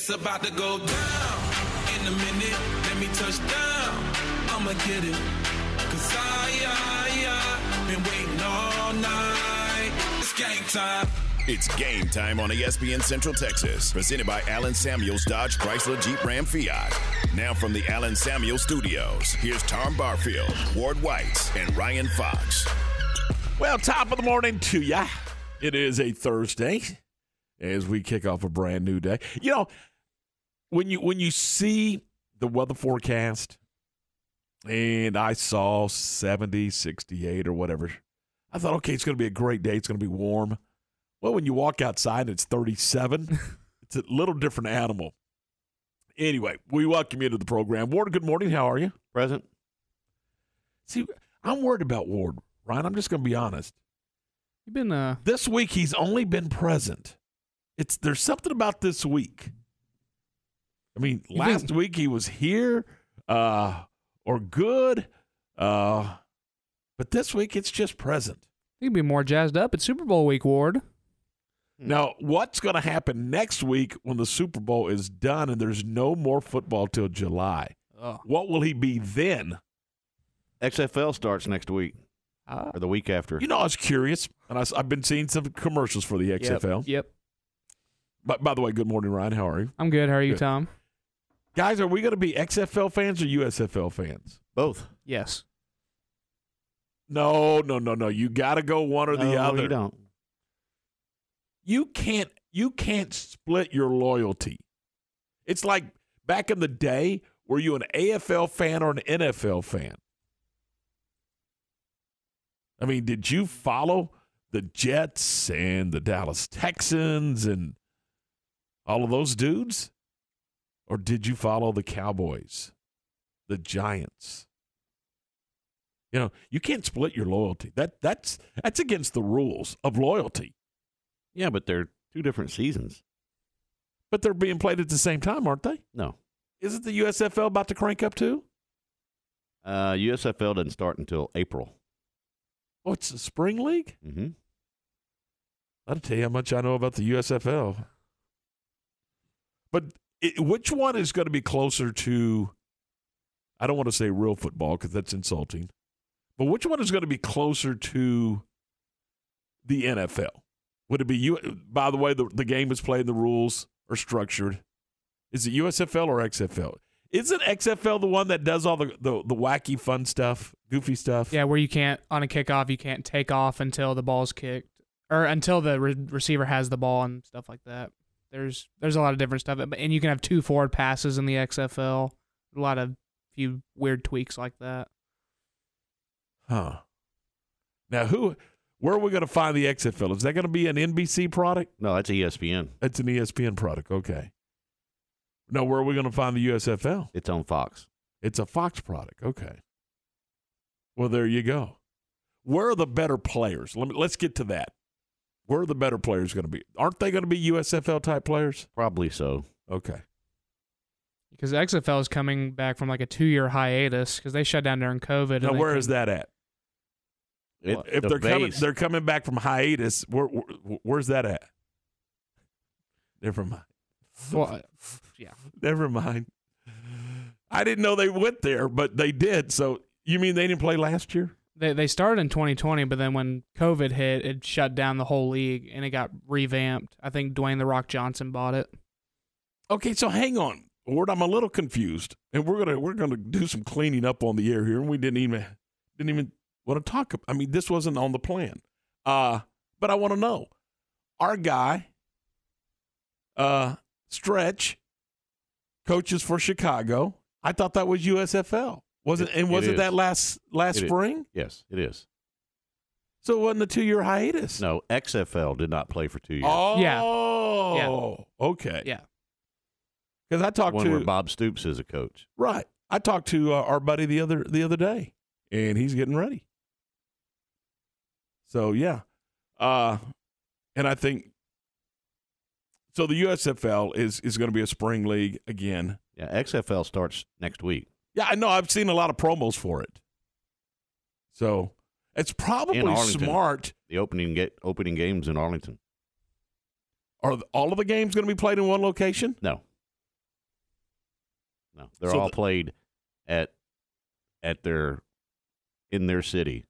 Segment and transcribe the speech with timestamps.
[0.00, 1.38] It's about to go down
[1.98, 2.56] in a minute.
[2.84, 4.04] Let me touch down.
[4.48, 5.18] I'ma get it.
[5.90, 9.90] Cause I, I, I been waiting all night.
[10.20, 11.08] It's game time.
[11.48, 16.44] It's game time on ESPN Central Texas, presented by Allen Samuels Dodge Chrysler Jeep Ram
[16.44, 16.96] Fiat.
[17.34, 22.68] Now from the Allen Samuels Studios, here's Tom Barfield, Ward White, and Ryan Fox.
[23.58, 25.08] Well, top of the morning to ya.
[25.60, 26.82] It is a Thursday
[27.60, 29.18] as we kick off a brand new day.
[29.40, 29.66] You know,
[30.70, 32.02] when you when you see
[32.38, 33.58] the weather forecast
[34.68, 37.92] and I saw 70, 68 or whatever,
[38.52, 39.76] I thought, okay, it's going to be a great day.
[39.76, 40.58] It's going to be warm.
[41.20, 43.38] Well, when you walk outside and it's 37,
[43.82, 45.14] it's a little different animal.
[46.16, 47.90] Anyway, we welcome you to the program.
[47.90, 48.50] Ward, good morning.
[48.50, 48.92] How are you?
[49.12, 49.44] Present.
[50.86, 51.06] See,
[51.44, 52.86] I'm worried about Ward, Ryan.
[52.86, 53.74] I'm just going to be honest.
[54.66, 57.16] You've been uh This week he's only been present.
[57.78, 59.52] It's there's something about this week.
[60.98, 62.84] I mean, You last think- week he was here,
[63.28, 63.84] uh,
[64.24, 65.06] or good,
[65.56, 66.16] uh,
[66.96, 68.38] but this week it's just present.
[68.80, 70.82] He'd be more jazzed up at Super Bowl week, Ward.
[71.78, 75.84] Now, what's going to happen next week when the Super Bowl is done and there's
[75.84, 77.76] no more football till July?
[78.00, 78.18] Oh.
[78.24, 79.58] What will he be then?
[80.60, 81.94] XFL starts next week
[82.48, 82.70] Ah.
[82.74, 83.38] or the week after.
[83.40, 86.40] You know, I was curious, and I, have been seeing some commercials for the Yep,
[86.42, 86.82] XFL.
[86.86, 87.06] Yep.
[88.24, 89.32] But by the way, good morning, Ryan.
[89.32, 90.08] How are you, I'm good.
[90.08, 90.40] How are you, Good.
[90.40, 90.68] Tom?
[91.58, 91.80] Guys?
[91.80, 94.38] Are we going to be XFL fans or USFL fans?
[94.54, 94.86] Both.
[95.04, 95.42] Yes.
[97.08, 98.06] No, no, no, no.
[98.06, 99.62] You got to go one or the No, other.
[99.62, 99.94] You don't.
[101.64, 102.30] You can't.
[102.52, 104.56] You can't split your loyalty.
[105.46, 105.84] It's like
[106.24, 107.22] back in the day.
[107.48, 109.96] Were you an AFL fan or an NFL fan?
[112.80, 114.12] I mean, did you follow
[114.52, 117.74] the Jets and the Dallas Texans and
[118.86, 119.90] all of those dudes?
[120.88, 122.72] Or did you follow the Cowboys,
[123.48, 124.46] the Giants?
[126.12, 127.72] You know, you can't split your loyalty.
[127.74, 130.54] That that's that's against the rules of loyalty.
[131.34, 133.02] Yeah, but they're two different seasons.
[134.10, 135.82] But they're being played at the same time, aren't they?
[135.92, 136.16] No.
[136.62, 138.44] Isn't the USFL about to crank up too?
[139.64, 141.74] Uh, USFL doesn't start until April.
[142.86, 143.98] Oh, it's a spring league?
[144.06, 144.28] Mm-hmm.
[145.86, 147.84] I'll tell you how much I know about the USFL.
[149.70, 149.84] But
[150.20, 152.50] it, which one is going to be closer to,
[153.60, 155.70] I don't want to say real football because that's insulting,
[156.36, 158.42] but which one is going to be closer to
[159.64, 160.40] the NFL?
[160.88, 161.58] Would it be you?
[161.70, 164.62] By the way, the, the game is played, the rules are structured.
[165.32, 166.76] Is it USFL or XFL?
[167.10, 171.32] Isn't XFL the one that does all the, the, the wacky, fun stuff, goofy stuff?
[171.32, 174.68] Yeah, where you can't on a kickoff, you can't take off until the ball's kicked
[175.10, 177.90] or until the re- receiver has the ball and stuff like that.
[178.30, 181.18] There's there's a lot of different stuff, but- and you can have two forward passes
[181.18, 182.12] in the XFL.
[182.56, 182.94] A lot of
[183.34, 184.88] few weird tweaks like that.
[186.48, 186.80] Huh.
[187.90, 188.36] Now, who?
[188.80, 190.16] Where are we going to find the XFL?
[190.16, 191.72] Is that going to be an NBC product?
[191.80, 192.68] No, that's ESPN.
[192.80, 193.90] It's an ESPN product.
[193.90, 194.30] Okay.
[195.50, 197.08] No, where are we going to find the USFL?
[197.12, 197.86] It's on Fox.
[198.22, 199.22] It's a Fox product.
[199.22, 199.60] Okay.
[200.96, 201.78] Well, there you go.
[202.44, 203.74] Where are the better players?
[203.76, 204.72] Let me, let's get to that.
[205.48, 206.62] Where are the better players going to be?
[206.76, 208.68] Aren't they going to be USFL type players?
[208.76, 209.46] Probably so.
[209.70, 210.02] Okay.
[211.30, 214.80] Because XFL is coming back from like a two year hiatus because they shut down
[214.80, 215.40] during COVID.
[215.40, 216.28] Now, and they where came- is that at?
[217.62, 220.04] It, if the they're coming, they're coming back from hiatus.
[220.08, 221.42] Where, where, where's that at?
[223.22, 223.62] Never mind.
[224.30, 224.60] Well,
[225.16, 225.32] yeah.
[225.62, 226.26] Never mind.
[227.50, 229.50] I didn't know they went there, but they did.
[229.50, 231.34] So you mean they didn't play last year?
[231.58, 235.28] They they started in 2020, but then when COVID hit, it shut down the whole
[235.28, 236.94] league and it got revamped.
[237.02, 238.68] I think Dwayne the Rock Johnson bought it.
[239.70, 241.10] Okay, so hang on, Ward.
[241.10, 244.52] I'm a little confused, and we're gonna we're gonna do some cleaning up on the
[244.52, 245.44] air here, and we didn't even
[245.96, 246.32] didn't even
[246.64, 247.12] want to talk.
[247.14, 248.60] ab- I mean, this wasn't on the plan.
[249.04, 249.40] Uh,
[249.80, 250.46] but I want to know,
[251.18, 251.88] our guy,
[253.36, 253.76] uh,
[254.10, 254.78] Stretch,
[255.86, 257.16] coaches for Chicago.
[257.42, 258.82] I thought that was USFL.
[259.08, 259.78] Wasn't It- and wasn't is.
[259.78, 260.88] that last last It is.
[260.88, 261.26] spring?
[261.32, 262.06] Yes, it is.
[263.22, 264.60] So it wasn't a two year hiatus.
[264.60, 266.46] No, XFL did not play for two years.
[266.46, 268.46] Oh, Yeah.
[268.46, 268.82] okay.
[268.86, 269.00] Yeah.
[270.28, 272.28] Because I talked to where Bob Stoops is a coach.
[272.36, 272.66] Right.
[272.90, 275.14] I talked to uh, our buddy the other the other day,
[275.50, 276.44] and he's getting ready.
[278.46, 279.00] So yeah,
[279.58, 279.98] uh,
[280.76, 281.30] and I think
[282.94, 283.06] so.
[283.06, 285.98] The USFL is is going to be a spring league again.
[286.16, 287.88] Yeah, XFL starts next week.
[288.18, 288.48] Yeah, I know.
[288.48, 290.00] I've seen a lot of promos for it.
[291.32, 291.70] So
[292.16, 293.72] it's probably smart.
[293.88, 295.78] The opening get opening games in Arlington.
[297.22, 299.36] Are all of the games going to be played in one location?
[299.40, 299.62] No,
[301.76, 302.72] No, they're So all the- played
[303.28, 303.52] at
[304.42, 305.02] at their
[305.92, 306.66] in their city,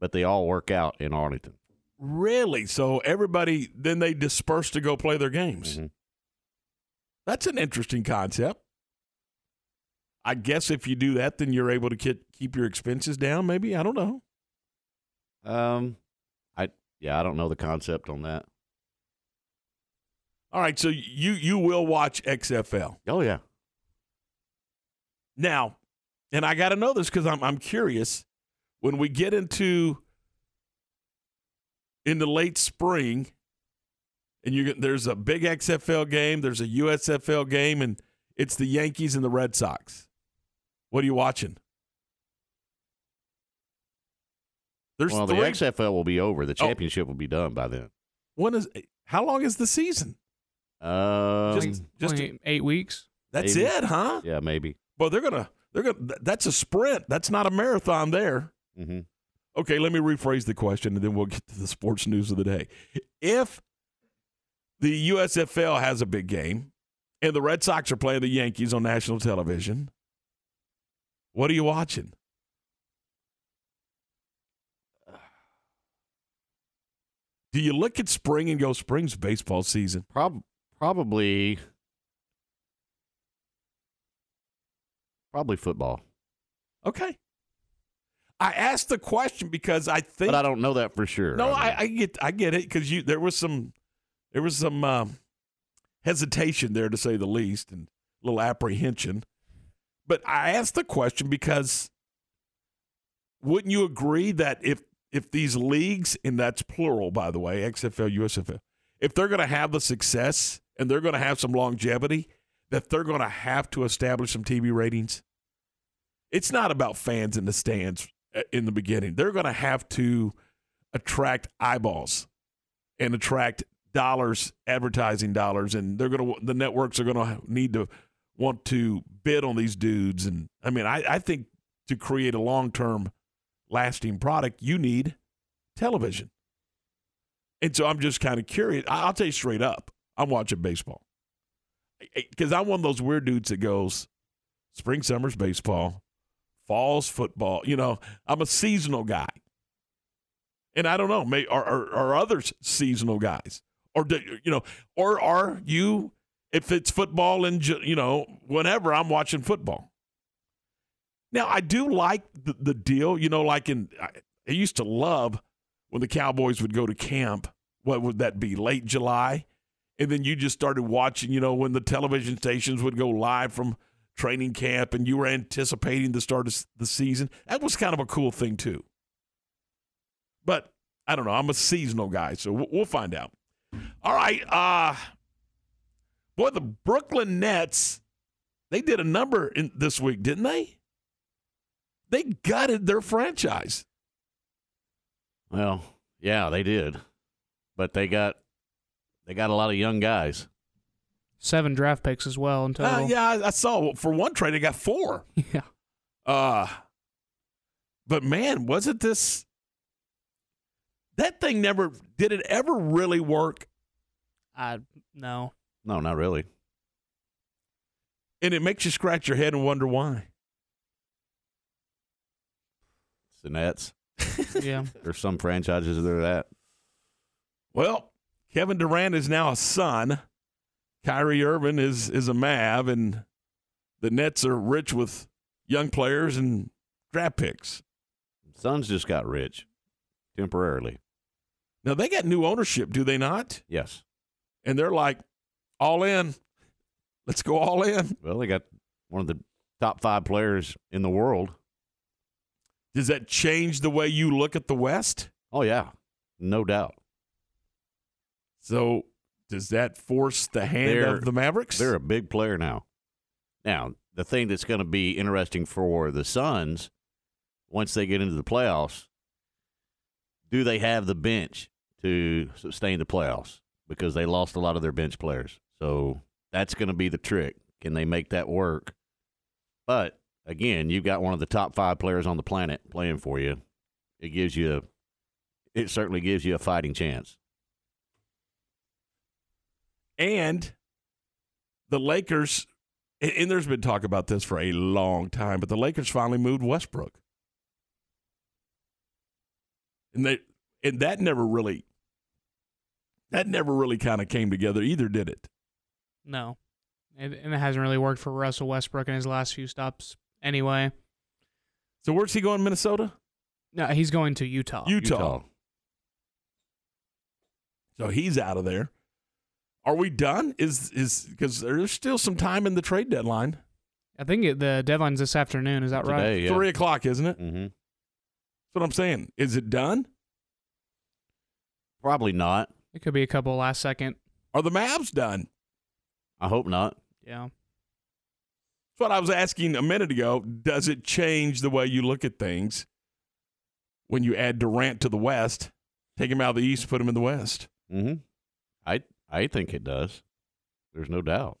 [0.00, 1.54] but they all work out in Arlington.
[1.98, 2.66] Really?
[2.66, 5.78] So everybody then they disperse to go play their games.
[5.78, 5.90] Mhm.
[7.24, 8.60] That's an interesting concept.
[10.24, 13.46] I guess if you do that, then you're able to keep keep your expenses down.
[13.46, 14.22] Maybe I don't know.
[15.44, 15.96] Um,
[16.56, 16.68] I
[17.00, 18.44] yeah, I don't know the concept on that.
[20.52, 23.38] All right, so you you will watch XFL Oh yeah,
[25.36, 25.78] now,
[26.30, 28.24] and I got to know this because I'm I'm curious.
[28.80, 29.98] When we get into
[32.04, 33.32] in the late spring,
[34.44, 38.00] and you there's a big XFL game, there's a USFL game, and
[38.36, 40.08] it's the Yankees and the Red Sox.
[40.92, 41.56] What are you watching?
[44.98, 45.34] There's well, the.
[45.34, 46.44] XFL will be over.
[46.44, 46.66] The Oh.
[46.66, 47.90] championship will be done by then.
[48.34, 48.68] when is
[49.06, 50.16] how long is the season?
[50.82, 53.08] Um, Just- just Only eight weeks.
[53.32, 53.66] That's Maybe.
[53.68, 54.20] it, huh?
[54.24, 54.76] yeah, maybe.
[54.98, 56.14] Well, they're gonna they're gonna.
[56.20, 57.04] That's a sprint.
[57.08, 58.10] That's not a marathon.
[58.10, 58.52] There.
[58.76, 59.00] hmm
[59.56, 62.36] Okay, let me rephrase the question, and then we'll get to the sports news of
[62.36, 62.68] the day.
[63.22, 63.62] If
[64.80, 66.72] the USFL has a big game,
[67.22, 69.90] and the Red Sox are playing the Yankees on national television,
[71.32, 72.12] what are you watching?
[77.52, 80.04] Do you look at spring and go, "Spring's baseball season"?
[80.10, 80.42] Prob-
[80.78, 81.58] probably,
[85.32, 86.00] probably football.
[86.86, 87.18] Okay.
[88.40, 91.36] I asked the question because I think But I don't know that for sure.
[91.36, 93.72] No, mean, I, I get I get it because you there was some
[94.32, 95.18] there was some um,
[96.04, 97.88] hesitation there to say the least and
[98.22, 99.24] a little apprehension.
[100.12, 101.88] But I asked the question because
[103.42, 108.14] wouldn't you agree that if if these leagues and that's plural by the way XFL
[108.18, 108.58] USFL
[109.00, 112.28] if they're going to have the success and they're going to have some longevity
[112.70, 115.22] that they're going to have to establish some TV ratings.
[116.30, 118.06] It's not about fans in the stands
[118.36, 119.14] uh, in the beginning.
[119.14, 120.32] They're going to have to
[120.92, 122.28] attract eyeballs
[122.98, 123.64] and attract
[123.94, 127.88] dollars, advertising dollars, and they're going to the networks are going to need to
[128.36, 130.26] want to bid on these dudes.
[130.26, 131.46] And I mean, I, I think
[131.88, 133.10] to create a long term,
[133.70, 135.16] lasting product, you need
[135.76, 136.30] television.
[137.60, 138.84] And so I'm just kind of curious.
[138.88, 141.02] I'll tell you straight up, I'm watching baseball
[142.30, 144.08] because I'm one of those weird dudes that goes
[144.74, 146.02] spring, summer's baseball,
[146.66, 147.62] fall's football.
[147.64, 149.28] You know, I'm a seasonal guy.
[150.74, 153.62] And I don't know, may are, are, are others seasonal guys?
[153.94, 154.62] Or, do, you know,
[154.96, 156.12] or are you,
[156.52, 159.92] if it's football and, you know, whenever I'm watching football?
[161.32, 164.08] Now, I do like the, the deal, you know, like in, I,
[164.46, 165.40] I used to love
[165.88, 167.48] when the Cowboys would go to camp.
[167.84, 169.46] What would that be, late July?
[169.98, 173.52] And then you just started watching, you know, when the television stations would go live
[173.52, 173.76] from
[174.16, 177.30] training camp and you were anticipating the start of the season.
[177.46, 178.84] That was kind of a cool thing, too.
[180.44, 180.72] But
[181.06, 181.32] I don't know.
[181.32, 183.32] I'm a seasonal guy, so we'll find out.
[184.02, 184.42] All right.
[184.48, 184.94] Uh,
[186.36, 188.00] boy, the Brooklyn Nets,
[188.70, 190.76] they did a number in this week, didn't they?
[192.10, 193.84] They gutted their franchise.
[195.50, 195.82] Well,
[196.20, 196.96] yeah, they did,
[197.76, 198.36] but they got
[199.26, 200.48] they got a lot of young guys.
[201.38, 203.08] Seven draft picks as well in Uh, total.
[203.08, 205.24] yeah, I, I saw for one trade, they got four.
[205.52, 205.62] yeah.
[206.24, 206.66] Uh,
[208.06, 209.44] but man, wasn't this
[211.16, 213.68] that thing never did it ever really work?
[214.56, 214.80] I
[215.14, 215.52] no.
[215.84, 216.44] No, not really.
[218.40, 220.28] And it makes you scratch your head and wonder why.
[223.34, 223.92] It's the Nets.
[224.62, 224.84] Yeah.
[225.02, 226.46] There's some franchises that are that.
[227.72, 228.12] Well,
[228.52, 230.20] Kevin Durant is now a son.
[231.04, 233.24] Kyrie Irving is is a Mav, and
[234.00, 235.26] the Nets are rich with
[235.66, 236.70] young players and
[237.12, 237.82] draft picks.
[238.54, 239.66] Suns just got rich
[240.36, 240.98] temporarily.
[241.82, 243.62] Now they got new ownership, do they not?
[243.68, 244.04] Yes.
[244.64, 245.18] And they're like,
[245.82, 246.34] all in.
[247.26, 248.16] Let's go all in.
[248.22, 248.62] Well, they got
[249.08, 249.38] one of the
[249.80, 251.50] top five players in the world.
[252.94, 255.30] Does that change the way you look at the West?
[255.52, 255.90] Oh yeah,
[256.38, 256.94] no doubt.
[258.60, 259.02] So
[259.48, 261.78] does that force the hand They're- of the Mavericks?
[261.78, 262.84] They're a big player now.
[263.64, 266.90] Now, the thing that's going to be interesting for the Suns
[267.68, 269.06] once they get into the playoffs,
[270.50, 271.70] do they have the bench
[272.02, 273.60] to sustain the playoffs?
[273.88, 275.60] Because they lost a lot of their bench players.
[275.82, 276.22] So
[276.52, 277.56] that's going to be the trick.
[277.80, 278.94] Can they make that work?
[279.84, 283.40] But again, you've got one of the top five players on the planet playing for
[283.40, 283.60] you.
[284.20, 284.84] It gives you,
[285.74, 287.36] it certainly gives you a fighting chance.
[290.18, 290.72] and
[291.88, 292.66] the Lakers
[293.20, 296.38] and, and there's been talk about this for a long time, but the Lakers finally
[296.38, 297.18] moved Westbrook,
[300.14, 300.38] and they
[300.84, 301.84] and that never really
[303.30, 305.48] that never really kind of came together either, did it?
[306.24, 306.56] No,
[307.18, 310.16] it, and it hasn't really worked for Russell Westbrook in his last few stops.
[310.42, 310.90] Anyway,
[312.04, 312.62] So where's he going?
[312.64, 313.12] Minnesota,
[313.72, 314.84] no, he's going to Utah.
[314.88, 315.14] Utah.
[315.14, 315.42] Utah.
[318.00, 318.90] So he's out of there.
[319.84, 320.54] Are we done?
[320.58, 323.58] Is is because there's still some time in the trade deadline.
[324.18, 325.82] I think it, the deadline's this afternoon.
[325.82, 326.34] Is that right?
[326.42, 326.50] Yeah.
[326.54, 327.36] Three o'clock, isn't it?
[327.38, 327.72] hmm That's
[328.74, 329.32] what I'm saying.
[329.36, 330.06] Is it done?
[332.00, 332.68] Probably not.
[332.94, 334.16] It could be a couple last second.
[334.54, 335.48] Are the Mavs done?
[336.42, 336.96] I hope not.
[337.24, 337.44] Yeah.
[337.44, 340.40] That's what I was asking a minute ago.
[340.40, 342.84] Does it change the way you look at things
[344.08, 345.70] when you add Durant to the West?
[346.18, 347.68] Take him out of the East, put him in the West.
[347.90, 348.14] hmm
[348.84, 350.22] I I think it does.
[350.92, 351.58] There's no doubt.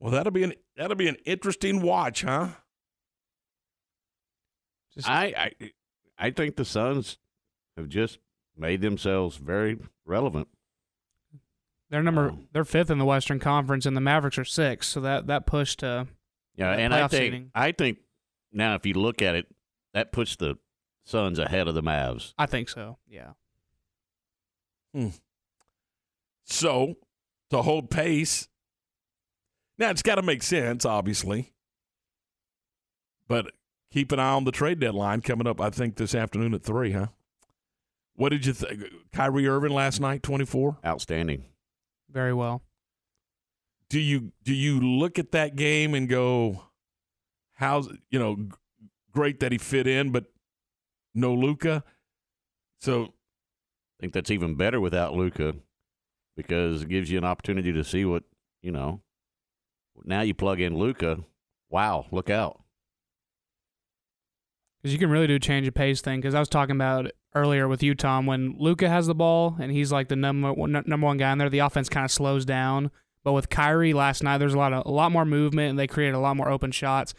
[0.00, 2.48] Well, that'll be an that'll be an interesting watch, huh?
[4.94, 5.70] Just, I I
[6.18, 7.18] I think the Suns
[7.76, 8.18] have just
[8.56, 10.48] made themselves very relevant.
[11.90, 12.30] They're number.
[12.30, 14.90] um, they're fifth in the Western Conference, and the Mavericks are sixth.
[14.90, 16.06] So that that push to
[16.54, 17.50] Yeah, and I think seeding.
[17.54, 17.98] I think
[18.52, 19.46] now if you look at it,
[19.94, 20.58] that puts the
[21.04, 22.34] Suns ahead of the Mavs.
[22.36, 22.98] I think so.
[23.08, 23.30] Yeah.
[24.94, 25.08] Hmm.
[26.44, 26.96] So
[27.50, 28.48] to hold pace.
[29.78, 31.52] Now it's got to make sense, obviously.
[33.28, 33.52] But
[33.90, 35.60] keep an eye on the trade deadline coming up.
[35.60, 37.06] I think this afternoon at three, huh?
[38.14, 38.84] What did you think?
[39.12, 40.78] Kyrie Irving last night, twenty four.
[40.84, 41.44] Outstanding.
[42.10, 42.62] Very well.
[43.90, 46.62] do you do you look at that game and go,
[47.54, 48.50] how's you know, g-
[49.12, 50.26] great that he fit in, but
[51.14, 51.84] no Luka.
[52.80, 55.54] So I think that's even better without Luka
[56.36, 58.24] because it gives you an opportunity to see what
[58.62, 59.00] you know.
[60.04, 61.18] Now you plug in Luka.
[61.70, 62.62] Wow, look out!
[64.82, 66.20] Because you can really do change of pace thing.
[66.20, 69.72] Because I was talking about earlier with you, Tom, when Luka has the ball and
[69.72, 72.44] he's like the number one, number one guy in there, the offense kind of slows
[72.44, 72.90] down.
[73.24, 75.86] But with Kyrie last night, there's a lot of a lot more movement, and they
[75.86, 77.12] created a lot more open shots,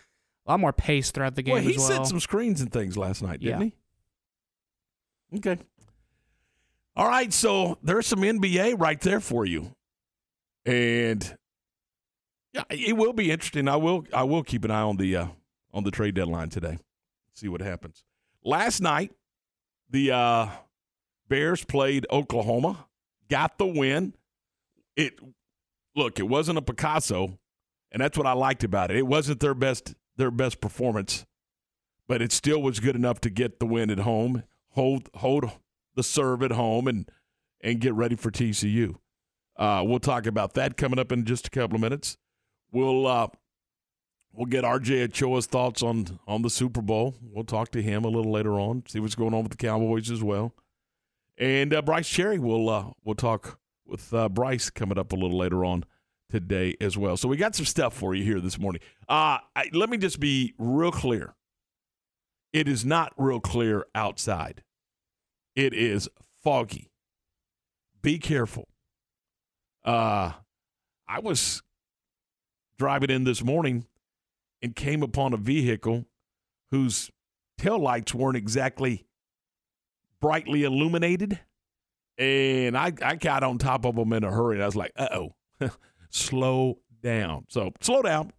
[0.48, 1.86] a lot more pace throughout the game well, he well.
[1.88, 3.70] set some screens and things last night, didn't Yeah.
[5.32, 5.38] he?
[5.38, 5.58] Okay.
[6.96, 9.74] All right, so there's some NBA right there for you,
[10.66, 11.38] and
[12.54, 13.68] yeah, it will be interesting.
[13.68, 15.28] I will I will keep an eye on the uh,
[15.74, 16.80] on the trade deadline today.
[17.40, 18.04] See what happens.
[18.44, 19.14] Last night,
[19.90, 20.50] the uh,
[21.30, 22.88] Bears played Oklahoma,
[23.30, 24.14] got the win.
[24.98, 25.18] It
[25.96, 27.40] look, it wasn't a Picasso,
[27.94, 28.98] and that's what I liked about it.
[28.98, 31.26] It wasn't their best their best performance,
[32.10, 35.50] but it still was good enough to get the win at home, hold hold
[35.96, 37.10] the serve at home, and
[37.62, 38.96] and get ready for TCU.
[39.56, 42.18] Uh, we'll talk about that coming up in just a couple of minutes.
[42.70, 43.28] We'll uh,
[44.34, 47.16] we'll get RJ Ochoa's thoughts on on the Super Bowl.
[47.22, 50.12] We'll talk to him a little later on, see what's going on with the Cowboys
[50.12, 50.54] as well.
[51.38, 55.38] And uh, Brice Cherry, we'll uh, we'll talk with uh, Brice coming up a little
[55.38, 55.86] later on
[56.30, 57.18] today as well.
[57.18, 58.82] So we got some stuff for you here this morning.
[59.08, 61.34] Uh, I, let me just be real clear.
[62.54, 64.64] It is not real clear outside.
[65.56, 66.10] It is
[66.44, 66.92] foggy.
[68.02, 68.68] Be careful.
[69.84, 70.34] Uh,
[71.08, 71.62] I was
[72.78, 73.86] driving in this morning
[74.62, 76.06] and came upon a vehicle
[76.72, 77.12] whose
[77.60, 79.06] taillights weren't exactly
[80.22, 81.40] brightly illuminated.
[82.18, 84.56] And I, I got on top of them in a hurry.
[84.56, 85.70] And I was like, uh oh,
[86.10, 87.46] slow down.
[87.50, 88.34] So slow down.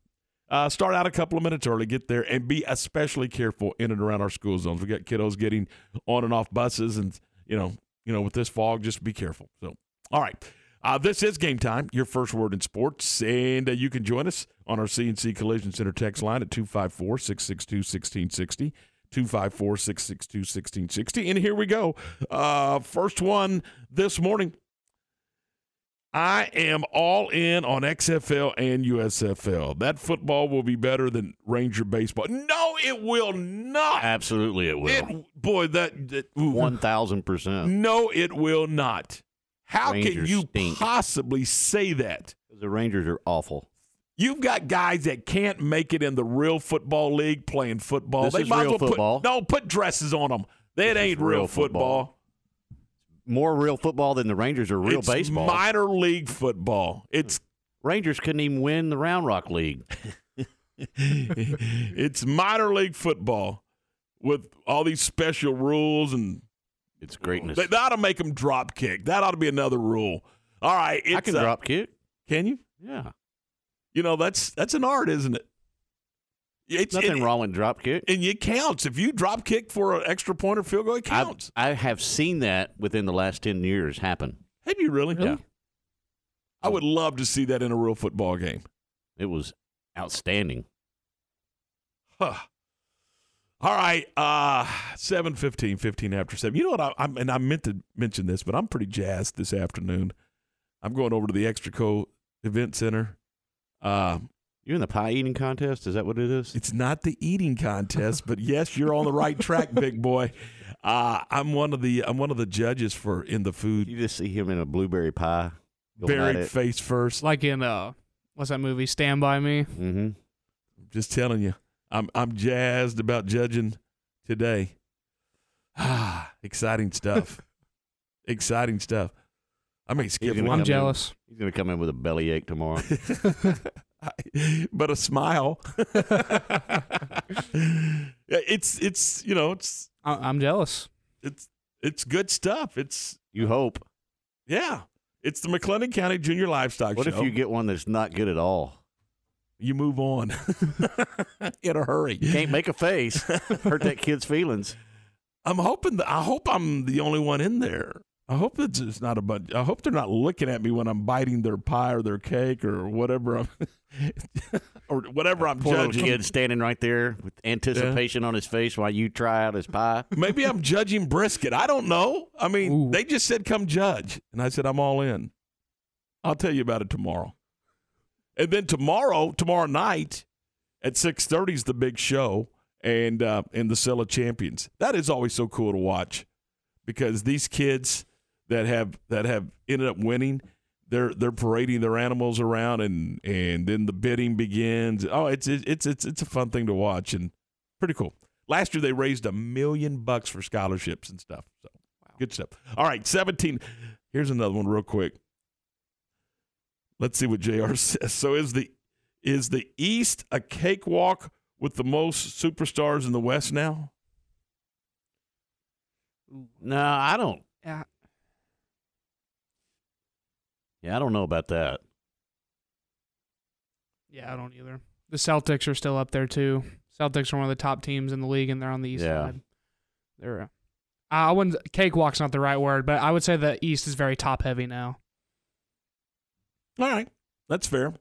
[0.50, 3.92] Uh, start out a couple of minutes early, get there, and be especially careful in
[3.92, 4.80] and around our school zones.
[4.80, 5.68] We got kiddos getting
[6.06, 9.48] on and off buses, and you know, you know, with this fog, just be careful.
[9.62, 9.74] So,
[10.10, 10.34] all right,
[10.82, 11.88] uh, this is game time.
[11.92, 15.72] Your first word in sports, and uh, you can join us on our CNC Collision
[15.72, 18.72] Center text line at 254-662-1660.
[19.12, 21.28] 254-662-1660.
[21.28, 21.94] And here we go.
[22.30, 24.54] Uh, first one this morning.
[26.12, 29.78] I am all in on XFL and USFL.
[29.78, 32.26] That football will be better than Ranger baseball.
[32.28, 34.02] No, it will not.
[34.02, 34.90] Absolutely, it will.
[34.90, 36.26] It, boy, that, that.
[36.34, 37.70] One thousand percent.
[37.70, 39.22] No, it will not.
[39.70, 40.78] How can you stink.
[40.78, 42.34] possibly say that?
[42.50, 43.70] The Rangers are awful.
[44.16, 48.24] You've got guys that can't make it in the real football league playing football.
[48.24, 49.20] This they is might real well football.
[49.20, 50.44] Put, no, put dresses on them.
[50.74, 52.04] That This ain't real, real football.
[52.04, 52.18] football.
[53.26, 55.46] More real football than the Rangers are real it's baseball.
[55.46, 57.06] minor league football.
[57.10, 57.38] It's
[57.84, 59.84] Rangers couldn't even win the Round Rock League.
[60.96, 63.62] it's minor league football
[64.20, 66.42] with all these special rules and
[67.00, 67.56] It's greatness.
[67.56, 69.06] That, that ought to make them drop kick.
[69.06, 70.24] That ought to be another rule.
[70.62, 71.90] All right, I can uh, drop kick.
[72.28, 72.58] Can you?
[72.80, 73.12] Yeah.
[73.94, 75.46] You know, that's that's an art, isn't it?
[76.68, 78.04] It's Nothing it- wrong with drop kick.
[78.06, 78.86] And it counts.
[78.86, 81.50] If you drop kick for an extra point or field goal, it I, counts.
[81.56, 84.36] I have seen that within the last 10 years happen.
[84.66, 85.16] Have you really?
[85.18, 85.36] Yeah.
[86.62, 88.62] I would love to see that in a real football game.
[89.16, 89.52] It was
[89.98, 90.66] outstanding.
[92.20, 92.34] Huh.
[93.62, 96.56] All right, uh, 7 15, 15 after 7.
[96.56, 96.80] You know what?
[96.80, 100.12] I, I'm, and I meant to mention this, but I'm pretty jazzed this afternoon.
[100.82, 102.06] I'm going over to the Extraco
[102.42, 103.18] Event Center.
[103.82, 104.20] Uh,
[104.64, 105.86] You in the pie eating contest?
[105.86, 106.54] Is that what it is?
[106.54, 110.32] it's not the eating contest, but yes, you're on the right track, big boy.
[110.82, 113.88] Uh, I'm one of the I'm one of the judges for in the food.
[113.90, 115.50] You just see him in a blueberry pie.
[116.00, 117.22] going Buried face first.
[117.22, 117.92] Like in uh,
[118.34, 118.86] what's that movie?
[118.86, 119.64] Stand by Me.
[119.64, 120.08] Mm-hmm.
[120.90, 121.54] Just telling you,
[121.90, 123.76] I'm I'm jazzed about judging
[124.26, 124.76] today.
[125.76, 127.40] Ah, exciting stuff.
[128.26, 129.10] exciting stuff.
[129.88, 130.64] I mean, skip I'm come in.
[130.64, 131.12] jealous.
[131.28, 132.80] He's going to come in with a bellyache tomorrow.
[134.72, 135.60] but a smile.
[138.28, 140.88] It's it's you know it's I- I'm jealous.
[141.22, 141.48] it's
[141.82, 142.78] it's good stuff.
[142.78, 143.78] It's you hope.
[144.46, 144.82] yeah.
[145.22, 147.10] It's the McLennan County Junior Livestock What Show.
[147.10, 148.79] What if you get one that's not good at all?
[149.60, 150.32] You move on
[151.62, 152.18] in a hurry?
[152.20, 153.22] You Can't make a face.
[153.62, 154.76] Hurt that kid's feelings.
[155.44, 158.02] I'm hoping that I hope I'm the only one in there.
[158.28, 159.52] I hope it's not a bunch.
[159.52, 162.64] I hope they're not looking at me when I'm biting their pie or their cake
[162.64, 163.48] or whatever I'm
[164.88, 166.04] or whatever I'm Poor little judging.
[166.04, 170.04] kid standing right there with anticipation on his face while you try out his pie.
[170.16, 171.52] Maybe I'm judging brisket.
[171.52, 172.28] I don't know.
[172.38, 172.90] I mean, Ooh.
[172.92, 175.32] they just said come judge, and I said I'm all in.
[176.22, 177.34] I'll tell you about it tomorrow.
[178.40, 180.24] And then tomorrow, tomorrow night
[180.82, 182.48] at six thirty is the big show,
[182.82, 184.70] and uh, in the of Champions.
[184.78, 186.24] That is always so cool to watch
[186.86, 188.06] because these kids
[188.48, 190.40] that have that have ended up winning,
[190.88, 195.04] they're they're parading their animals around, and and then the bidding begins.
[195.04, 197.32] Oh, it's it's it's it's a fun thing to watch and
[197.78, 198.14] pretty cool.
[198.48, 201.44] Last year they raised a million bucks for scholarships and stuff.
[201.60, 201.68] So
[202.18, 202.48] good stuff.
[202.78, 203.60] All right, seventeen.
[204.14, 205.20] Here's another one real quick.
[207.00, 207.74] Let's see what Jr.
[207.74, 208.12] says.
[208.12, 208.70] So is the
[209.22, 213.90] is the East a cakewalk with the most superstars in the West now?
[216.60, 217.42] No, I don't.
[217.64, 217.82] Yeah.
[220.82, 221.80] Yeah, I don't know about that.
[224.10, 224.80] Yeah, I don't either.
[225.10, 226.62] The Celtics are still up there too.
[226.98, 229.04] Celtics are one of the top teams in the league, and they're on the east
[229.04, 229.26] Yeah.
[229.26, 229.40] side.
[230.18, 230.42] They're.
[230.42, 230.46] Uh,
[231.10, 231.56] I wouldn't.
[231.72, 234.66] Cakewalk's not the right word, but I would say the East is very top heavy
[234.66, 234.98] now.
[236.80, 237.08] All right,
[237.48, 237.92] that's fair.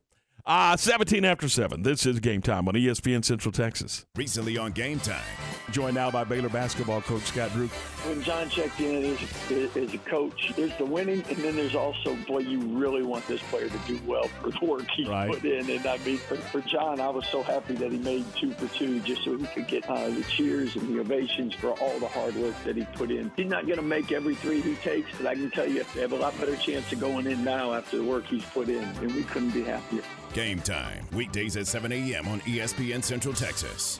[0.49, 1.83] Uh, 17 after 7.
[1.83, 4.07] This is game time on ESPN Central Texas.
[4.15, 5.21] Recently on Game Time.
[5.69, 7.67] Joined now by Baylor basketball coach Scott Drew.
[7.67, 12.15] when John checked in as, as a coach, there's the winning, and then there's also,
[12.27, 15.29] boy, you really want this player to do well for the work he Right.
[15.31, 15.69] put in.
[15.69, 18.67] And I mean, for, for John, I was so happy that he made two for
[18.75, 22.07] two just so he could get uh, the cheers and the ovations for all the
[22.07, 23.31] hard work that he put in.
[23.35, 26.01] He's not going to make every three he takes, but I can tell you they
[26.01, 28.81] have a lot better chance of going in now after the work he's put in,
[28.83, 30.01] and we couldn't be happier.
[30.33, 31.05] Game Time.
[31.13, 32.27] Weekdays at 7 a.m.
[32.27, 33.99] on ESPN Central Texas.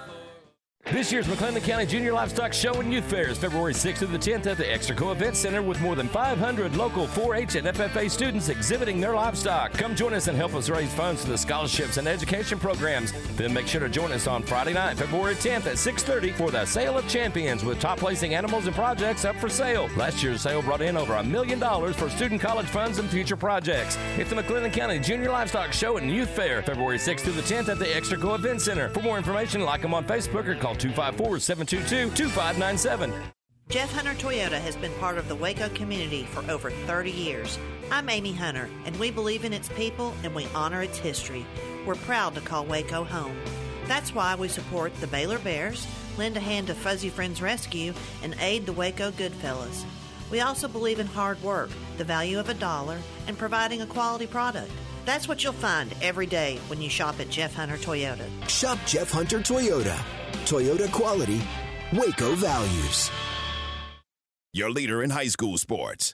[0.85, 4.17] This year's McLennan County Junior Livestock Show and Youth Fair is February 6th through the
[4.17, 8.49] 10th at the Extraco Event Center with more than 500 local 4-H and FFA students
[8.49, 9.71] exhibiting their livestock.
[9.73, 13.13] Come join us and help us raise funds for the scholarships and education programs.
[13.37, 16.65] Then make sure to join us on Friday night, February 10th at 6:30 for the
[16.65, 19.87] Sale of Champions with top placing animals and projects up for sale.
[19.95, 23.37] Last year's sale brought in over a million dollars for student college funds and future
[23.37, 23.97] projects.
[24.17, 27.69] It's the McLennan County Junior Livestock Show and Youth Fair, February 6th through the 10th
[27.69, 28.89] at the Extraco Event Center.
[28.89, 33.13] For more information, like them on Facebook or call 254-722-2597.
[33.69, 37.57] Jeff Hunter Toyota has been part of the Waco community for over 30 years.
[37.89, 41.45] I'm Amy Hunter, and we believe in its people and we honor its history.
[41.85, 43.37] We're proud to call Waco home.
[43.85, 48.35] That's why we support the Baylor Bears, lend a hand to Fuzzy Friends Rescue, and
[48.41, 49.85] aid the Waco Goodfellas.
[50.29, 54.27] We also believe in hard work, the value of a dollar, and providing a quality
[54.27, 54.71] product.
[55.05, 58.25] That's what you'll find every day when you shop at Jeff Hunter Toyota.
[58.49, 59.97] Shop Jeff Hunter Toyota.
[60.45, 61.41] Toyota quality,
[61.93, 63.09] Waco values.
[64.53, 66.13] Your leader in high school sports.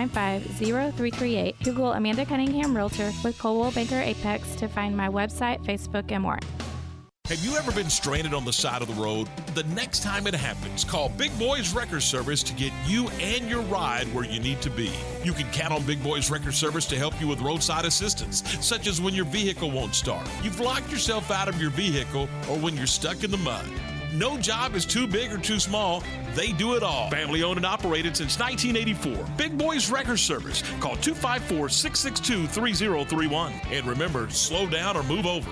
[0.09, 1.55] 0338.
[1.63, 6.39] Google Amanda Cunningham Realtor with Coldwell Banker Apex to find my website, Facebook, and more.
[7.31, 9.29] Have you ever been stranded on the side of the road?
[9.53, 13.61] The next time it happens, call Big Boys Wrecker Service to get you and your
[13.61, 14.91] ride where you need to be.
[15.23, 18.85] You can count on Big Boys Wrecker Service to help you with roadside assistance, such
[18.85, 22.75] as when your vehicle won't start, you've locked yourself out of your vehicle, or when
[22.75, 23.69] you're stuck in the mud.
[24.13, 26.03] No job is too big or too small.
[26.35, 27.09] They do it all.
[27.09, 29.25] Family owned and operated since 1984.
[29.37, 30.61] Big Boys Wrecker Service.
[30.79, 33.53] Call 254 662 3031.
[33.71, 35.51] And remember, slow down or move over.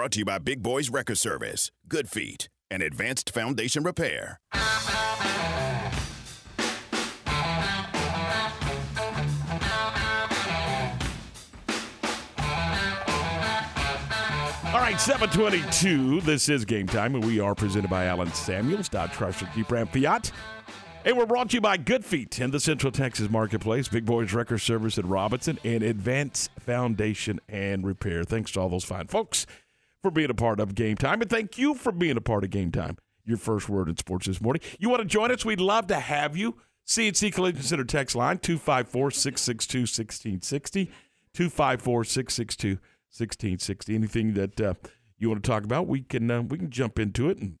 [0.00, 4.40] brought to you by Big Boys Wrecker Service, Good Feet, and Advanced Foundation Repair.
[4.54, 4.60] All
[14.80, 16.22] right, 722.
[16.22, 19.86] This is game time, and we are presented by Allen Samuels, Dodge Chrysler Jeep Ram
[19.88, 20.32] Fiat.
[21.04, 24.32] And we're brought to you by Good Feet in the Central Texas Marketplace, Big Boys
[24.32, 28.24] Wrecker Service at Robinson, and Advanced Foundation and Repair.
[28.24, 29.44] Thanks to all those fine folks
[30.02, 32.50] for being a part of Game Time, and thank you for being a part of
[32.50, 32.96] Game Time.
[33.24, 34.62] Your first word in sports this morning.
[34.78, 35.44] You want to join us?
[35.44, 36.56] We'd love to have you.
[36.86, 40.86] CNC Collision Center text line 254 662 1660.
[41.34, 42.68] 254 662
[43.10, 43.94] 1660.
[43.94, 44.74] Anything that uh,
[45.18, 47.56] you want to talk about, we can uh, we can jump into it and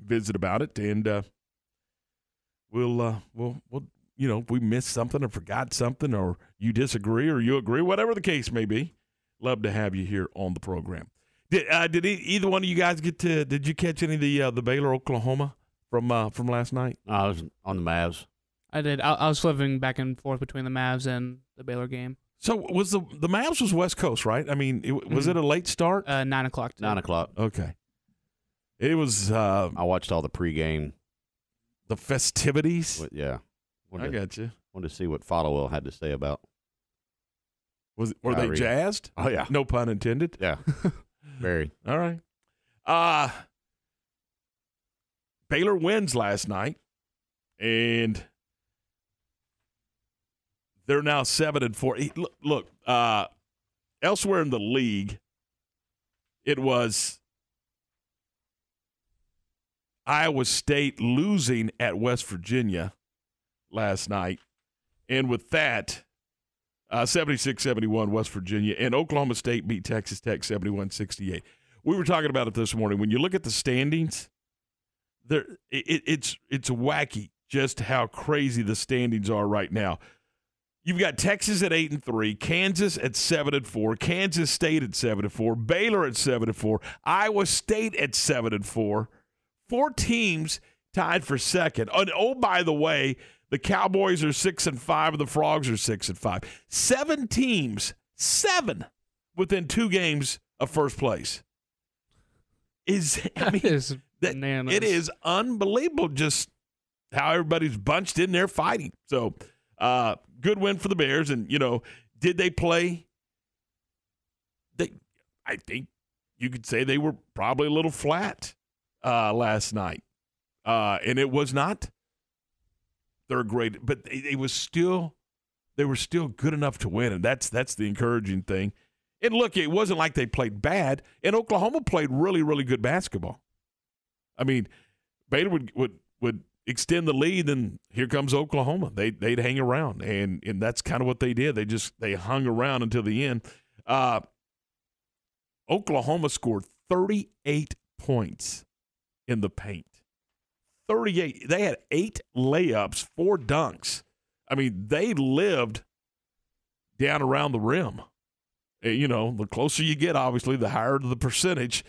[0.00, 1.22] visit about it, and uh,
[2.70, 3.84] we'll uh, we'll we'll
[4.16, 7.82] you know if we missed something or forgot something or you disagree or you agree,
[7.82, 8.94] whatever the case may be.
[9.40, 11.08] Love to have you here on the program.
[11.52, 13.44] Did uh, did e- either one of you guys get to?
[13.44, 15.54] Did you catch any of the uh, the Baylor Oklahoma
[15.90, 16.98] from uh, from last night?
[17.06, 18.24] I was on the Mavs.
[18.72, 19.02] I did.
[19.02, 22.16] I, I was flipping back and forth between the Mavs and the Baylor game.
[22.38, 24.48] So was the the Mavs was West Coast, right?
[24.48, 26.08] I mean, it, was it a late start?
[26.08, 26.72] Uh, nine o'clock.
[26.80, 27.32] Nine o'clock.
[27.36, 27.74] Okay.
[28.78, 29.30] It was.
[29.30, 30.92] Uh, I watched all the pregame.
[31.88, 32.98] The festivities.
[32.98, 33.34] What, yeah.
[33.34, 33.38] I
[33.90, 34.52] Wanted to- got you.
[34.72, 36.40] Wanted to see what Followell had to say about.
[37.98, 39.10] Was were they jazzed?
[39.18, 39.44] Oh yeah.
[39.50, 40.38] No pun intended.
[40.40, 40.56] Yeah.
[41.40, 41.70] Very.
[41.86, 42.20] All right.
[42.86, 43.28] Uh
[45.52, 46.78] Baylor wins last night,
[47.60, 48.24] and
[50.86, 51.98] they're now seven and four.
[52.16, 53.26] Look, look uh,
[54.00, 55.18] elsewhere in the league,
[56.46, 57.20] it was
[60.06, 62.94] Iowa State losing at West Virginia
[63.70, 64.38] last night,
[65.06, 66.02] and with that,
[66.92, 71.42] uh, 76-71 West Virginia, and Oklahoma State beat Texas Tech 71-68.
[71.84, 72.98] We were talking about it this morning.
[72.98, 74.28] When you look at the standings,
[75.26, 79.98] there it, it's it's wacky just how crazy the standings are right now.
[80.84, 84.94] You've got Texas at eight and three, Kansas at seven and four, Kansas State at
[84.94, 89.08] seven and four, Baylor at seven and four, Iowa State at seven and four.
[89.68, 90.60] Four teams
[90.92, 91.88] tied for second.
[91.94, 93.16] And oh, by the way,
[93.52, 96.40] the Cowboys are six and five, and the Frogs are six and five.
[96.70, 98.86] Seven teams, seven
[99.36, 101.42] within two games of first place.
[102.86, 104.34] Is I mean, is that-
[104.72, 106.48] it is unbelievable just
[107.12, 108.94] how everybody's bunched in there fighting.
[109.10, 109.34] So,
[109.76, 111.28] uh, good win for the Bears.
[111.28, 111.82] And you know,
[112.18, 113.06] did they play?
[114.78, 114.92] They,
[115.44, 115.88] I think
[116.38, 118.54] you could say they were probably a little flat
[119.04, 120.02] uh, last night,
[120.64, 121.90] uh, and it was not.
[123.32, 125.14] They're great, but it, it was still
[125.78, 128.74] they were still good enough to win, and that's that's the encouraging thing.
[129.22, 133.40] And look, it wasn't like they played bad, and Oklahoma played really, really good basketball.
[134.36, 134.68] I mean,
[135.30, 138.92] Baylor would would would extend the lead, and here comes Oklahoma.
[138.94, 141.54] They they'd hang around, and and that's kind of what they did.
[141.54, 143.46] They just they hung around until the end.
[143.86, 144.20] Uh,
[145.70, 148.66] Oklahoma scored 38 points
[149.26, 149.86] in the paint.
[150.92, 151.48] 38.
[151.48, 154.02] They had eight layups, four dunks.
[154.50, 155.82] I mean, they lived
[156.98, 158.00] down around the rim.
[158.84, 161.84] Uh, You know, the closer you get, obviously, the higher the percentage.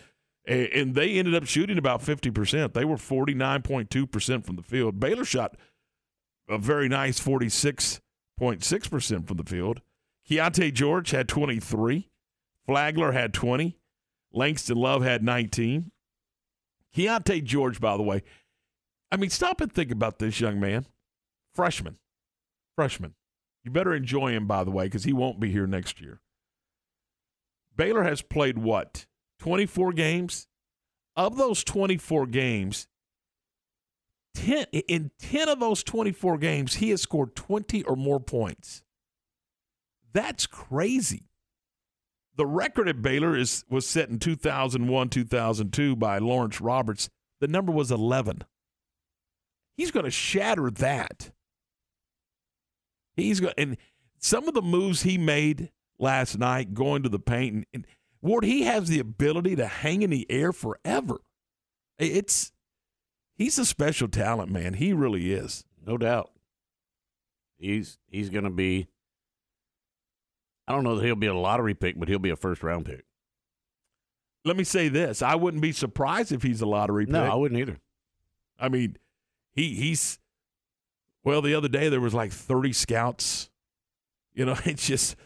[0.46, 2.74] And they ended up shooting about 50%.
[2.74, 5.00] They were 49.2% from the field.
[5.00, 5.56] Baylor shot
[6.48, 9.80] a very nice 46.6% from the field.
[10.28, 12.10] Keyonte George had 23.
[12.66, 13.78] Flagler had 20.
[14.32, 15.90] Langston Love had 19.
[16.94, 18.22] Keyonte George, by the way,
[19.14, 20.86] I mean, stop and think about this young man.
[21.54, 21.98] Freshman.
[22.74, 23.14] Freshman.
[23.62, 26.20] You better enjoy him, by the way, because he won't be here next year.
[27.76, 29.06] Baylor has played what?
[29.38, 30.48] 24 games?
[31.14, 32.88] Of those 24 games,
[34.34, 38.82] 10, in 10 of those 24 games, he has scored 20 or more points.
[40.12, 41.28] That's crazy.
[42.34, 47.08] The record at Baylor is was set in 2001, 2002 by Lawrence Roberts.
[47.40, 48.42] The number was 11.
[49.76, 51.30] He's going to shatter that.
[53.16, 53.76] He's going and
[54.18, 57.86] some of the moves he made last night going to the paint and, and
[58.20, 61.18] Ward he has the ability to hang in the air forever.
[61.98, 62.52] It's
[63.36, 64.74] he's a special talent, man.
[64.74, 65.64] He really is.
[65.86, 66.30] No doubt.
[67.58, 68.88] He's he's going to be.
[70.66, 72.86] I don't know that he'll be a lottery pick, but he'll be a first round
[72.86, 73.04] pick.
[74.44, 77.12] Let me say this: I wouldn't be surprised if he's a lottery pick.
[77.12, 77.78] No, I wouldn't either.
[78.58, 78.96] I mean,
[79.54, 80.18] he he's
[81.22, 81.42] well.
[81.42, 83.50] The other day there was like thirty scouts.
[84.32, 85.16] You know, it's just.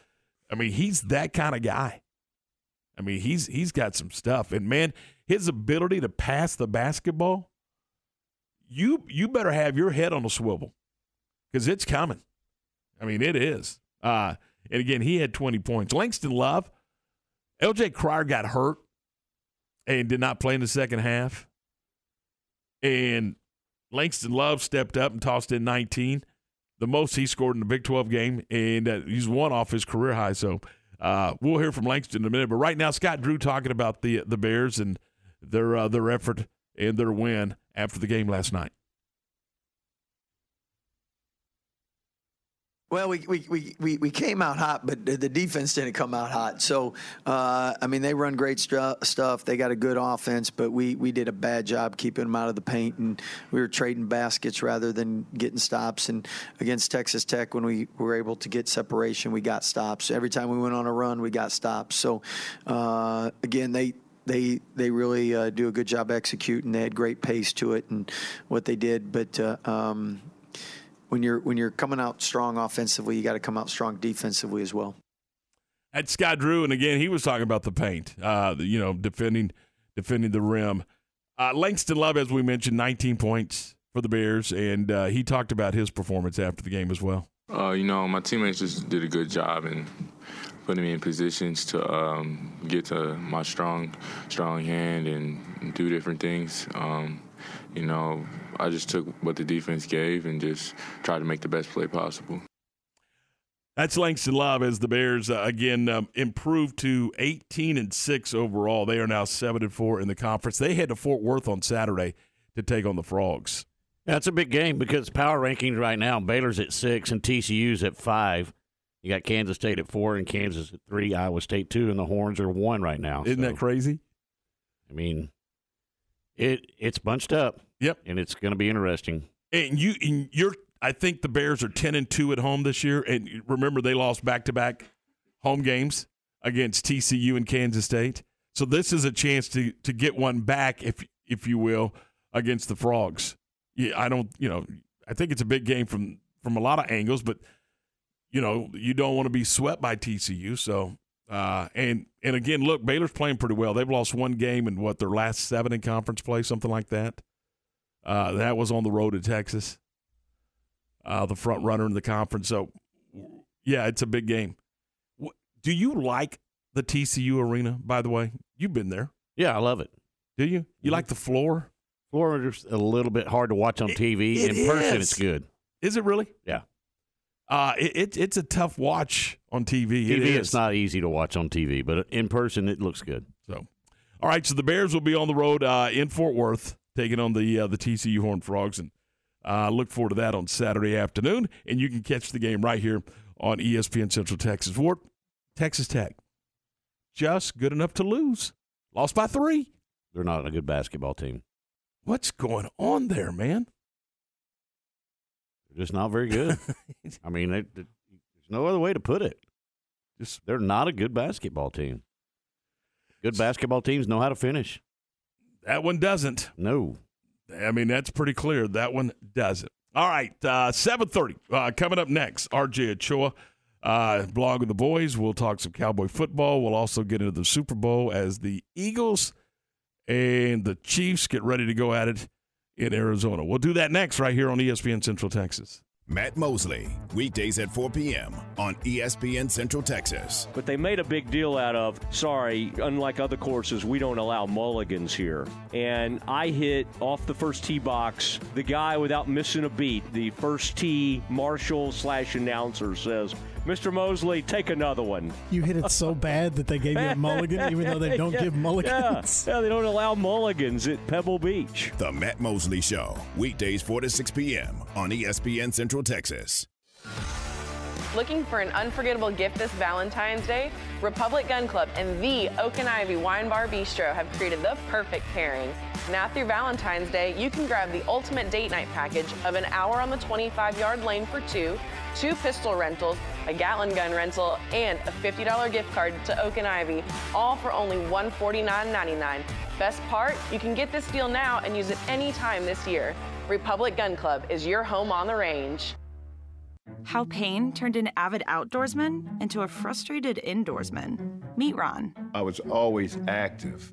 [0.50, 2.00] I mean, he's that kind of guy.
[2.98, 4.92] I mean, he's he's got some stuff, and man,
[5.26, 7.50] his ability to pass the basketball.
[8.68, 10.74] You you better have your head on a swivel,
[11.52, 12.22] because it's coming.
[13.00, 13.78] I mean, it is.
[14.02, 14.34] Uh,
[14.70, 15.92] and again, he had twenty points.
[15.92, 16.70] Langston Love,
[17.60, 17.90] L.J.
[17.90, 18.78] Cryer got hurt
[19.86, 21.46] and did not play in the second half.
[22.82, 23.36] And
[23.90, 26.24] Langston Love stepped up and tossed in 19,
[26.79, 29.85] the most he scored in the Big 12 game, and uh, he's one off his
[29.85, 30.33] career high.
[30.33, 30.61] So
[31.01, 32.48] uh, we'll hear from Langston in a minute.
[32.48, 34.98] But right now, Scott Drew talking about the the Bears and
[35.40, 36.46] their uh, their effort
[36.77, 38.72] and their win after the game last night.
[42.90, 46.62] Well, we, we, we, we, came out hot, but the defense didn't come out hot.
[46.62, 46.94] So,
[47.27, 49.44] uh, I mean, they run great stuff.
[49.44, 52.48] They got a good offense, but we, we did a bad job keeping them out
[52.48, 53.20] of the paint, and
[53.51, 56.09] we were trading baskets rather than getting stops.
[56.09, 56.27] And
[56.61, 60.11] against Texas Tech, when we were able to get separation, we got stops.
[60.11, 61.94] Every time we went on a run, we got stops.
[61.94, 62.22] So,
[62.66, 63.92] uh, again, they
[64.24, 66.72] they they really uh, do a good job executing.
[66.72, 68.11] They had great pace to it and
[68.48, 69.38] what they did, but.
[69.38, 70.22] Uh, um,
[71.09, 74.62] when you're when you're coming out strong offensively, you got to come out strong defensively
[74.62, 74.94] as well.
[75.92, 79.53] At Scott Drew, and again, he was talking about the paint, uh, you know, defending
[79.97, 80.85] defending the rim.
[81.38, 85.53] Uh, Langston Love, as we mentioned, 19 points for the Bears, and uh, he talked
[85.53, 87.29] about his performance after the game as well.
[87.51, 89.87] Uh, you know, my teammates just did a good job in
[90.66, 93.94] putting me in positions to um, get to my strong,
[94.29, 96.68] strong hand and do different things.
[96.75, 97.23] Um,
[97.74, 98.24] you know,
[98.59, 101.87] I just took what the defense gave and just tried to make the best play
[101.87, 102.40] possible.
[103.76, 108.85] That's Langston Love as the Bears uh, again um, improved to 18 and six overall.
[108.87, 110.59] They are now seven and four in the conference.
[110.59, 112.14] They head to Fort Worth on Saturday
[112.57, 113.66] to take on the Frogs.
[114.04, 117.96] That's a big game because power rankings right now, Baylor's at six and TCU's at
[117.96, 118.52] five.
[119.02, 122.07] You got Kansas State at four and Kansas at three, Iowa State two, and the
[122.07, 123.22] Horns are one right now.
[123.24, 124.00] Isn't So, that crazy?
[124.90, 125.31] I mean,
[126.38, 127.61] it it's bunched up.
[127.81, 129.29] Yep, and it's going to be interesting.
[129.53, 132.83] And you, and you're, I think the Bears are 10 and two at home this
[132.83, 133.03] year.
[133.03, 134.85] And remember, they lost back to back
[135.42, 136.07] home games
[136.42, 138.22] against TCU and Kansas State.
[138.55, 141.94] So this is a chance to to get one back, if if you will,
[142.33, 143.37] against the Frogs.
[143.77, 144.66] Yeah, I don't, you know,
[145.07, 147.38] I think it's a big game from from a lot of angles, but
[148.31, 150.59] you know, you don't want to be swept by TCU.
[150.59, 153.74] So, uh, and and again, look, Baylor's playing pretty well.
[153.74, 157.20] They've lost one game in what their last seven in conference play, something like that.
[158.04, 159.78] Uh, that was on the road to Texas.
[161.04, 162.48] Uh, the front runner in the conference.
[162.48, 162.70] So,
[163.64, 164.56] yeah, it's a big game.
[165.62, 166.38] Do you like
[166.74, 167.78] the TCU arena?
[167.82, 169.10] By the way, you've been there.
[169.36, 169.90] Yeah, I love it.
[170.36, 170.66] Do you?
[170.82, 171.70] You like the floor?
[172.10, 174.36] Floor is a little bit hard to watch on TV.
[174.36, 175.44] it In person, it's good.
[175.82, 176.28] Is it really?
[176.46, 176.62] Yeah.
[177.48, 180.06] Uh, it, it, it's a tough watch on TV.
[180.06, 180.37] TV, is.
[180.37, 183.26] it's not easy to watch on TV, but in person, it looks good.
[183.48, 183.66] So,
[184.22, 184.44] all right.
[184.44, 187.61] So the Bears will be on the road uh, in Fort Worth, taking on the
[187.61, 188.90] uh, the TCU Horned Frogs, and
[189.44, 191.48] uh, look forward to that on Saturday afternoon.
[191.66, 193.02] And you can catch the game right here
[193.40, 194.76] on ESPN Central Texas.
[194.76, 194.98] Ward,
[195.56, 196.16] Texas Tech,
[197.14, 198.52] just good enough to lose,
[198.94, 199.72] lost by three.
[200.14, 201.42] They're not a good basketball team.
[202.04, 203.66] What's going on there, man?
[205.68, 206.58] They're just not very good.
[207.24, 207.84] I mean, they,
[208.48, 209.38] no other way to put it.
[210.18, 212.02] Just they're not a good basketball team.
[213.22, 214.80] Good basketball teams know how to finish.
[215.64, 216.50] That one doesn't.
[216.56, 216.96] No.
[217.54, 218.68] I mean, that's pretty clear.
[218.68, 219.72] That one doesn't.
[219.94, 221.37] All right, uh, 7.30.
[221.50, 223.32] Uh, coming up next, RJ Ochoa,
[223.82, 225.16] uh, blog of the boys.
[225.16, 226.62] We'll talk some Cowboy football.
[226.62, 229.32] We'll also get into the Super Bowl as the Eagles
[230.06, 232.28] and the Chiefs get ready to go at it
[232.76, 233.44] in Arizona.
[233.44, 235.82] We'll do that next right here on ESPN Central Texas.
[236.11, 238.35] Matt Mosley, weekdays at 4 p.m.
[238.57, 240.49] on ESPN Central Texas.
[240.55, 244.47] But they made a big deal out of, sorry, unlike other courses, we don't allow
[244.47, 245.47] mulligans here.
[245.75, 248.40] And I hit off the first tee box.
[248.55, 253.35] The guy, without missing a beat, the first tee marshal slash announcer says,
[253.68, 253.92] Mr.
[253.92, 255.31] Mosley, take another one.
[255.50, 258.33] You hit it so bad that they gave you a mulligan, even though they don't
[258.38, 259.44] Yeah, give mulligans.
[259.46, 261.92] Yeah, yeah, they don't allow mulligans at Pebble Beach.
[261.98, 264.83] The Matt Mosley Show, weekdays 4 to 6 p.m.
[264.96, 266.66] on ESPN Central Texas.
[268.16, 270.70] Looking for an unforgettable gift this Valentine's Day?
[271.02, 275.26] Republic Gun Club and the Oak and Ivy Wine Bar Bistro have created the perfect
[275.35, 275.70] pairing.
[276.11, 280.00] Now through Valentine's Day, you can grab the ultimate date night package of an hour
[280.00, 281.78] on the 25 yard lane for two,
[282.18, 286.66] two pistol rentals, a Gatling gun rental, and a $50 gift card to Oak and
[286.66, 287.04] Ivy,
[287.35, 289.42] all for only $149.99.
[289.78, 293.14] Best part, you can get this deal now and use it anytime this year.
[293.48, 295.94] Republic Gun Club is your home on the range.
[297.04, 301.40] How pain turned an avid outdoorsman into a frustrated indoorsman.
[301.57, 302.14] Meet Ron.
[302.35, 303.92] I was always active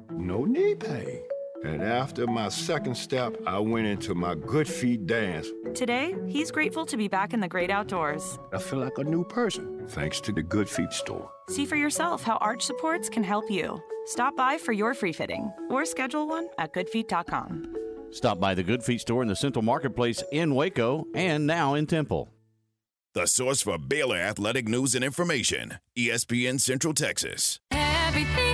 [0.11, 1.21] no knee pain.
[1.63, 5.47] And after my second step, I went into my Good Feet dance.
[5.75, 8.39] Today, he's grateful to be back in the great outdoors.
[8.51, 11.29] I feel like a new person, thanks to the Good Feet store.
[11.49, 13.79] See for yourself how arch supports can help you.
[14.05, 17.75] Stop by for your free fitting or schedule one at goodfeet.com.
[18.09, 21.85] Stop by the Good Feet store in the Central Marketplace in Waco and now in
[21.85, 22.29] Temple.
[23.13, 27.59] The source for Baylor athletic news and information, ESPN Central Texas.
[27.71, 28.50] Everything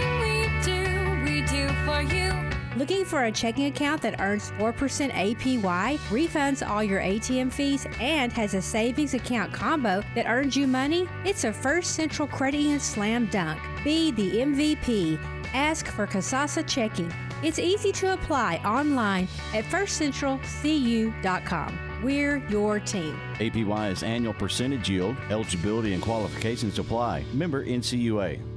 [2.78, 8.32] Looking for a checking account that earns 4% APY, refunds all your ATM fees, and
[8.34, 11.08] has a savings account combo that earns you money?
[11.26, 13.60] It's a First Central Credit Union slam dunk.
[13.84, 15.20] Be the MVP.
[15.56, 17.12] Ask for Kasasa Checking.
[17.42, 21.80] It's easy to apply online at firstcentralcu.com.
[22.04, 23.20] We're your team.
[23.40, 25.18] APY is annual percentage yield.
[25.32, 27.24] Eligibility and qualifications apply.
[27.34, 28.57] Member NCUA.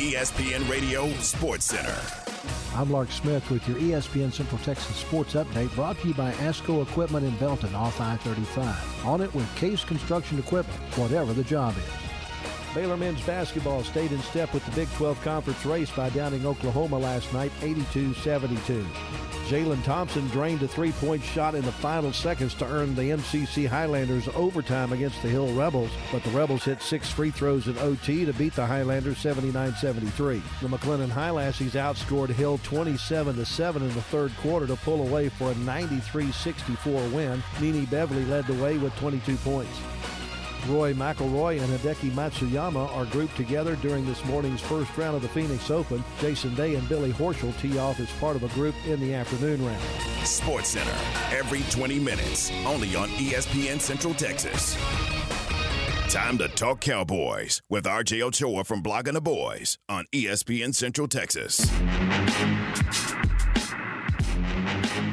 [0.00, 1.94] ESPN Radio Sports Center.
[2.74, 6.80] I'm Lark Smith with your ESPN Central Texas Sports Update brought to you by ASCO
[6.80, 9.04] Equipment in Belton off I-35.
[9.04, 12.09] On it with Case Construction Equipment, whatever the job is.
[12.74, 16.98] Baylor men's basketball stayed in step with the Big 12 Conference race by downing Oklahoma
[16.98, 18.86] last night 82-72.
[19.48, 24.28] Jalen Thompson drained a three-point shot in the final seconds to earn the MCC Highlanders
[24.36, 28.32] overtime against the Hill Rebels, but the Rebels hit six free throws in OT to
[28.32, 30.40] beat the Highlanders 79-73.
[30.60, 35.54] The McLennan Highlassies outscored Hill 27-7 in the third quarter to pull away for a
[35.54, 37.42] 93-64 win.
[37.60, 39.76] Nene Beverly led the way with 22 points.
[40.68, 45.28] Rory McIlroy and Hideki Matsuyama are grouped together during this morning's first round of the
[45.28, 46.02] Phoenix Open.
[46.20, 49.64] Jason Day and Billy Horschel tee off as part of a group in the afternoon
[49.64, 49.82] round.
[50.24, 50.94] Sports Center,
[51.32, 54.76] every 20 minutes, only on ESPN Central Texas.
[56.12, 61.70] Time to talk Cowboys with RJ Ochoa from Blogging the Boys on ESPN Central Texas.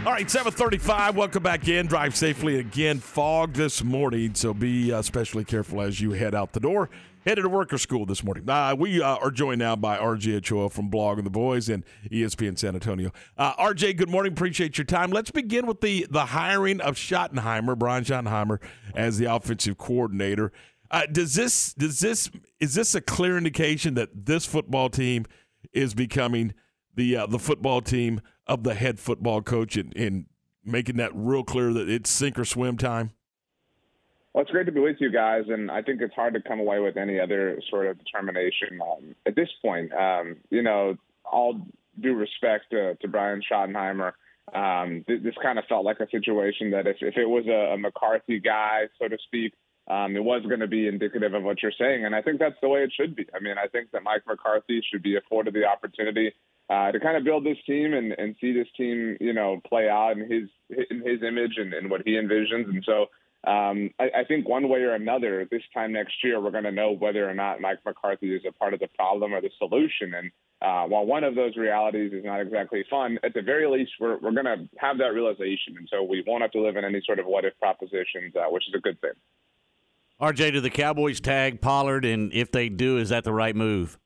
[0.07, 1.17] All right, 735.
[1.17, 1.85] Welcome back in.
[1.85, 3.01] Drive safely again.
[3.01, 6.89] Fog this morning, so be uh, especially careful as you head out the door.
[7.25, 8.49] Headed to worker school this morning.
[8.49, 12.57] Uh, we uh, are joined now by RJ Ochoa from Blogging the Boys and ESPN
[12.57, 13.11] San Antonio.
[13.37, 14.31] Uh, RJ, good morning.
[14.31, 15.11] Appreciate your time.
[15.11, 18.59] Let's begin with the the hiring of Schottenheimer, Brian Schottenheimer,
[18.95, 20.53] as the offensive coordinator.
[20.89, 22.31] Uh, does this does this
[22.61, 25.25] is this a clear indication that this football team
[25.73, 26.53] is becoming
[26.97, 30.25] the uh, the football team of the head football coach and, and
[30.65, 33.11] making that real clear that it's sink or swim time?
[34.33, 36.59] Well, it's great to be with you guys, and I think it's hard to come
[36.59, 39.91] away with any other sort of determination um, at this point.
[39.93, 41.61] Um, you know, all
[41.99, 44.11] due respect to, to Brian Schottenheimer,
[44.53, 47.73] um, th- this kind of felt like a situation that if, if it was a,
[47.73, 49.53] a McCarthy guy, so to speak,
[49.87, 52.05] um, it was going to be indicative of what you're saying.
[52.05, 53.25] And I think that's the way it should be.
[53.33, 56.33] I mean, I think that Mike McCarthy should be afforded the opportunity
[56.69, 59.89] uh, to kind of build this team and, and see this team, you know, play
[59.89, 60.49] out in his
[60.89, 62.67] in his image and, and what he envisions.
[62.67, 63.07] And so
[63.47, 66.71] um, I, I think one way or another, this time next year, we're going to
[66.71, 70.13] know whether or not Mike McCarthy is a part of the problem or the solution.
[70.13, 73.91] And uh, while one of those realities is not exactly fun, at the very least,
[73.99, 75.77] we're, we're going to have that realization.
[75.77, 78.49] And so we won't have to live in any sort of what if propositions, uh,
[78.49, 79.13] which is a good thing.
[80.19, 82.03] RJ, do the Cowboys tag Pollard?
[82.03, 83.99] And if they do, is that the right move?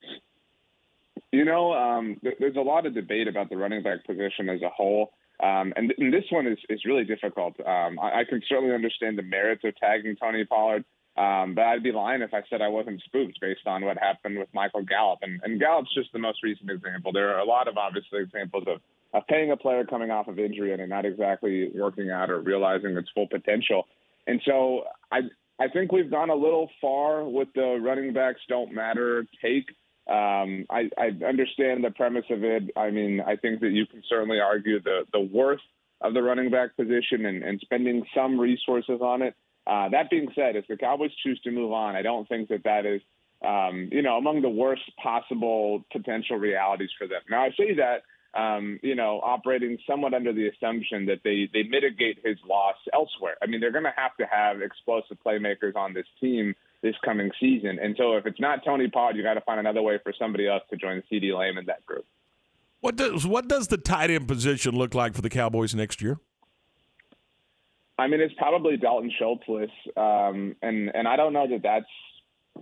[1.31, 4.61] You know, um, th- there's a lot of debate about the running back position as
[4.61, 5.13] a whole.
[5.41, 7.59] Um, and, th- and, this one is, is really difficult.
[7.59, 10.83] Um, I-, I, can certainly understand the merits of tagging Tony Pollard,
[11.17, 14.37] um, but I'd be lying if I said I wasn't spooked based on what happened
[14.37, 15.19] with Michael Gallup.
[15.23, 17.11] And, and Gallup's just the most recent example.
[17.11, 18.81] There are a lot of obviously examples of,
[19.13, 22.95] of paying a player coming off of injury and not exactly working out or realizing
[22.97, 23.87] its full potential.
[24.27, 25.21] And so I,
[25.59, 29.65] I think we've gone a little far with the running backs don't matter take.
[30.09, 32.71] Um, I, I understand the premise of it.
[32.75, 35.61] I mean, I think that you can certainly argue the, the worth
[36.01, 39.35] of the running back position and, and spending some resources on it.
[39.67, 42.63] Uh, that being said, if the Cowboys choose to move on, I don't think that
[42.63, 43.01] that is,
[43.45, 47.21] um, you know, among the worst possible potential realities for them.
[47.29, 48.01] Now, I say that
[48.33, 53.35] um, you know, operating somewhat under the assumption that they they mitigate his loss elsewhere.
[53.41, 57.31] I mean, they're going to have to have explosive playmakers on this team this coming
[57.39, 60.13] season, and so if it's not Tony Pollard, you got to find another way for
[60.17, 62.05] somebody else to join CeeDee Lamb in that group.
[62.79, 66.19] What does what does the tight end position look like for the Cowboys next year?
[67.99, 69.43] I mean, it's probably Dalton Schultz,
[69.95, 71.85] um, and and I don't know that that's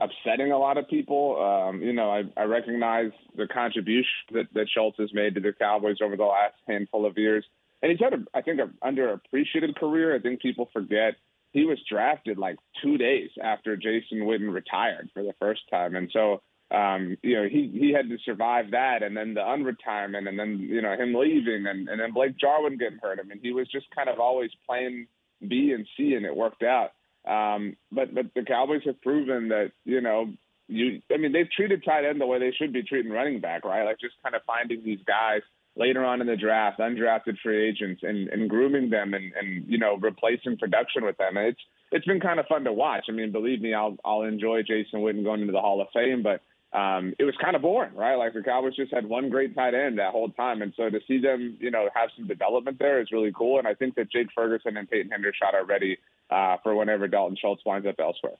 [0.01, 1.41] upsetting a lot of people.
[1.41, 5.53] Um, you know, I, I recognize the contribution that, that Schultz has made to the
[5.53, 7.45] Cowboys over the last handful of years.
[7.82, 10.15] And he's had, a, I think, an underappreciated career.
[10.15, 11.15] I think people forget
[11.51, 15.95] he was drafted like two days after Jason Witten retired for the first time.
[15.95, 16.41] And so,
[16.71, 20.59] um, you know, he, he had to survive that and then the unretirement and then,
[20.59, 23.19] you know, him leaving and, and then Blake Jarwin getting hurt.
[23.19, 25.07] I mean, he was just kind of always playing
[25.45, 26.91] B and C and it worked out.
[27.27, 30.31] Um, but but the Cowboys have proven that you know
[30.67, 31.01] you.
[31.13, 33.83] I mean, they've treated tight end the way they should be treating running back, right?
[33.83, 35.41] Like just kind of finding these guys
[35.76, 39.78] later on in the draft, undrafted free agents, and, and grooming them and, and you
[39.78, 41.38] know replacing production with them.
[41.38, 41.61] And it's
[41.91, 43.05] it's been kind of fun to watch.
[43.09, 46.24] I mean, believe me, I'll I'll enjoy Jason Witten going into the Hall of Fame,
[46.24, 46.41] but
[46.78, 48.15] um, it was kind of boring, right?
[48.15, 50.99] Like the Cowboys just had one great tight end that whole time, and so to
[51.07, 53.57] see them, you know, have some development there is really cool.
[53.57, 55.97] And I think that Jake Ferguson and Peyton Hendershot are ready
[56.30, 58.36] uh, for whenever Dalton Schultz winds up elsewhere.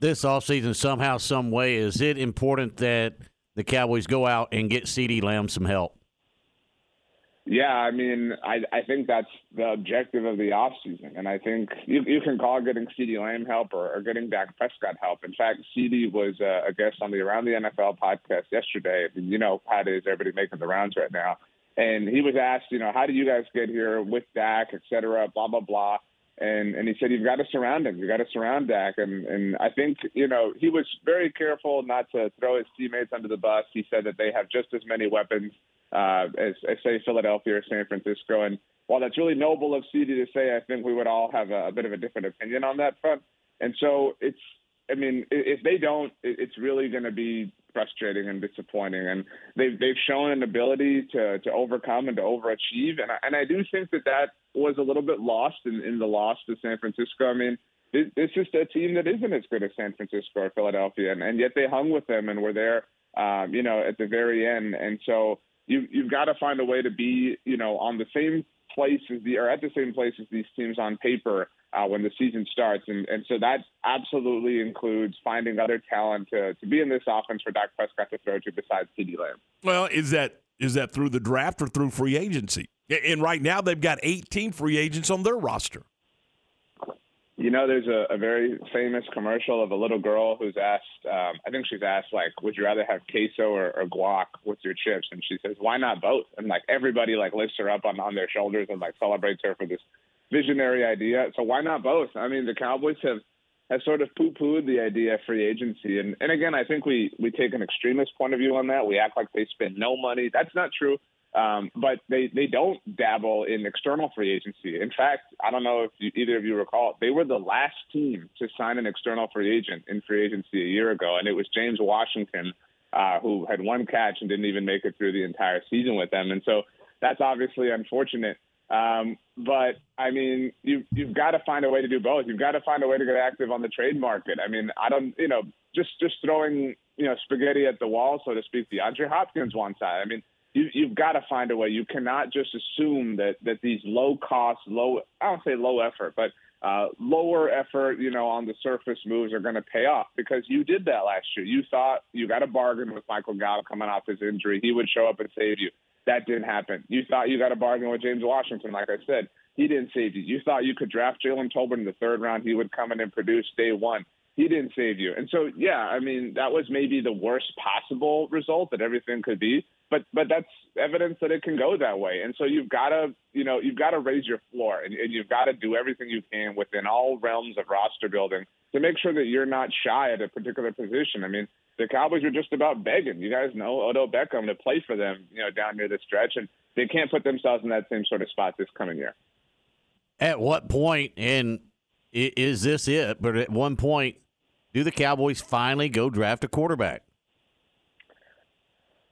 [0.00, 3.16] This offseason, somehow, some way, is it important that
[3.54, 5.98] the Cowboys go out and get CeeDee Lamb some help?
[7.44, 9.26] Yeah, I mean, I I think that's
[9.56, 11.18] the objective of the offseason.
[11.18, 14.56] And I think you, you can call getting CeeDee Lamb help or, or getting Dak
[14.56, 15.24] Prescott help.
[15.24, 19.08] In fact, CeeDee was uh, a guest on the Around the NFL podcast yesterday.
[19.14, 21.38] You know, Pat is everybody making the rounds right now.
[21.76, 24.82] And he was asked, you know, how do you guys get here with Dak, et
[24.88, 25.98] cetera, blah, blah, blah.
[26.38, 27.98] And and he said you've got to surround him.
[27.98, 28.94] You got to surround Dak.
[28.98, 33.12] And and I think you know he was very careful not to throw his teammates
[33.12, 33.64] under the bus.
[33.74, 35.52] He said that they have just as many weapons
[35.92, 38.42] uh, as, as say Philadelphia or San Francisco.
[38.42, 41.50] And while that's really noble of CeeDee to say, I think we would all have
[41.50, 43.22] a, a bit of a different opinion on that front.
[43.60, 44.38] And so it's,
[44.90, 49.06] I mean, if they don't, it's really going to be frustrating and disappointing.
[49.06, 49.24] And
[49.56, 53.00] they've they've shown an ability to to overcome and to overachieve.
[53.00, 55.98] And I, and I do think that that was a little bit lost in, in
[55.98, 57.30] the loss to San Francisco.
[57.30, 57.56] I mean,
[57.92, 61.22] this, this is a team that isn't as good as San Francisco or Philadelphia, and,
[61.22, 62.84] and yet they hung with them and were there,
[63.16, 64.74] um, you know, at the very end.
[64.74, 68.06] And so you you've got to find a way to be, you know, on the
[68.14, 68.44] same
[68.74, 72.02] place as the or at the same place as these teams on paper uh, when
[72.02, 76.80] the season starts, and and so that absolutely includes finding other talent to to be
[76.80, 79.36] in this offense for Dak Prescott to throw to besides CeeDee Lamb.
[79.62, 82.66] Well, is that is that through the draft or through free agency?
[83.04, 85.82] And right now they've got 18 free agents on their roster.
[87.42, 91.40] You know, there's a, a very famous commercial of a little girl who's asked, um,
[91.44, 94.74] I think she's asked, like, would you rather have queso or, or guac with your
[94.74, 95.08] chips?
[95.10, 96.26] And she says, why not both?
[96.38, 99.56] And like everybody like lifts her up on, on their shoulders and like celebrates her
[99.56, 99.80] for this
[100.30, 101.32] visionary idea.
[101.34, 102.10] So why not both?
[102.14, 103.18] I mean, the Cowboys have
[103.70, 107.10] have sort of poo-pooed the idea of free agency, and and again, I think we
[107.18, 108.86] we take an extremist point of view on that.
[108.86, 110.30] We act like they spend no money.
[110.32, 110.98] That's not true.
[111.34, 114.80] Um, but they, they don't dabble in external free agency.
[114.80, 117.76] In fact, I don't know if you, either of you recall, they were the last
[117.90, 121.32] team to sign an external free agent in free agency a year ago, and it
[121.32, 122.52] was James Washington,
[122.92, 126.10] uh, who had one catch and didn't even make it through the entire season with
[126.10, 126.30] them.
[126.30, 126.62] And so
[127.00, 128.36] that's obviously unfortunate.
[128.68, 132.26] Um, but I mean, you, you've got to find a way to do both.
[132.26, 134.38] You've got to find a way to get active on the trade market.
[134.44, 135.42] I mean, I don't, you know,
[135.74, 138.68] just just throwing you know spaghetti at the wall, so to speak.
[138.70, 140.02] DeAndre Hopkins one side.
[140.02, 140.22] I mean
[140.54, 141.68] you, you've got to find a way.
[141.68, 146.14] You cannot just assume that that these low cost, low I don't say low effort,
[146.16, 146.30] but
[146.62, 150.44] uh, lower effort, you know, on the surface moves are going to pay off because
[150.46, 151.44] you did that last year.
[151.44, 154.88] You thought you got a bargain with Michael Gallup coming off his injury; he would
[154.88, 155.70] show up and save you.
[156.06, 156.84] That didn't happen.
[156.88, 160.16] You thought you got a bargain with James Washington, like I said, he didn't save
[160.16, 160.22] you.
[160.22, 163.00] You thought you could draft Jalen Tolbert in the third round; he would come in
[163.00, 164.04] and produce day one
[164.36, 165.12] he didn't save you.
[165.16, 169.38] And so, yeah, I mean, that was maybe the worst possible result that everything could
[169.38, 169.66] be.
[169.92, 170.46] But but that's
[170.78, 172.22] evidence that it can go that way.
[172.24, 175.12] And so you've got to, you know, you've got to raise your floor and, and
[175.12, 178.98] you've got to do everything you can within all realms of roster building to make
[178.98, 181.24] sure that you're not shy at a particular position.
[181.24, 181.46] I mean,
[181.78, 183.20] the Cowboys are just about begging.
[183.20, 186.36] You guys know Odell Beckham to play for them, you know, down near the stretch,
[186.36, 189.14] and they can't put themselves in that same sort of spot this coming year.
[190.18, 191.60] At what point, and
[192.12, 193.20] is this it?
[193.20, 194.16] But at one point,
[194.72, 197.02] do the Cowboys finally go draft a quarterback?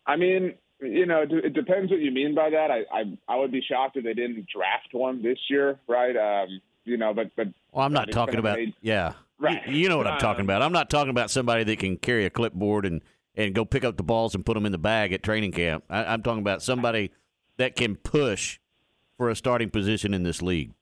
[0.06, 2.70] I mean, you know, it depends what you mean by that.
[2.70, 6.16] I I, I would be shocked if they didn't draft one this year, right?
[6.16, 9.66] Um, you know, but but well, I'm not talking about made, yeah, right.
[9.66, 10.62] You, you know what I'm talking about.
[10.62, 13.02] I'm not talking about somebody that can carry a clipboard and
[13.34, 15.84] and go pick up the balls and put them in the bag at training camp.
[15.88, 17.10] I, I'm talking about somebody
[17.56, 18.58] that can push
[19.16, 20.72] for a starting position in this league.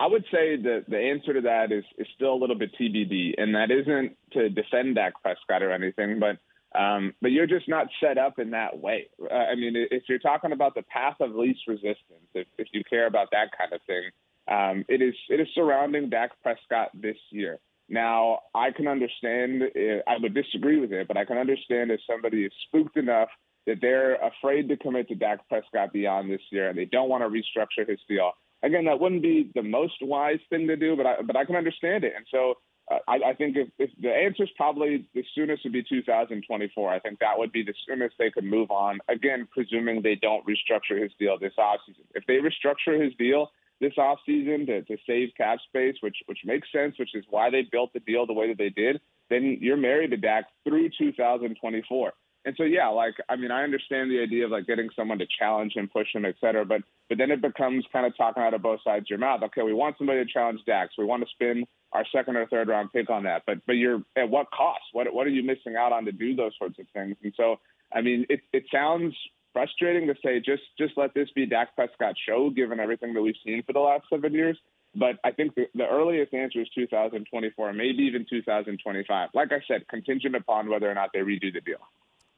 [0.00, 3.34] I would say that the answer to that is, is still a little bit TBD,
[3.38, 6.38] and that isn't to defend Dak Prescott or anything, but
[6.74, 9.08] um, but you're just not set up in that way.
[9.20, 12.82] Uh, I mean, if you're talking about the path of least resistance, if, if you
[12.88, 14.10] care about that kind of thing,
[14.50, 17.58] um, it is it is surrounding Dak Prescott this year.
[17.88, 19.62] Now, I can understand.
[19.62, 23.28] Uh, I would disagree with it, but I can understand if somebody is spooked enough
[23.66, 27.22] that they're afraid to commit to Dak Prescott beyond this year, and they don't want
[27.22, 28.32] to restructure his deal
[28.64, 31.56] again, that wouldn't be the most wise thing to do, but I, but I can
[31.56, 32.14] understand it.
[32.16, 32.54] And so
[32.90, 36.92] I, I think if, if the answer is probably the soonest would be 2024.
[36.92, 38.98] I think that would be the soonest they could move on.
[39.08, 42.04] Again, presuming they don't restructure his deal this offseason.
[42.14, 46.70] If they restructure his deal this offseason to, to save cap space, which which makes
[46.72, 49.76] sense, which is why they built the deal the way that they did, then you're
[49.76, 52.12] married to Dak through 2024.
[52.46, 55.26] And so, yeah, like I mean, I understand the idea of like getting someone to
[55.38, 56.64] challenge him, push him, et cetera.
[56.64, 59.42] But but then it becomes kind of talking out of both sides of your mouth.
[59.44, 60.94] Okay, we want somebody to challenge Dax.
[60.98, 63.42] We want to spend our second or third round pick on that.
[63.46, 64.84] But but you're at what cost?
[64.92, 67.16] What what are you missing out on to do those sorts of things?
[67.22, 67.60] And so,
[67.92, 69.14] I mean, it it sounds
[69.54, 73.34] frustrating to say just just let this be Dak Prescott's show, given everything that we've
[73.44, 74.58] seen for the last seven years.
[74.96, 79.30] But I think the, the earliest answer is 2024, maybe even 2025.
[79.34, 81.80] Like I said, contingent upon whether or not they redo the deal.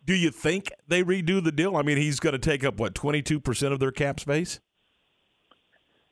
[0.07, 1.77] Do you think they redo the deal?
[1.77, 4.61] I mean, he's going to take up what twenty two percent of their cap space.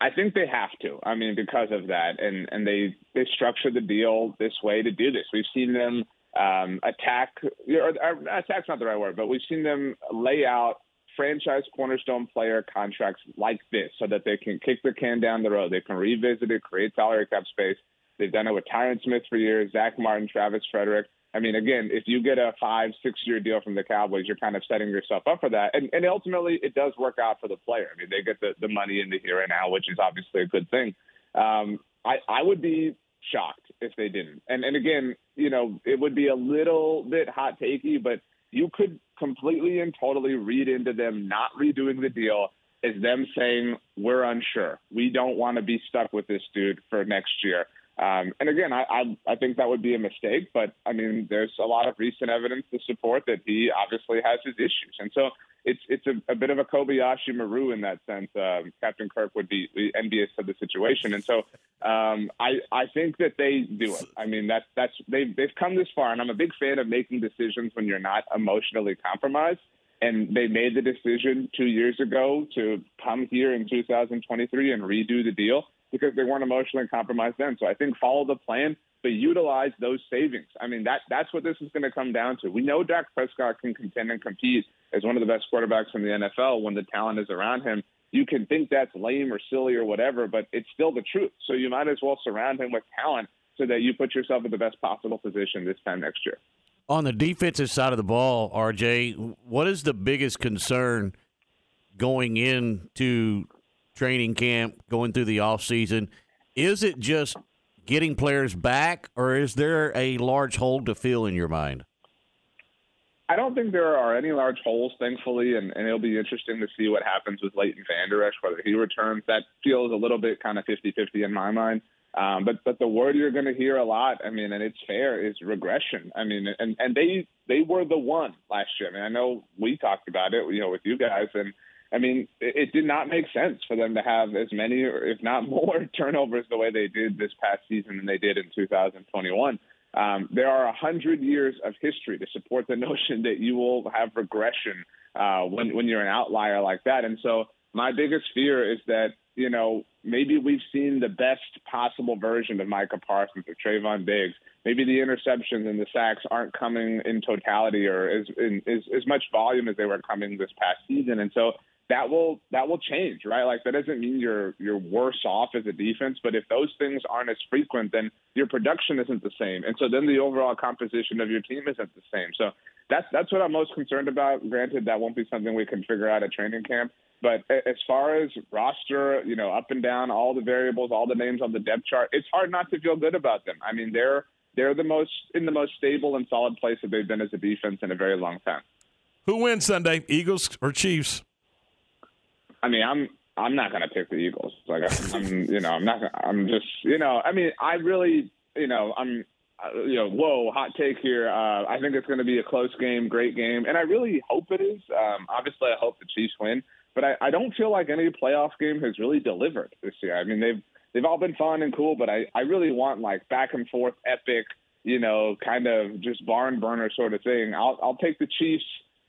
[0.00, 0.98] I think they have to.
[1.04, 4.90] I mean, because of that, and and they they structured the deal this way to
[4.90, 5.24] do this.
[5.32, 6.02] We've seen them
[6.38, 7.30] um, attack,
[7.68, 10.74] or, or attack's not the right word, but we've seen them lay out
[11.16, 15.50] franchise cornerstone player contracts like this, so that they can kick the can down the
[15.50, 15.70] road.
[15.70, 17.76] They can revisit it, create salary cap space.
[18.18, 21.06] They've done it with Tyron Smith for years, Zack Martin, Travis Frederick.
[21.34, 24.36] I mean, again, if you get a five, six year deal from the Cowboys, you're
[24.36, 25.74] kind of setting yourself up for that.
[25.74, 27.88] And, and ultimately, it does work out for the player.
[27.92, 30.42] I mean, they get the, the money in the here and now, which is obviously
[30.42, 30.94] a good thing.
[31.34, 32.94] Um, I, I would be
[33.32, 34.42] shocked if they didn't.
[34.48, 38.20] And, and again, you know, it would be a little bit hot takey, but
[38.52, 42.48] you could completely and totally read into them not redoing the deal
[42.84, 44.78] as them saying, we're unsure.
[44.92, 47.66] We don't want to be stuck with this dude for next year.
[47.96, 51.28] Um, and again, I, I I think that would be a mistake, but I mean,
[51.30, 55.12] there's a lot of recent evidence to support that he obviously has his issues, and
[55.14, 55.30] so
[55.64, 58.30] it's it's a, a bit of a Kobayashi Maru in that sense.
[58.34, 61.38] Um, Captain Kirk would be envious of the situation, and so
[61.82, 64.06] um, I I think that they do it.
[64.16, 66.88] I mean, that's that's they've they've come this far, and I'm a big fan of
[66.88, 69.60] making decisions when you're not emotionally compromised.
[70.02, 75.24] And they made the decision two years ago to come here in 2023 and redo
[75.24, 75.62] the deal
[75.94, 77.56] because they weren't emotionally compromised then.
[77.60, 80.48] So I think follow the plan, but utilize those savings.
[80.60, 82.48] I mean, that that's what this is going to come down to.
[82.48, 86.02] We know Dak Prescott can contend and compete as one of the best quarterbacks in
[86.02, 87.84] the NFL when the talent is around him.
[88.10, 91.30] You can think that's lame or silly or whatever, but it's still the truth.
[91.46, 94.50] So you might as well surround him with talent so that you put yourself in
[94.50, 96.38] the best possible position this time next year.
[96.88, 101.14] On the defensive side of the ball, RJ, what is the biggest concern
[101.96, 103.46] going into
[103.94, 106.08] training camp, going through the off season.
[106.54, 107.36] Is it just
[107.86, 111.84] getting players back, or is there a large hole to fill in your mind?
[113.28, 116.66] I don't think there are any large holes, thankfully, and, and it'll be interesting to
[116.76, 119.22] see what happens with Leighton Vander Esch, whether he returns.
[119.26, 121.80] That feels a little bit kind of 50-50 in my mind.
[122.16, 124.78] Um, but but the word you're going to hear a lot, I mean, and it's
[124.86, 126.12] fair, is regression.
[126.14, 128.90] I mean, and and they they were the one last year.
[128.90, 131.52] I mean, I know we talked about it, you know, with you guys, and
[131.94, 135.04] I mean, it, it did not make sense for them to have as many, or
[135.04, 138.50] if not more, turnovers the way they did this past season than they did in
[138.54, 139.58] 2021.
[139.94, 143.88] Um, there are a hundred years of history to support the notion that you will
[143.90, 144.84] have regression
[145.14, 147.04] uh, when when you're an outlier like that.
[147.04, 152.16] And so, my biggest fear is that you know maybe we've seen the best possible
[152.16, 154.34] version of Micah Parsons or Trevon Diggs.
[154.64, 159.06] Maybe the interceptions and the sacks aren't coming in totality or as in, as, as
[159.06, 161.20] much volume as they were coming this past season.
[161.20, 161.52] And so
[161.90, 163.44] that will that will change, right?
[163.44, 167.02] Like that doesn't mean you're you're worse off as a defense, but if those things
[167.10, 171.20] aren't as frequent, then your production isn't the same, and so then the overall composition
[171.20, 172.28] of your team isn't the same.
[172.38, 172.50] So
[172.88, 174.48] that's that's what I'm most concerned about.
[174.48, 178.16] Granted, that won't be something we can figure out at training camp, but as far
[178.16, 181.58] as roster, you know, up and down, all the variables, all the names on the
[181.58, 183.56] depth chart, it's hard not to feel good about them.
[183.62, 184.24] I mean, they're
[184.56, 187.38] they're the most in the most stable and solid place that they've been as a
[187.38, 188.62] defense in a very long time.
[189.26, 191.22] Who wins Sunday, Eagles or Chiefs?
[192.64, 194.52] I mean, I'm I'm not gonna pick the Eagles.
[194.66, 196.00] Like I'm, you know, I'm not.
[196.24, 199.24] I'm just, you know, I mean, I really, you know, I'm,
[199.62, 201.28] uh, you know, whoa, hot take here.
[201.28, 204.46] Uh, I think it's to be a close game, great game, and I really hope
[204.50, 204.80] it is.
[204.90, 206.62] Um, obviously, I hope the Chiefs win,
[206.94, 210.16] but I, I don't feel like any playoff game has really delivered this year.
[210.16, 210.62] I mean, they've
[210.94, 213.94] they've all been fun and cool, but I I really want like back and forth,
[214.06, 214.46] epic,
[214.84, 217.52] you know, kind of just barn burner sort of thing.
[217.54, 218.64] I'll I'll take the Chiefs,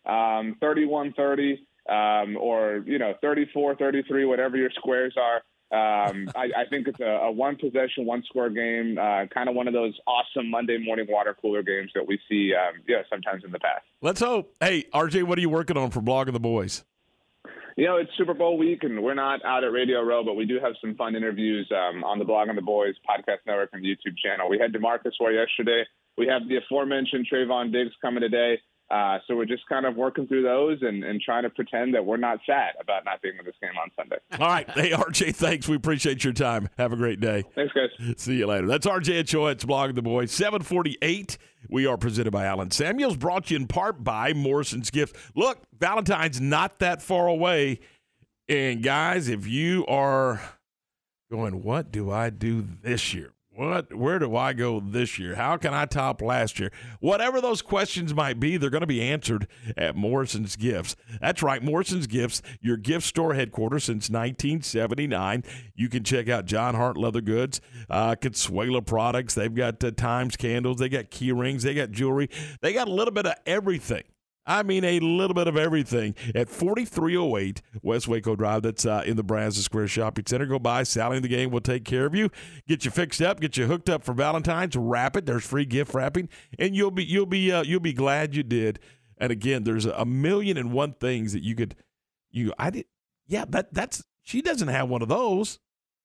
[0.06, 5.42] um, 31-30 um, or you know 34, 33, whatever your squares are.
[5.72, 9.56] Um, I, I, think it's a, a, one possession, one score game, uh, kind of
[9.56, 13.44] one of those awesome Monday morning water cooler games that we see, um, yeah, sometimes
[13.44, 13.84] in the past.
[14.02, 14.56] Let's hope.
[14.60, 16.84] Hey, RJ, what are you working on for blogging the boys?
[17.78, 20.46] You know, it's Super Bowl week, and we're not out at Radio Row, but we
[20.46, 24.16] do have some fun interviews um, on the Blogging the Boys podcast network and YouTube
[24.24, 24.50] channel.
[24.50, 25.84] We had DeMarcus Ware yesterday.
[26.18, 28.60] We have the aforementioned Trevon Diggs coming today.
[28.90, 32.06] Uh, so we're just kind of working through those and, and trying to pretend that
[32.06, 34.18] we're not sad about not being in this game on Sunday.
[34.40, 34.70] All right.
[34.70, 35.68] Hey, RJ, thanks.
[35.68, 36.70] We appreciate your time.
[36.78, 37.44] Have a great day.
[37.56, 37.90] Thanks, guys.
[38.18, 38.68] See you later.
[38.68, 39.52] That's RJ Ochoa.
[39.52, 40.32] It's Blog the Boys.
[40.32, 41.38] 748.
[41.68, 45.16] We are presented by Allen Samuels, brought to you in part by Morrison's Gift.
[45.36, 47.80] Look, Valentine's not that far away.
[48.48, 50.40] And guys, if you are
[51.32, 53.32] going, what do I do this year?
[53.56, 55.36] What where do I go this year?
[55.36, 56.72] How can I top last year?
[57.00, 59.48] Whatever those questions might be, they're going to be answered
[59.78, 60.98] at Morrison's Gifts.
[61.22, 65.44] That's right, Morrison's Gifts, your gift store headquarters since 1979.
[65.74, 69.36] You can check out Jon Hart Leather Goods, uh, Consuela products.
[69.36, 72.30] They've got uh, Times candles, they got key rings, they got jewelry,
[72.62, 74.04] they got a little bit of everything.
[74.46, 78.62] I mean, a little bit of everything at 4308 West Waco Drive.
[78.62, 80.46] That's uh, in the Brazos Square Shopping Center.
[80.46, 80.84] Go by.
[80.84, 82.30] Sally the game will take care of you.
[82.68, 83.40] Get you fixed up.
[83.40, 84.76] Get you hooked up for Valentine's.
[84.76, 85.26] Wrap it.
[85.26, 86.30] There's free gift wrapping,
[86.60, 88.80] and you'll be you'll be uh, you'll be glad you did.
[89.18, 91.76] And again, there's a million and one things that you could
[92.30, 92.86] you I did.
[93.28, 95.60] Yeah, that that's she doesn't have one of those.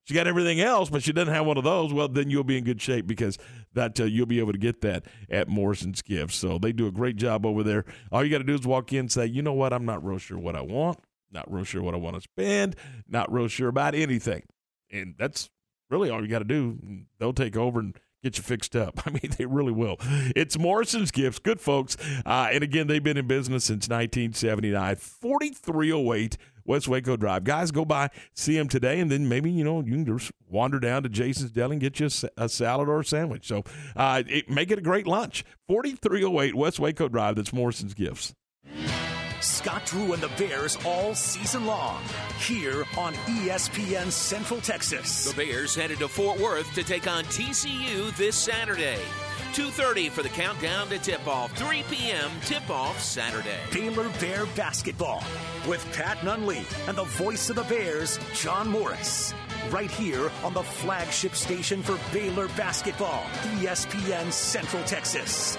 [0.04, 1.92] She got everything else, but she doesn't have one of those.
[1.92, 3.38] Well, then you'll be in good shape because
[3.74, 6.36] that uh, you'll be able to get that at Morrison's Gifts.
[6.36, 7.84] So they do a great job over there.
[8.10, 10.04] All you got to do is walk in and say, you know what, I'm not
[10.04, 10.98] real sure what I want,
[11.30, 12.76] not real sure what I want to spend,
[13.08, 14.42] not real sure about anything,
[14.90, 15.50] and that's
[15.90, 16.78] really all you got to do.
[17.18, 19.00] They'll take over and get you fixed up.
[19.06, 19.96] I mean, they really will.
[20.36, 21.38] It's Morrison's Gifts.
[21.38, 21.96] Good folks.
[22.24, 24.96] Uh, and again, they've been in business since 1979.
[24.96, 27.44] 4308 West Waco Drive.
[27.44, 30.78] Guys, go by, see them today, and then maybe, you know, you can just wander
[30.80, 33.46] down to Jason's Deli and get you a, salad or a sandwich.
[33.46, 33.64] So
[33.96, 35.44] uh, it, make it a great lunch.
[35.68, 37.36] 4308 West Waco Drive.
[37.36, 38.34] That's Morrison's Gifts.
[39.40, 42.02] Scott Drew and the Bears all season long
[42.38, 45.24] here on ESPN Central Texas.
[45.24, 48.98] The Bears headed to Fort Worth to take on TCU this Saturday.
[49.50, 51.52] 2.30 for the countdown to tip-off.
[51.56, 52.30] 3 p.m.
[52.42, 53.58] tip-off Saturday.
[53.72, 55.24] Baylor Bear Basketball
[55.68, 59.34] with Pat Nunley and the voice of the Bears, John Morris.
[59.70, 63.24] Right here on the flagship station for Baylor Basketball,
[63.58, 65.58] ESPN Central Texas.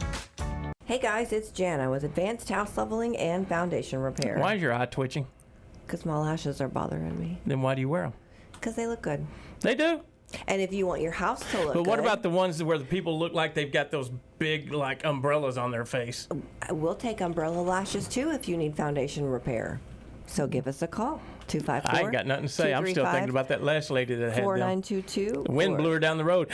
[0.91, 4.37] Hey guys, it's Jana with Advanced House Leveling and Foundation Repair.
[4.37, 5.25] Why is your eye twitching?
[5.87, 7.39] Because my lashes are bothering me.
[7.45, 8.13] Then why do you wear them?
[8.51, 9.25] Because they look good.
[9.61, 10.01] They do.
[10.49, 12.77] And if you want your house to look But what good, about the ones where
[12.77, 16.27] the people look like they've got those big like umbrellas on their face?
[16.69, 19.79] We'll take umbrella lashes too if you need foundation repair.
[20.25, 21.21] So give us a call.
[21.47, 22.73] 254 I ain't got nothing to say.
[22.73, 25.43] I'm still thinking about that last lady that had 4922.
[25.45, 26.49] The wind blew her down the road.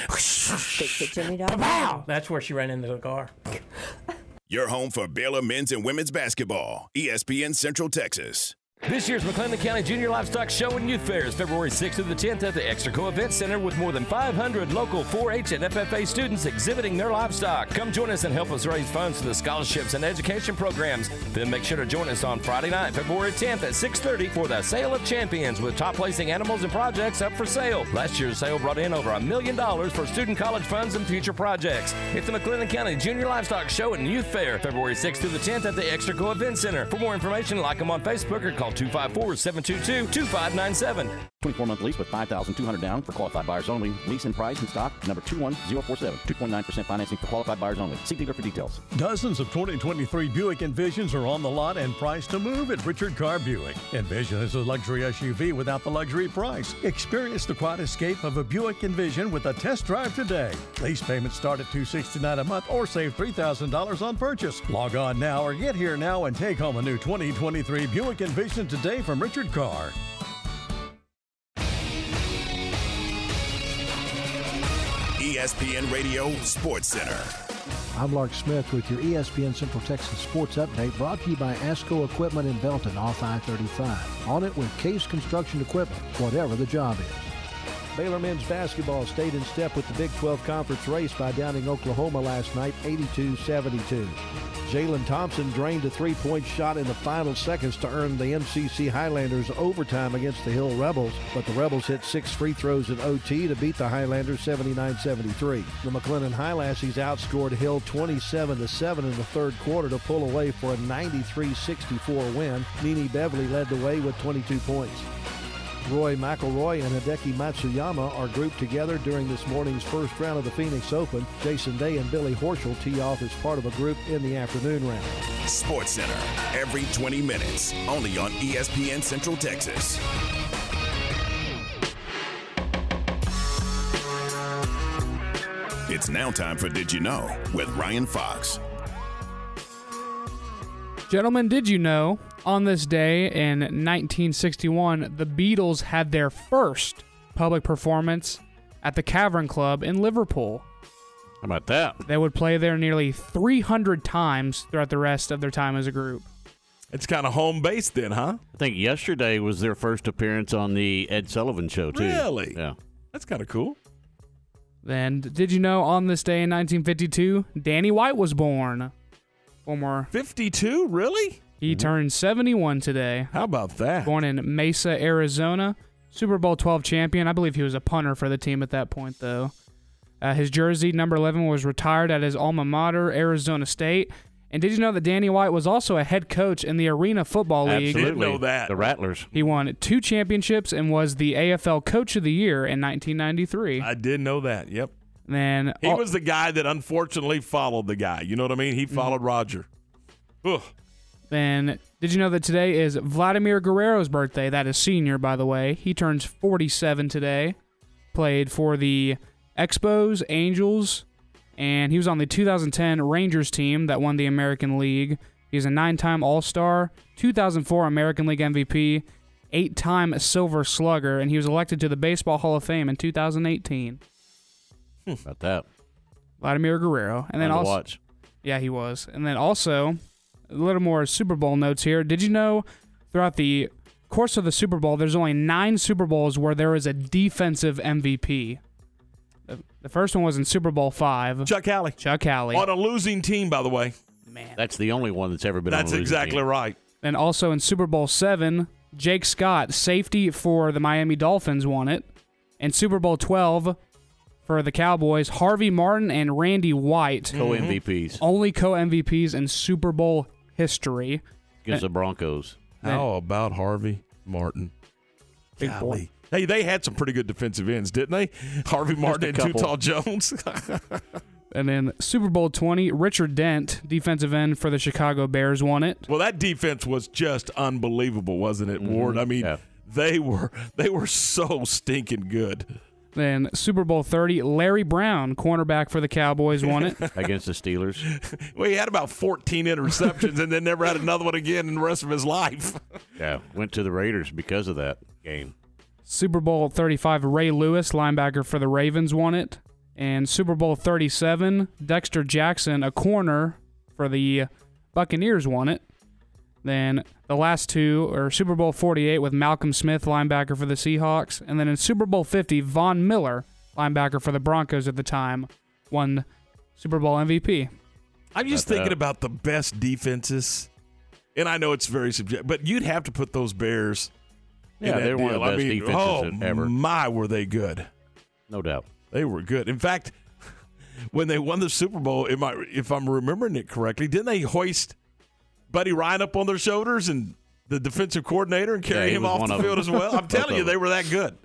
[1.11, 1.37] Jimmy!
[2.05, 3.31] That's where she ran into the car.
[4.49, 6.89] Your home for Baylor men's and women's basketball.
[6.95, 8.55] ESPN Central Texas.
[8.81, 12.15] This year's McLennan County Junior Livestock Show and Youth Fair is February 6th to the
[12.15, 16.45] 10th at the Extraco Event Center with more than 500 local 4-H and FFA students
[16.45, 17.69] exhibiting their livestock.
[17.69, 21.09] Come join us and help us raise funds for the scholarships and education programs.
[21.33, 24.61] Then make sure to join us on Friday night, February 10th at 6:30 for the
[24.61, 27.85] Sale of Champions with top placing animals and projects up for sale.
[27.93, 31.33] Last year's sale brought in over a million dollars for student college funds and future
[31.33, 31.93] projects.
[32.13, 35.65] It's the McLennan County Junior Livestock Show and Youth Fair, February 6th to the 10th
[35.65, 36.85] at the Extraco Event Center.
[36.85, 41.09] For more information, like them on Facebook or call 254-722-2597.
[41.43, 43.93] 24-month lease with 5200 down for qualified buyers only.
[44.07, 46.17] Lease and price and stock number 21047.
[46.27, 47.95] 2.9% financing for qualified buyers only.
[48.05, 48.81] See dealer for details.
[48.97, 53.15] Dozens of 2023 Buick Envisions are on the lot and priced to move at Richard
[53.15, 53.75] Carr Buick.
[53.93, 56.73] Envision is a luxury SUV without the luxury price.
[56.83, 60.51] Experience the quiet escape of a Buick Envision with a test drive today.
[60.81, 64.67] Lease payments start at 269 a month or save $3,000 on purchase.
[64.69, 68.56] Log on now or get here now and take home a new 2023 Buick Envision
[68.65, 69.91] today from Richard Carr.
[75.19, 77.21] ESPN Radio Sports Center.
[77.97, 82.05] I'm Lark Smith with your ESPN Central Texas Sports Update brought to you by ASCO
[82.05, 84.27] Equipment in Belton off I-35.
[84.27, 87.36] On it with Case Construction Equipment, whatever the job is.
[87.97, 92.21] Baylor men's basketball stayed in step with the Big 12 Conference race by downing Oklahoma
[92.21, 94.07] last night 82-72.
[94.69, 99.49] Jalen Thompson drained a three-point shot in the final seconds to earn the MCC Highlanders
[99.57, 103.55] overtime against the Hill Rebels, but the Rebels hit six free throws in OT to
[103.55, 105.63] beat the Highlanders 79-73.
[105.83, 110.77] The McLennan Highlassies outscored Hill 27-7 in the third quarter to pull away for a
[110.77, 112.63] 93-64 win.
[112.83, 115.01] Nene Beverly led the way with 22 points.
[115.89, 120.51] Rory McIlroy and Hideki Matsuyama are grouped together during this morning's first round of the
[120.51, 121.25] Phoenix Open.
[121.41, 124.87] Jason Day and Billy Horschel tee off as part of a group in the afternoon
[124.87, 125.03] round.
[125.47, 126.17] Sports Center,
[126.53, 129.97] every 20 minutes, only on ESPN Central Texas.
[135.89, 138.59] It's now time for Did You Know with Ryan Fox.
[141.09, 147.03] Gentlemen, did you know on this day in 1961, the Beatles had their first
[147.35, 148.39] public performance
[148.81, 150.63] at the Cavern Club in Liverpool?
[150.81, 152.07] How about that?
[152.07, 155.91] They would play there nearly 300 times throughout the rest of their time as a
[155.91, 156.23] group.
[156.93, 158.37] It's kind of home base then, huh?
[158.55, 162.05] I think yesterday was their first appearance on the Ed Sullivan Show too.
[162.05, 162.55] Really?
[162.55, 162.75] Yeah.
[163.11, 163.75] That's kind of cool.
[164.87, 168.93] And did you know on this day in 1952, Danny White was born?
[169.65, 171.41] Former 52, really?
[171.59, 173.27] He turned 71 today.
[173.31, 174.05] How about that?
[174.05, 175.75] Born in Mesa, Arizona.
[176.11, 177.27] Super Bowl 12 champion.
[177.27, 179.51] I believe he was a punter for the team at that point, though.
[180.21, 184.11] Uh, his jersey, number 11, was retired at his alma mater, Arizona State.
[184.49, 187.25] And did you know that Danny White was also a head coach in the Arena
[187.25, 187.95] Football League?
[187.95, 188.25] Absolutely.
[188.25, 188.69] know that.
[188.69, 189.27] The Rattlers.
[189.31, 193.81] He won two championships and was the AFL Coach of the Year in 1993.
[193.81, 194.69] I did know that.
[194.69, 194.91] Yep.
[195.27, 198.21] Then He oh, was the guy that unfortunately followed the guy.
[198.21, 198.75] You know what I mean?
[198.75, 199.67] He followed Roger.
[200.45, 200.61] Ugh.
[201.29, 204.49] Then Did you know that today is Vladimir Guerrero's birthday?
[204.49, 205.73] That is senior, by the way.
[205.73, 207.55] He turns 47 today.
[208.13, 209.17] Played for the
[209.57, 211.05] Expos, Angels,
[211.57, 215.17] and he was on the 2010 Rangers team that won the American League.
[215.49, 219.03] He's a nine time All Star, 2004 American League MVP,
[219.51, 222.95] eight time Silver Slugger, and he was elected to the Baseball Hall of Fame in
[222.95, 223.99] 2018.
[225.05, 225.65] Hmm, about that.
[226.39, 227.27] Vladimir Guerrero.
[227.31, 227.99] And then also, watch.
[228.43, 229.07] Yeah, he was.
[229.11, 229.97] And then also,
[230.49, 232.03] a little more Super Bowl notes here.
[232.03, 232.63] Did you know
[233.11, 233.69] throughout the
[234.09, 237.77] course of the Super Bowl, there's only nine Super Bowls where there is a defensive
[237.77, 238.59] MVP?
[239.45, 241.45] The, the first one was in Super Bowl five.
[241.45, 241.91] Chuck Howley.
[241.91, 242.55] Chuck Howley.
[242.55, 243.93] On a losing team, by the way.
[244.29, 244.53] Man.
[244.57, 245.73] That's the only one that's ever been.
[245.73, 246.45] on That's a losing exactly team.
[246.45, 246.75] right.
[247.01, 252.03] And also in Super Bowl seven, Jake Scott, safety for the Miami Dolphins, won it.
[252.59, 253.77] And Super Bowl twelve
[254.45, 258.23] for the Cowboys, Harvey Martin and Randy White, Co MVPs mm-hmm.
[258.23, 260.27] only co MVPs in Super Bowl
[260.57, 261.21] history.
[261.63, 262.57] against the Broncos.
[262.83, 264.71] How about Harvey Martin?
[265.59, 265.79] Big boy.
[265.79, 266.11] Golly.
[266.31, 268.29] Hey, they had some pretty good defensive ends, didn't they?
[268.65, 269.61] Harvey Martin and couple.
[269.61, 270.33] Tall Jones.
[271.53, 275.97] And then Super Bowl 20, Richard Dent, defensive end for the Chicago Bears, won it.
[276.09, 279.15] well, that defense was just unbelievable, wasn't it, Ward?
[279.15, 279.19] Mhm.
[279.21, 279.57] I mean, Yeah.
[279.91, 282.65] they were they were so stinking good.
[283.17, 286.95] Then Super Bowl 30, Larry Brown, cornerback for the Cowboys, won it.
[287.15, 287.97] against the Steelers.
[288.55, 291.81] Well, he had about 14 interceptions and then never had another one again in the
[291.81, 292.79] rest of his life.
[293.19, 295.55] Yeah, went to the Raiders because of that game.
[296.03, 299.57] Super Bowl 35, Ray Lewis, linebacker for the Ravens, won it.
[299.95, 303.57] And Super Bowl 37, Dexter Jackson, a corner
[303.95, 304.45] for the
[304.93, 305.81] Buccaneers, won it.
[306.67, 311.41] Then the last two are Super Bowl 48 with Malcolm Smith, linebacker for the Seahawks.
[311.45, 313.45] And then in Super Bowl 50, Von Miller,
[313.77, 315.47] linebacker for the Broncos at the time,
[315.91, 316.25] won
[316.75, 317.69] Super Bowl MVP.
[318.35, 318.93] I'm just About thinking that.
[318.93, 320.69] about the best defenses,
[321.35, 324.11] and I know it's very subjective, but you'd have to put those Bears.
[324.79, 325.45] in Yeah, that they're one of deal.
[325.45, 326.65] the best I mean, defenses oh, ever.
[326.69, 327.87] My, were they good?
[328.49, 328.85] No doubt.
[329.11, 329.67] They were good.
[329.69, 330.11] In fact,
[331.11, 334.41] when they won the Super Bowl, if, I, if I'm remembering it correctly, didn't they
[334.41, 334.95] hoist
[335.71, 337.35] Buddy Ryan up on their shoulders and
[337.67, 340.15] the defensive coordinator and carry he him off the field as well?
[340.15, 341.37] I'm telling you, they were that good.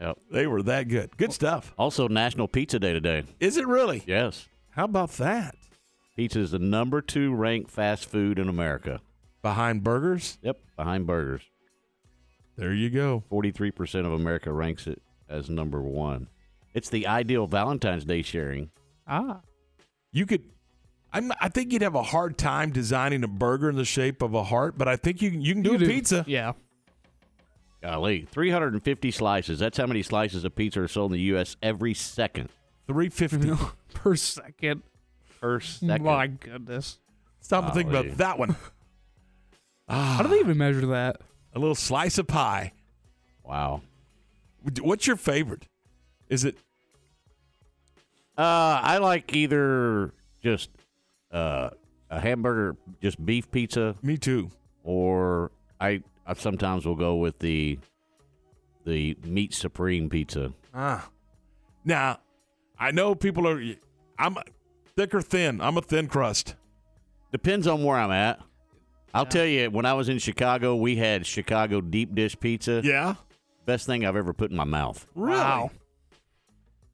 [0.00, 0.18] Yep.
[0.30, 1.16] They were that good.
[1.16, 1.72] Good stuff.
[1.78, 3.24] Also, National Pizza Day today.
[3.38, 4.02] Is it really?
[4.06, 4.48] Yes.
[4.70, 5.54] How about that?
[6.16, 9.00] Pizza is the number two ranked fast food in America.
[9.42, 10.38] Behind burgers?
[10.42, 11.42] Yep, behind burgers.
[12.56, 13.24] There you go.
[13.30, 16.28] 43% of America ranks it as number one.
[16.74, 18.70] It's the ideal Valentine's Day sharing.
[19.06, 19.40] Ah.
[20.12, 20.44] You could.
[21.12, 24.34] I'm, I think you'd have a hard time designing a burger in the shape of
[24.34, 26.24] a heart, but I think you can, you can do a pizza.
[26.26, 26.52] Yeah.
[27.82, 29.58] Golly, 350 slices.
[29.58, 31.56] That's how many slices of pizza are sold in the U.S.
[31.62, 32.48] every second.
[32.86, 33.52] 350
[33.94, 34.82] per second.
[35.40, 36.04] Per second.
[36.04, 36.98] My goodness.
[37.40, 38.54] Stop and think about that one.
[39.88, 41.20] How do they even measure that?
[41.54, 42.72] A little slice of pie.
[43.44, 43.82] Wow.
[44.80, 45.66] What's your favorite?
[46.28, 46.56] Is it
[48.38, 50.70] Uh, I like either just
[51.32, 51.70] uh,
[52.10, 53.94] a hamburger, just beef pizza.
[54.02, 54.50] Me too.
[54.84, 57.78] Or I, I sometimes will go with the
[58.84, 60.52] the meat supreme pizza.
[60.74, 61.08] Ah.
[61.84, 62.18] Now,
[62.78, 63.62] I know people are.
[64.18, 64.36] I'm
[64.96, 65.60] thick or thin.
[65.60, 66.56] I'm a thin crust.
[67.30, 68.40] Depends on where I'm at.
[69.14, 72.80] I'll tell you, when I was in Chicago, we had Chicago deep dish pizza.
[72.82, 73.14] Yeah.
[73.66, 75.06] Best thing I've ever put in my mouth.
[75.14, 75.38] Really?
[75.38, 75.70] Wow.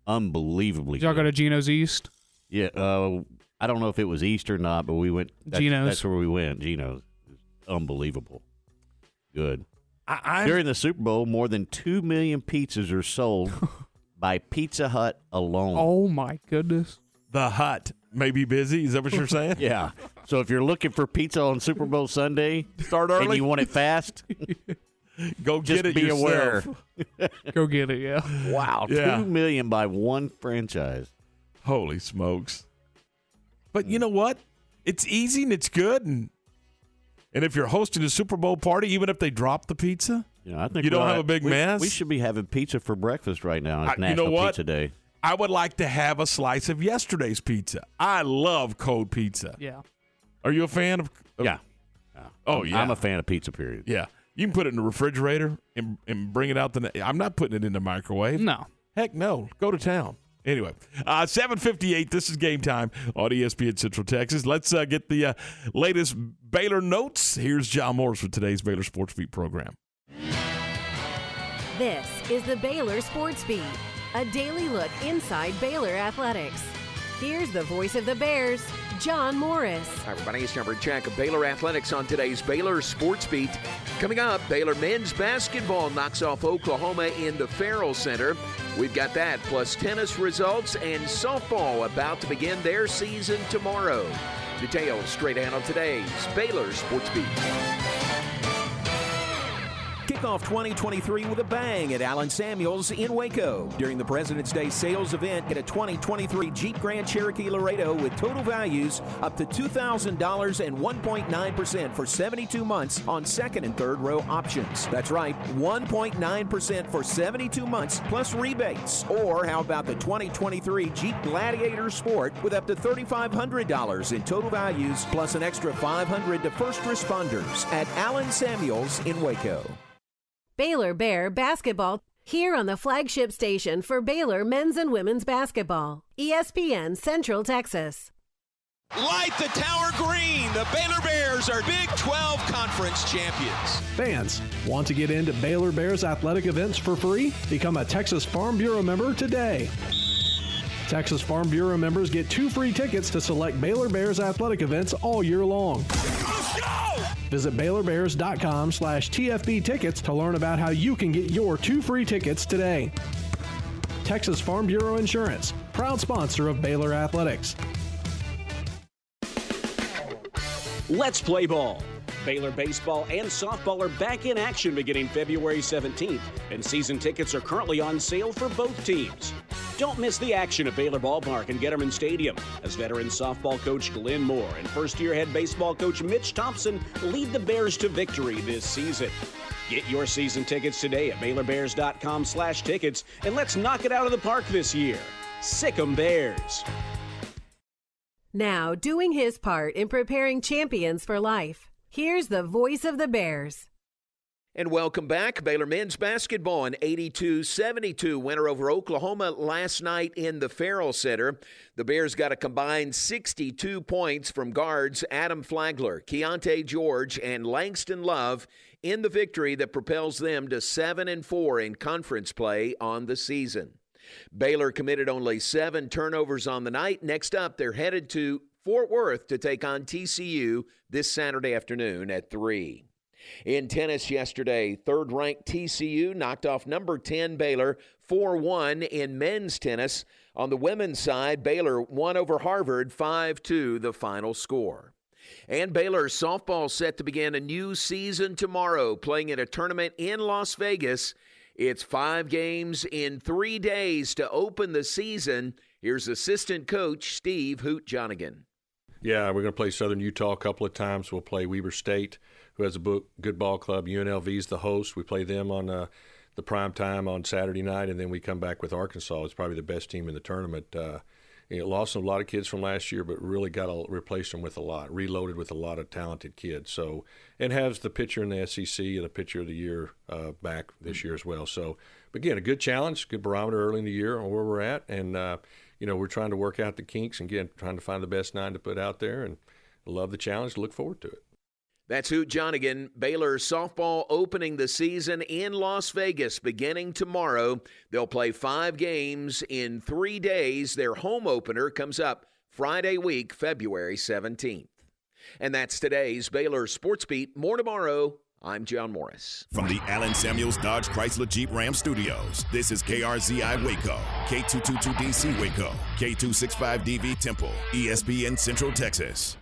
[0.07, 1.21] Unbelievably Did y'all good.
[1.21, 2.11] go to Gino's East?
[2.49, 3.21] Yeah, uh,
[3.61, 5.33] I don't know if it was East or not, but we went.
[5.47, 5.87] That's, Gino's.
[5.89, 6.61] That's where we went.
[6.61, 7.03] Gino's.
[7.67, 8.43] Unbelievable.
[9.35, 9.65] Good.
[10.07, 13.53] I, I'm, During the Super Bowl, more than two million pizzas are sold
[14.19, 15.77] by Pizza Hut alone.
[15.79, 16.99] Oh my goodness.
[17.31, 18.85] the hut may be busy.
[18.85, 19.57] Is that what you're saying?
[19.59, 19.91] Yeah.
[20.27, 23.25] So if you're looking for pizza on Super Bowl Sunday, Start early.
[23.27, 24.25] and you want it fast,
[25.43, 26.67] Go just get it be yourself.
[27.19, 27.29] aware.
[27.53, 28.21] Go get it, yeah.
[28.53, 29.17] Wow, Yeah.
[29.19, 31.11] two million by one franchise.
[31.65, 32.67] Holy smokes!
[33.79, 34.01] But you hmm.
[34.01, 34.39] know what?
[34.85, 36.31] It's easy and it's good, and
[37.33, 40.53] and if you're hosting a Super Bowl party, even if they drop the pizza, You
[40.53, 41.81] know, I think You don't we'll have a big we, mess?
[41.81, 43.85] We should be having pizza for breakfast right now.
[43.85, 44.47] It's I- you know National what?
[44.49, 44.93] Pizza Day.
[45.23, 47.85] I would like to have a slice of yesterday's pizza.
[48.01, 49.55] I love cold pizza.
[49.61, 49.83] Yeah.
[50.43, 51.11] Are you a fan of?
[51.39, 51.59] of- Yeah.
[52.47, 52.81] Oh I'm- yeah.
[52.81, 53.53] I'm a fan of pizza.
[53.53, 53.85] Period.
[53.87, 54.07] Yeah.
[54.35, 57.07] You can put it in the refrigerator and, and bring it out the.
[57.07, 58.41] I'm not putting it in the microwave.
[58.41, 58.67] No.
[58.97, 59.49] Heck no.
[59.61, 60.17] Go to town.
[60.45, 60.73] Anyway,
[61.07, 62.11] uh, 758.
[62.11, 64.47] This is game time on ESPN Central Texas.
[64.47, 65.35] Let's uh, get the uh,
[65.75, 66.17] latest
[66.51, 67.35] Baylor notes.
[67.35, 69.75] Here's John Morris with today's Baylor Sports Beat program.
[71.79, 73.63] This is the Baylor Sports Beat,
[74.15, 76.63] a daily look inside Baylor athletics.
[77.21, 78.65] Here's the voice of the Bears,
[79.01, 79.87] John Morris.
[80.05, 80.41] Hi, everybody.
[80.41, 80.77] It's for a
[81.07, 83.51] of Baylor athletics on today's Baylor Sports Beat.
[84.01, 88.37] Coming up, Baylor men's basketball knocks off Oklahoma in the Ferrell Center.
[88.77, 94.05] We've got that, plus tennis results and softball about to begin their season tomorrow.
[94.61, 98.38] Details straight ahead on today's Baylor Sports Beat.
[100.19, 103.69] Kick off 2023 with a bang at Allen Samuels in Waco.
[103.79, 108.43] During the President's Day sales event, get a 2023 Jeep Grand Cherokee Laredo with total
[108.43, 114.89] values up to $2,000 and 1.9% for 72 months on second and third row options.
[114.89, 119.05] That's right, 1.9% for 72 months plus rebates.
[119.09, 125.07] Or how about the 2023 Jeep Gladiator Sport with up to $3,500 in total values
[125.13, 129.65] plus an extra 500 to first responders at Allen Samuels in Waco.
[130.59, 136.03] Baylor Bear basketball here on the flagship station for Baylor men's and women's basketball.
[136.19, 138.11] ESPN Central Texas.
[138.97, 140.53] Light the tower green.
[140.55, 143.81] The Baylor Bears are Big 12 Conference champions.
[143.95, 147.33] Fans, want to get into Baylor Bears athletic events for free?
[147.49, 149.71] Become a Texas Farm Bureau member today.
[150.89, 155.23] Texas Farm Bureau members get two free tickets to select Baylor Bears athletic events all
[155.23, 155.85] year long.
[157.29, 162.07] Visit BaylorBears.com slash TFB tickets to learn about how you can get your two free
[162.07, 162.91] tickets today.
[164.05, 167.55] Texas Farm Bureau Insurance, proud sponsor of Baylor Athletics.
[170.89, 171.83] Let's play ball.
[172.29, 176.21] Baylor baseball and softball are back in action beginning February 17th,
[176.51, 179.33] and season tickets are currently on sale for both teams.
[179.79, 184.21] Don't miss the action at Baylor Ballpark and Getterman Stadium as veteran softball coach Glenn
[184.21, 188.63] Moore and first year head baseball coach Mitch Thompson lead the Bears to victory this
[188.63, 189.09] season.
[189.71, 194.13] Get your season tickets today at BaylorBears.com slash tickets and let's knock it out of
[194.13, 194.99] the park this year.
[195.41, 196.63] Sick 'em Bears.
[198.35, 201.71] Now, doing his part in preparing champions for life.
[201.91, 203.67] Here's the voice of the Bears.
[204.55, 205.43] And welcome back.
[205.43, 211.41] Baylor men's basketball an 82 72 winner over Oklahoma last night in the Ferrell Center.
[211.77, 218.03] The Bears got a combined 62 points from guards Adam Flagler, Keyonte George, and Langston
[218.03, 218.47] Love
[218.83, 223.17] in the victory that propels them to 7 and 4 in conference play on the
[223.17, 223.79] season.
[224.37, 227.03] Baylor committed only seven turnovers on the night.
[227.03, 232.29] Next up, they're headed to Fort Worth to take on TCU this Saturday afternoon at
[232.29, 232.85] 3.
[233.47, 239.59] In tennis yesterday, third ranked TCU knocked off number 10 Baylor 4 1 in men's
[239.59, 240.05] tennis.
[240.37, 244.93] On the women's side, Baylor won over Harvard 5 2, the final score.
[245.49, 250.21] And Baylor softball set to begin a new season tomorrow, playing in a tournament in
[250.21, 251.15] Las Vegas.
[251.55, 255.55] It's five games in three days to open the season.
[255.81, 258.43] Here's assistant coach Steve Hoot Jonigan.
[259.01, 261.13] Yeah, we're going to play Southern Utah a couple of times.
[261.13, 262.19] We'll play Weber State,
[262.55, 263.87] who has a book, good ball club.
[263.87, 264.97] UNLV is the host.
[264.97, 265.87] We play them on uh,
[266.35, 269.25] the prime time on Saturday night, and then we come back with Arkansas.
[269.25, 270.75] It's probably the best team in the tournament.
[270.75, 270.99] Uh,
[271.49, 274.57] lost a lot of kids from last year, but really got to replace them with
[274.57, 276.71] a lot, reloaded with a lot of talented kids.
[276.71, 277.05] So,
[277.39, 280.73] and has the pitcher in the SEC and the pitcher of the year uh, back
[280.81, 281.47] this year as well.
[281.47, 281.77] So,
[282.15, 285.17] again, a good challenge, good barometer early in the year on where we're at, and
[285.17, 285.39] uh,
[285.79, 288.09] you know we're trying to work out the kinks and again trying to find the
[288.09, 289.37] best nine to put out there, and
[289.87, 290.57] love the challenge.
[290.57, 291.23] Look forward to it.
[291.89, 292.91] That's Hoot Jonigan.
[292.99, 297.63] Baylor softball opening the season in Las Vegas beginning tomorrow.
[297.91, 300.75] They'll play five games in three days.
[300.75, 304.69] Their home opener comes up Friday week, February 17th.
[305.41, 307.35] And that's today's Baylor Sports Beat.
[307.37, 308.19] More tomorrow.
[308.41, 309.47] I'm John Morris.
[309.53, 315.73] From the Allen Samuels Dodge Chrysler Jeep Ram Studios, this is KRZI Waco, K222DC Waco,
[315.97, 319.37] K265DV Temple, ESPN Central Texas.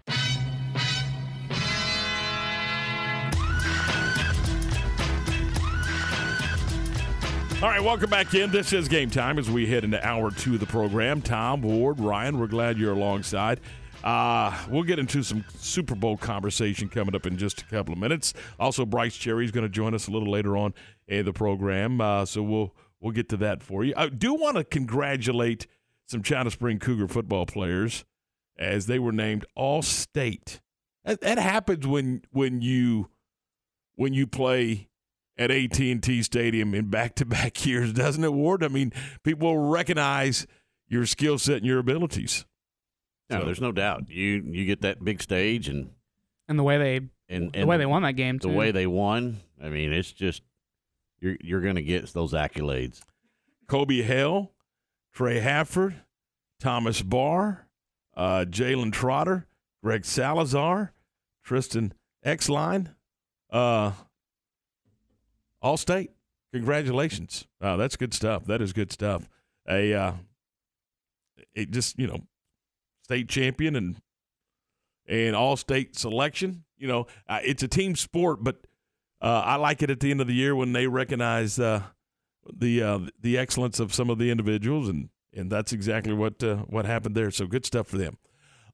[7.63, 8.51] All right, welcome back in.
[8.51, 11.21] This is game time as we head into hour two of the program.
[11.21, 13.61] Tom, Ward, Ryan, we're glad you're alongside.
[14.07, 17.99] Uh, we'll get into some Super Bowl conversation coming up in just a couple of
[17.99, 18.35] minutes.
[18.57, 20.75] Also, Brice Cherry is going to join us a little later on
[21.09, 23.93] in the program, uh, so we'll we'll get to that for you.
[23.97, 25.67] I do want to congratulate
[26.07, 28.05] some China Spring Cougar football players
[28.57, 30.61] as they were named All State.
[31.05, 33.11] That, that happens when when you
[33.97, 34.89] when you play
[35.37, 38.63] at AT&T Stadium in back-to-back years, doesn't it, Ward?
[38.63, 38.93] I mean,
[39.25, 40.47] people recognize
[40.87, 42.47] your skill set and your abilities.
[43.31, 44.09] No, So- there's no doubt.
[44.09, 45.91] You you get that big stage and
[46.49, 49.41] And the way they and, the way they won that game the way they won.
[49.63, 50.43] I mean, it's just
[51.21, 53.01] you're you're going to get those accolades.
[53.67, 54.53] Kobe Hale,
[55.13, 55.95] Trey Hafford,
[56.61, 57.67] Thomas Barr,
[58.17, 59.47] uh, Jalen Trotter,
[59.83, 60.93] Greg Salazar,
[61.43, 62.95] Tristan Exline,
[63.51, 63.93] uh,
[65.61, 66.11] All State.
[66.53, 67.47] Congratulations.
[67.61, 68.45] Uh, that's good stuff.
[68.45, 69.29] That is good stuff.
[69.69, 70.13] A uh,
[71.55, 72.21] it just you know
[73.07, 73.97] state champion and
[75.07, 76.65] and all state selection.
[76.77, 78.67] You know, uh, it's a team sport, but
[79.23, 81.83] uh, I like it at the end of the year when they recognize uh,
[82.53, 86.57] the uh, the excellence of some of the individuals, and and that's exactly what uh,
[86.67, 87.31] what happened there.
[87.31, 88.19] So good stuff for them.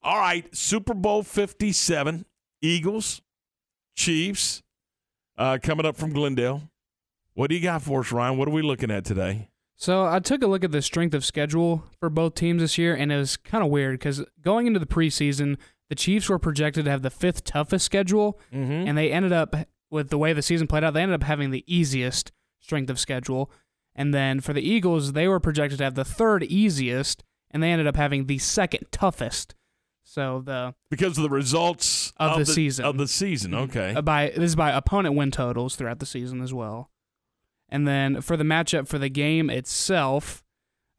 [0.03, 2.24] All right, Super Bowl Fifty Seven,
[2.62, 3.20] Eagles,
[3.95, 4.62] Chiefs,
[5.37, 6.62] uh, coming up from Glendale.
[7.35, 8.39] What do you got for us, Ryan?
[8.39, 9.51] What are we looking at today?
[9.77, 12.95] So I took a look at the strength of schedule for both teams this year,
[12.95, 15.57] and it was kind of weird because going into the preseason,
[15.89, 18.89] the Chiefs were projected to have the fifth toughest schedule, Mm-hmm.
[18.89, 19.55] and they ended up
[19.91, 22.99] with the way the season played out, they ended up having the easiest strength of
[23.01, 23.51] schedule.
[23.95, 27.70] And then for the Eagles, they were projected to have the third easiest, and they
[27.73, 29.55] ended up having the second toughest.
[30.05, 33.95] So the because of the results of, of the, the- season of the season, okay.
[33.95, 36.91] Uh, by this is by opponent win totals throughout the season as well.
[37.73, 40.45] And then for the matchup for the game itself,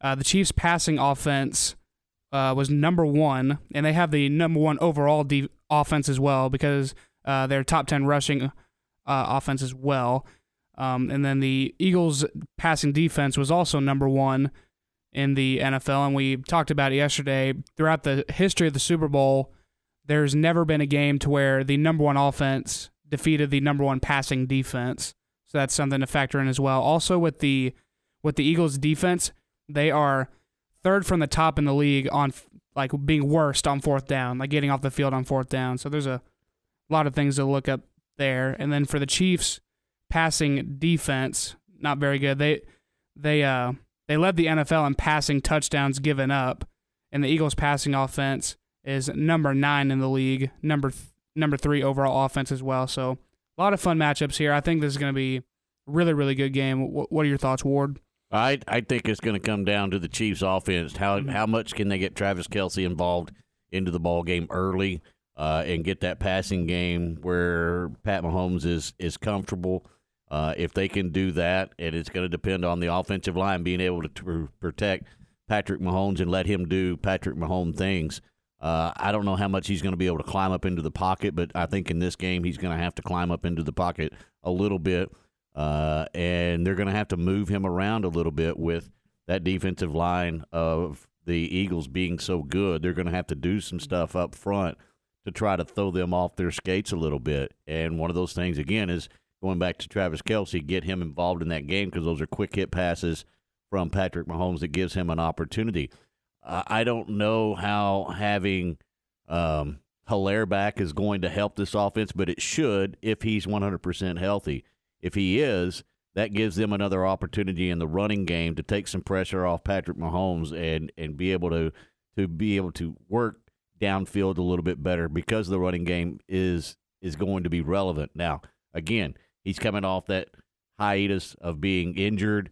[0.00, 1.76] uh, the Chiefs' passing offense
[2.32, 6.50] uh, was number one, and they have the number one overall de- offense as well
[6.50, 6.92] because
[7.24, 8.50] uh, they're top ten rushing uh,
[9.06, 10.26] offense as well.
[10.76, 12.24] Um, and then the Eagles'
[12.58, 14.50] passing defense was also number one
[15.12, 17.54] in the NFL, and we talked about it yesterday.
[17.76, 19.52] Throughout the history of the Super Bowl,
[20.04, 24.00] there's never been a game to where the number one offense defeated the number one
[24.00, 25.14] passing defense.
[25.54, 26.82] So that's something to factor in as well.
[26.82, 27.72] Also with the
[28.24, 29.30] with the Eagles defense,
[29.68, 30.28] they are
[30.82, 32.32] third from the top in the league on
[32.74, 35.78] like being worst on fourth down, like getting off the field on fourth down.
[35.78, 36.20] So there's a
[36.90, 37.82] lot of things to look up
[38.18, 38.56] there.
[38.58, 39.60] And then for the Chiefs,
[40.10, 42.40] passing defense, not very good.
[42.40, 42.62] They
[43.14, 43.74] they uh
[44.08, 46.68] they led the NFL in passing touchdowns given up,
[47.12, 51.80] and the Eagles' passing offense is number nine in the league, number th- number three
[51.80, 52.88] overall offense as well.
[52.88, 53.18] So
[53.56, 54.52] a lot of fun matchups here.
[54.52, 55.42] I think this is going to be a
[55.86, 56.88] really really good game.
[56.88, 58.00] Wh- what are your thoughts, Ward?
[58.30, 60.96] I I think it's going to come down to the Chiefs' offense.
[60.96, 63.32] How how much can they get Travis Kelce involved
[63.70, 65.02] into the ball game early
[65.36, 69.86] uh, and get that passing game where Pat Mahomes is is comfortable.
[70.30, 73.62] Uh, if they can do that, and it's going to depend on the offensive line
[73.62, 75.04] being able to, to protect
[75.48, 78.20] Patrick Mahomes and let him do Patrick Mahomes things.
[78.60, 80.80] Uh, I don't know how much he's going to be able to climb up into
[80.80, 83.44] the pocket, but I think in this game he's going to have to climb up
[83.44, 85.12] into the pocket a little bit,
[85.54, 88.90] uh, and they're going to have to move him around a little bit with
[89.26, 92.82] that defensive line of the Eagles being so good.
[92.82, 94.78] They're going to have to do some stuff up front
[95.24, 97.52] to try to throw them off their skates a little bit.
[97.66, 99.08] And one of those things again is
[99.42, 102.54] going back to Travis Kelce, get him involved in that game because those are quick
[102.54, 103.24] hit passes
[103.70, 105.90] from Patrick Mahomes that gives him an opportunity.
[106.44, 108.78] Uh, I don't know how having
[109.28, 114.18] um, Helaire back is going to help this offense, but it should if he's 100%
[114.18, 114.64] healthy.
[115.00, 115.84] If he is,
[116.14, 119.96] that gives them another opportunity in the running game to take some pressure off Patrick
[119.96, 121.72] Mahomes and, and be able to
[122.16, 123.40] to be able to work
[123.80, 128.12] downfield a little bit better because the running game is is going to be relevant.
[128.14, 128.40] Now,
[128.72, 130.28] again, he's coming off that
[130.78, 132.50] hiatus of being injured.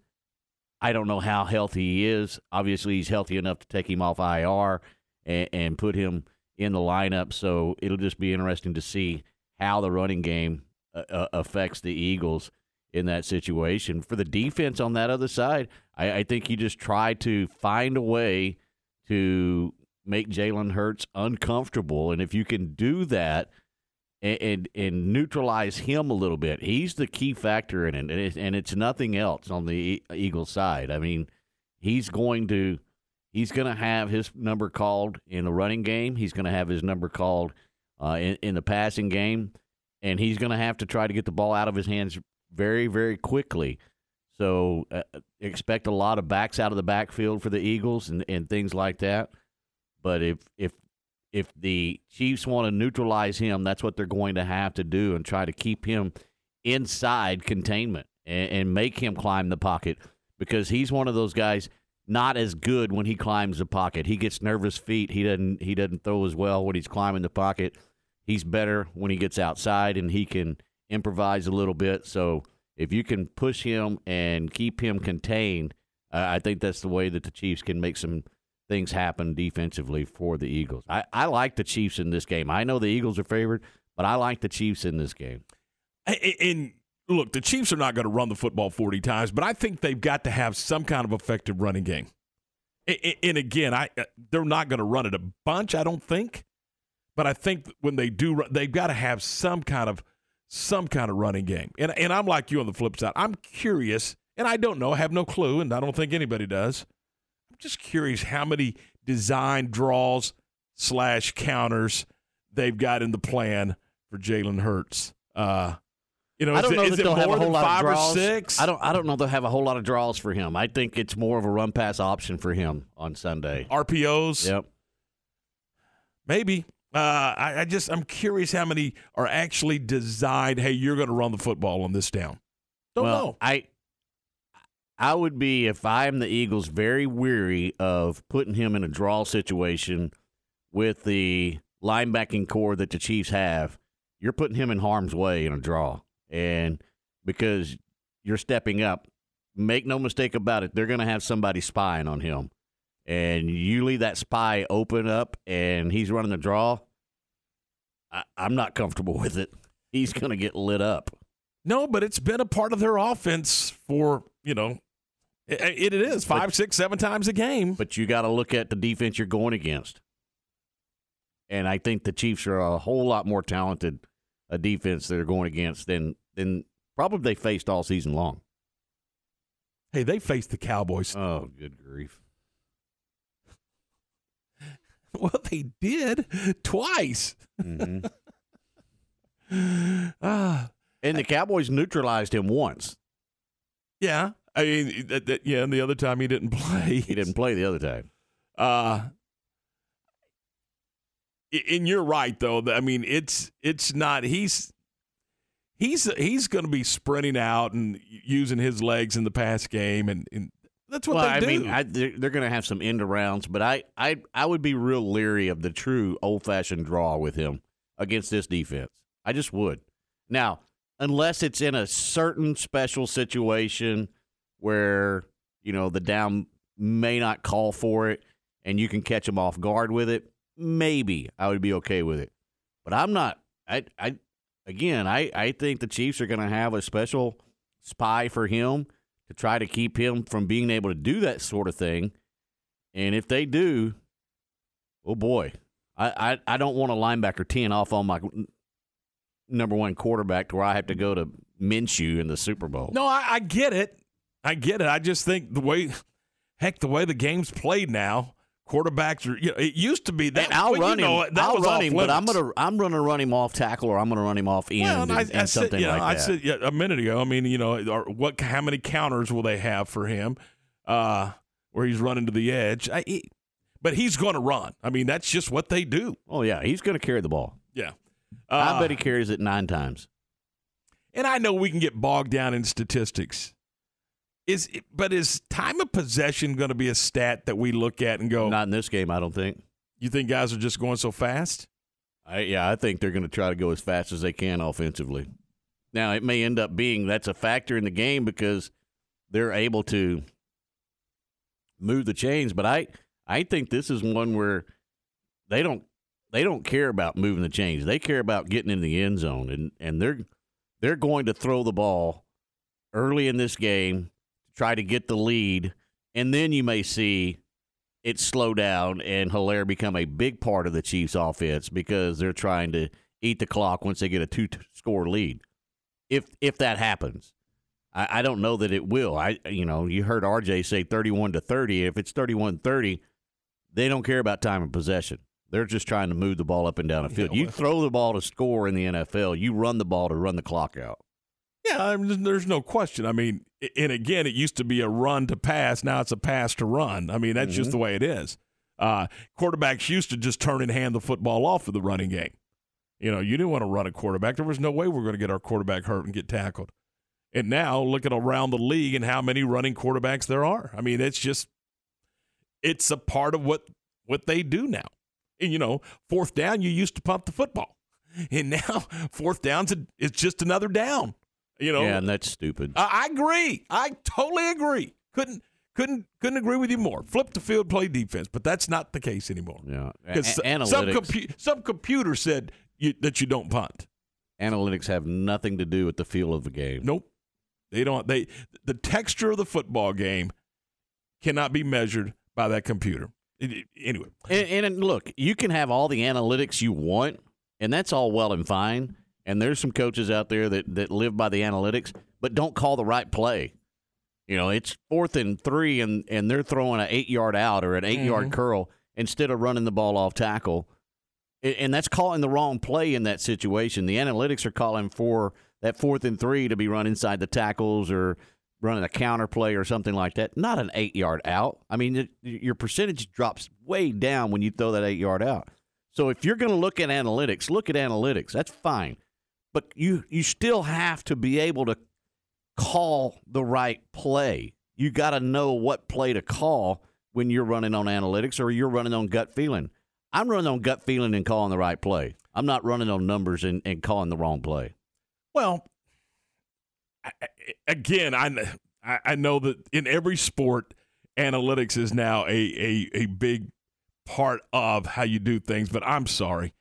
[0.83, 2.41] I don't know how healthy he is.
[2.51, 4.81] Obviously, he's healthy enough to take him off IR
[5.25, 6.25] and, and put him
[6.59, 7.33] in the lineup.
[7.33, 9.23] So it'll just be interesting to see
[9.61, 10.63] how the running game
[10.93, 12.51] uh, uh, affects the Eagles
[12.93, 14.03] in that situation.
[14.03, 17.97] For the defense on that other side, I, I think you just try to find
[17.97, 18.59] a way
[19.07, 19.73] to
[20.05, 23.51] make Jalen Hurts uncomfortable, and if you can do that
[24.23, 28.11] and, and and neutralize him a little bit, he's the key factor in it, and
[28.11, 30.91] it's, and it's nothing else on the Eagles side.
[30.91, 31.29] I mean,
[31.81, 32.79] he's going to
[33.33, 36.17] he's going to have his number called in the running game.
[36.17, 37.53] He's going to have his number called
[38.01, 39.53] uh, in, in the passing game,
[40.01, 42.19] and he's going to have to try to get the ball out of his hands
[42.53, 43.79] very, very quickly.
[44.39, 45.03] So uh,
[45.41, 48.75] expect a lot of backs out of the backfield for the Eagles and, and things
[48.75, 49.31] like that.
[50.03, 50.73] But if if
[51.33, 55.15] if the Chiefs want to neutralize him, that's what they're going to have to do
[55.15, 56.13] and try to keep him
[56.65, 59.99] inside containment and, and make him climb the pocket
[60.39, 61.69] because he's one of those guys
[62.07, 64.07] not as good when he climbs the pocket.
[64.07, 65.11] He gets nervous feet.
[65.13, 67.77] He doesn't he doesn't throw as well when he's climbing the pocket.
[68.25, 70.59] He's better when he gets outside and he can
[70.91, 72.07] improvise a little bit.
[72.07, 72.43] So
[72.77, 75.75] if you can push him and keep him contained,
[76.13, 78.25] uh, I think that's the way that the Chiefs can make some
[78.73, 80.83] things happen defensively for the Eagles.
[80.89, 82.51] I, I like the Chiefs in this game.
[82.51, 83.63] I know the Eagles are favored,
[83.99, 85.43] but I like the Chiefs in this game.
[86.07, 86.73] And-
[87.07, 89.83] look, the Chiefs are not going to run the football 40 times, but I think
[89.83, 92.07] they've got to have some kind of effective running game.
[93.23, 96.45] And again, I uh, they're not going to run it a bunch, I don't think.
[97.15, 100.03] But I think when they do, they've got to have some kind of
[100.49, 101.73] some kind of running game.
[101.79, 103.13] And and I'm like you on the flip side.
[103.15, 106.47] I'm curious, and I don't know, I have no clue, and I don't think anybody
[106.47, 106.87] does.
[107.63, 108.75] Just curious how many
[109.07, 110.33] design draws
[110.75, 112.07] slash counters
[112.53, 113.77] they've got in the plan
[114.11, 115.15] for Jalen Hurts.
[115.37, 115.75] Uh,
[116.41, 118.17] you know, I don't is know it, that they'll have a whole lot of draws.
[118.17, 118.61] or six?
[118.61, 118.83] I don't.
[118.83, 120.57] I don't know they'll have a whole lot of draws for him.
[120.57, 123.69] I think it's more of a run pass option for him on Sunday.
[123.71, 124.49] RPOs.
[124.49, 124.65] Yep.
[126.27, 126.65] Maybe.
[126.93, 130.59] Uh, I, I just I'm curious how many are actually designed.
[130.59, 132.41] Hey, you're going to run the football on this down.
[132.97, 133.37] Don't well, know.
[133.41, 133.69] I
[135.03, 139.25] I would be if I'm the Eagles very weary of putting him in a draw
[139.25, 140.13] situation
[140.71, 143.81] with the linebacking core that the Chiefs have.
[144.21, 146.81] You're putting him in harm's way in a draw, and
[147.25, 147.77] because
[148.23, 149.09] you're stepping up,
[149.57, 152.53] make no mistake about it, they're going to have somebody spying on him,
[153.05, 156.79] and you leave that spy open up, and he's running the draw.
[158.13, 159.51] I, I'm not comfortable with it.
[159.91, 161.11] He's going to get lit up.
[161.65, 164.79] No, but it's been a part of their offense for you know,
[165.49, 167.75] it, it is five, But- six, seven times a game.
[167.75, 170.01] But you got to look at the defense you're going against.
[171.51, 174.01] And I think the Chiefs are a whole lot more talented
[174.49, 176.65] a defense they're going against than than
[176.97, 178.41] probably they faced all season long.
[179.93, 181.15] Hey, they faced the Cowboys.
[181.17, 182.19] Oh, good grief.
[185.19, 186.25] Well, they did
[186.65, 187.37] twice.
[187.61, 188.11] Mhm.
[190.23, 190.71] ah,
[191.03, 192.97] And the Cowboys neutralized him once.
[194.01, 194.31] yeah.
[194.55, 195.63] I mean, that, that, yeah.
[195.63, 197.01] And the other time he didn't play.
[197.01, 198.11] He didn't play the other time.
[198.59, 199.09] Uh,
[201.71, 202.63] and you're right though.
[202.67, 204.25] I mean, it's it's not.
[204.25, 204.73] He's
[205.77, 210.09] he's he's going to be sprinting out and using his legs in the pass game,
[210.09, 210.51] and, and
[210.93, 211.47] that's what well, they I do.
[211.47, 214.61] mean, I, they're, they're going to have some end arounds, but I, I, I would
[214.61, 217.63] be real leery of the true old fashioned draw with him
[217.97, 218.91] against this defense.
[219.25, 219.81] I just would.
[220.29, 220.61] Now,
[220.99, 224.09] unless it's in a certain special situation
[224.63, 225.27] where
[225.63, 226.47] you know the down
[226.79, 228.23] may not call for it,
[228.65, 232.21] and you can catch them off guard with it, maybe I would be okay with
[232.21, 232.33] it.
[232.85, 233.39] But I'm not.
[233.69, 234.17] I, I,
[234.67, 237.39] again, I, I think the Chiefs are going to have a special
[237.81, 238.87] spy for him
[239.29, 242.13] to try to keep him from being able to do that sort of thing.
[242.95, 243.95] And if they do,
[245.05, 245.53] oh boy,
[245.97, 248.21] I, I, I don't want a linebacker teeing off on my
[249.49, 251.29] number one quarterback to where I have to go to
[251.61, 252.91] Minshew in the Super Bowl.
[252.93, 253.99] no, I, I get it.
[254.45, 254.87] I get it.
[254.89, 255.91] I just think the way,
[256.59, 258.35] heck, the way the game's played now,
[258.69, 259.39] quarterbacks are.
[259.39, 260.47] You know, it used to be that.
[260.47, 261.35] And I'll well, run you know, him.
[261.35, 263.99] That I'll was run him, but I'm gonna I'm gonna run him off tackle or
[263.99, 265.93] I'm gonna run him off end Well, and, I, and I something said, you know,
[265.93, 266.21] like I that.
[266.21, 267.21] said yeah, a minute ago.
[267.21, 268.41] I mean, you know, what?
[268.41, 270.37] How many counters will they have for him?
[270.87, 271.33] Uh,
[271.71, 272.89] where he's running to the edge.
[272.91, 273.31] I, he-
[273.81, 274.75] but he's going to run.
[274.83, 276.17] I mean, that's just what they do.
[276.29, 277.57] oh yeah, he's gonna carry the ball.
[277.75, 277.93] Yeah.
[278.49, 280.09] I Uh, bet he carries it nine times.
[281.15, 283.55] And I know we can get bogged down in statistics.
[284.47, 288.21] Is but is time of possession going to be a stat that we look at
[288.21, 288.49] and go?
[288.49, 289.63] Not in this game, I don't think.
[289.99, 291.69] You think guys are just going so fast?
[292.27, 294.61] I, yeah, I think they're going to try to go as fast as they can
[294.61, 295.29] offensively.
[295.93, 298.71] Now, it may end up being that's a factor in the game because
[299.31, 300.23] they're able to
[301.79, 302.89] move the chains, but I
[303.27, 304.65] I think this is one where
[305.49, 305.85] they don't
[306.33, 307.85] they don't care about moving the chains.
[307.85, 310.21] They care about getting in the end zone and and they're
[310.81, 312.25] they're going to throw the ball
[312.95, 314.11] early in this game
[314.57, 315.75] try to get the lead
[316.15, 317.39] and then you may see
[318.05, 322.33] it slow down and Helaire become a big part of the Chiefs offense because they're
[322.33, 322.89] trying to
[323.21, 325.41] eat the clock once they get a two score lead.
[326.11, 327.33] If if that happens.
[327.95, 329.17] I, I don't know that it will.
[329.17, 331.85] I you know, you heard RJ say thirty one to thirty.
[331.85, 333.01] If it's 31-30,
[333.73, 335.19] they don't care about time of possession.
[335.51, 337.37] They're just trying to move the ball up and down the field.
[337.37, 340.37] You throw the ball to score in the NFL, you run the ball to run
[340.37, 340.99] the clock out.
[341.65, 343.07] Yeah, I mean, there's no question.
[343.07, 343.45] I mean,
[343.77, 345.85] and again, it used to be a run to pass.
[345.85, 347.09] Now it's a pass to run.
[347.11, 347.73] I mean, that's just Mhm.
[347.73, 348.37] the way it is.
[348.79, 349.07] Uh,
[349.39, 352.33] quarterbacks used to just turn and hand the football off for the running game.
[352.99, 354.37] You know, you didn't want to run a quarterback.
[354.37, 356.71] There was no way we are going to get our quarterback hurt and get tackled.
[357.33, 360.71] And now look at around the league and how many running quarterbacks there are.
[360.77, 361.49] I mean, it's just
[362.63, 363.63] it's a part of what
[364.07, 364.87] what they do now.
[365.41, 367.77] And you know, fourth down, you used to pump the football,
[368.31, 368.59] and now
[369.13, 371.15] fourth downs it's just another down.
[371.59, 372.73] You know, yeah, and that's stupid.
[372.77, 373.65] I, I agree.
[373.71, 374.95] I totally agree.
[375.15, 375.43] Couldn't
[375.75, 377.03] couldn't couldn't agree with you more.
[377.05, 379.61] Flip the field, play defense, but that's not the case anymore.
[379.67, 383.87] Yeah, Because A- some compu- some computer said you, that you don't punt.
[384.41, 386.81] Analytics have nothing to do with the feel of the game.
[386.85, 387.09] Nope.
[387.71, 388.07] They don't.
[388.09, 388.27] They
[388.65, 390.31] the texture of the football game
[391.23, 393.11] cannot be measured by that computer.
[393.41, 397.19] Anyway, And, and look, you can have all the analytics you want,
[397.61, 398.97] and that's all well and fine.
[399.25, 402.77] And there's some coaches out there that, that live by the analytics, but don't call
[402.77, 403.55] the right play.
[404.27, 407.77] You know, it's fourth and three, and, and they're throwing an eight yard out or
[407.77, 408.33] an 8 yard Mhm.
[408.33, 410.69] curl instead of running the ball off tackle.
[411.43, 413.87] And that's calling the wrong play in that situation.
[413.87, 417.91] The analytics are calling for that fourth and three to be run inside the tackles
[417.91, 418.17] or
[418.61, 420.37] running a counter play or something like that.
[420.37, 421.59] Not an eight yard out.
[421.69, 425.49] I mean, it, your percentage drops way down when you throw that eight yard out.
[425.91, 428.31] So if you're going to look at analytics, look at analytics.
[428.31, 428.97] That's fine,
[429.53, 431.77] but you you still have to be able to
[432.57, 434.53] call the right play.
[434.77, 438.69] You got to know what play to call when you're running on analytics or you're
[438.69, 439.71] running on gut feeling.
[440.13, 442.15] I'm running on gut feeling and calling the right play.
[442.35, 444.75] I'm not running on numbers and, and calling the wrong play.
[445.35, 445.71] Well,
[447.05, 447.11] I-
[447.69, 450.75] again, I I I know that in every sport,
[451.17, 453.49] analytics is now a a, a big
[454.07, 455.69] part of how you do things.
[455.69, 456.53] But I'm sorry,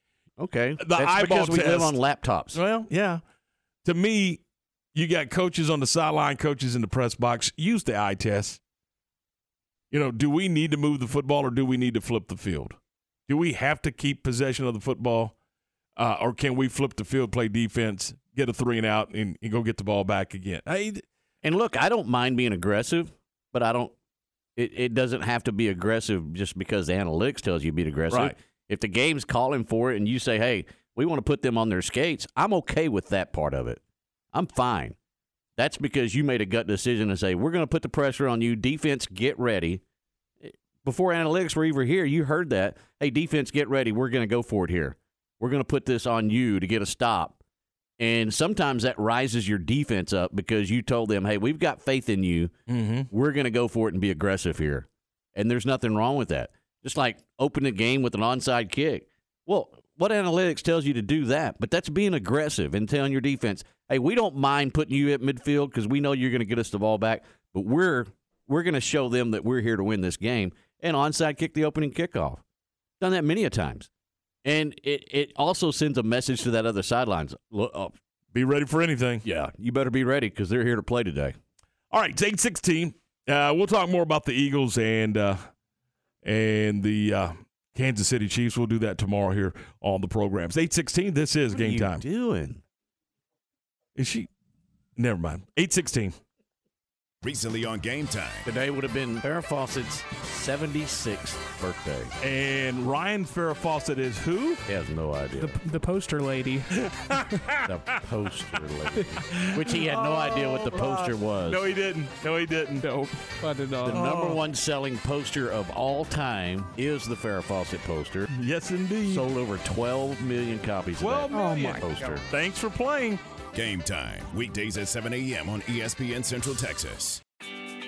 [0.41, 2.57] Okay, the That's eyeball because we live test- on laptops.
[2.57, 3.19] Well, yeah.
[3.85, 4.41] To me,
[4.93, 7.51] you got coaches on the sideline, coaches in the press box.
[7.57, 8.59] Use the eye test.
[9.91, 12.27] You know, do we need to move the football or do we need to flip
[12.27, 12.73] the field?
[13.27, 15.37] Do we have to keep possession of the football,
[15.97, 19.37] uh, or can we flip the field, play defense, get a three and out, and,
[19.41, 20.61] and go get the ball back again?
[20.65, 20.93] I,
[21.43, 23.11] And look, I don't mind being aggressive,
[23.53, 23.91] but I don't.
[24.57, 27.87] It, it doesn't have to be aggressive just because the analytics tells you to be
[27.87, 28.19] aggressive.
[28.19, 28.37] Right.
[28.71, 30.65] If the game's calling for it, and you say, "Hey,
[30.95, 33.81] we want to put them on their skates," I'm okay with that part of it.
[34.33, 34.95] I'm fine.
[35.57, 38.27] That's because you made a gut decision to say, "We're going to put the pressure
[38.27, 38.55] on you.
[38.55, 39.81] Defense, get ready."
[40.83, 42.77] Before analytics were even here, you heard that.
[42.99, 43.91] Hey, defense, get ready.
[43.91, 44.97] We're going to go for it here.
[45.39, 47.43] We're going to put this on you to get a stop.
[47.99, 52.09] And sometimes that rises your defense up because you told them, hey, we've got faith
[52.09, 52.49] in you.
[52.67, 53.15] Mm-hmm.
[53.15, 54.87] We're going to go for it and be aggressive here.
[55.35, 56.49] And there's nothing wrong with that.
[56.83, 59.07] Just like open the game with an onside kick.
[59.45, 61.59] Well, what analytics tells you to do that?
[61.59, 65.21] But that's being aggressive and telling your defense, hey, we don't mind putting you at
[65.21, 68.05] midfield because we know you're going to get us the ball back, but we're
[68.47, 71.53] we're going to show them that we're here to win this game and onside kick
[71.53, 72.39] the opening kickoff.
[72.99, 73.89] Done that many a times.
[74.43, 77.35] And it, it also sends a message to that other sidelines.
[77.51, 77.91] Look, oh,
[78.33, 79.21] be ready for anything.
[79.23, 81.35] Yeah, you better be ready because they're here to play today.
[81.91, 82.95] All right, it's eight sixteen.
[83.27, 85.35] Uh, we'll talk more about the Eagles and uh,
[86.23, 87.31] and the uh,
[87.75, 88.57] Kansas City Chiefs.
[88.57, 90.57] We'll do that tomorrow here on the programs.
[90.57, 91.13] Eight sixteen.
[91.13, 91.99] This is What game are you time.
[91.99, 92.61] doing?
[93.95, 94.27] Is she?
[94.97, 95.43] Never mind.
[95.57, 96.13] Eight sixteen.
[97.23, 98.31] Recently on Game Time.
[98.45, 100.01] Today would have been Farrah Fawcett's
[100.43, 102.03] 76th birthday.
[102.27, 104.55] And Ryan Farrah Fawcett is who?
[104.65, 105.41] He has no idea.
[105.41, 106.57] The, the poster lady.
[106.67, 107.79] the
[108.09, 109.03] poster lady.
[109.55, 111.51] Which he had no idea what the poster oh, was.
[111.51, 112.07] No, he didn't.
[112.25, 112.83] No, he didn't.
[112.83, 113.07] Nope.
[113.43, 113.93] I did not.
[113.93, 118.27] The number one selling poster of all time is the Farrah Fawcett poster.
[118.39, 119.13] Yes, indeed.
[119.13, 121.75] Sold over 12 million copies of 12 that million.
[121.75, 122.17] poster.
[122.31, 123.19] Thanks for playing.
[123.53, 124.23] Game Time.
[124.35, 125.49] Weekdays at 7 a.m.
[125.49, 127.21] on ESPN Central Texas.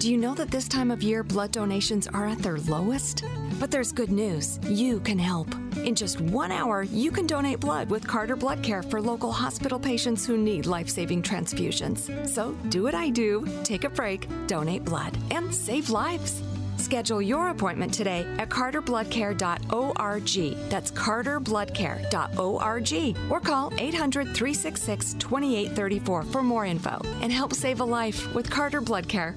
[0.00, 3.22] Do you know that this time of year blood donations are at their lowest?
[3.58, 4.58] But there's good news.
[4.64, 5.54] You can help.
[5.84, 9.78] In just one hour, you can donate blood with Carter Blood Care for local hospital
[9.78, 12.26] patients who need life saving transfusions.
[12.26, 16.42] So do what I do take a break, donate blood, and save lives.
[16.78, 20.70] Schedule your appointment today at carterbloodcare.org.
[20.70, 23.30] That's carterbloodcare.org.
[23.30, 28.80] Or call 800 366 2834 for more info and help save a life with Carter
[28.80, 29.36] Blood Care.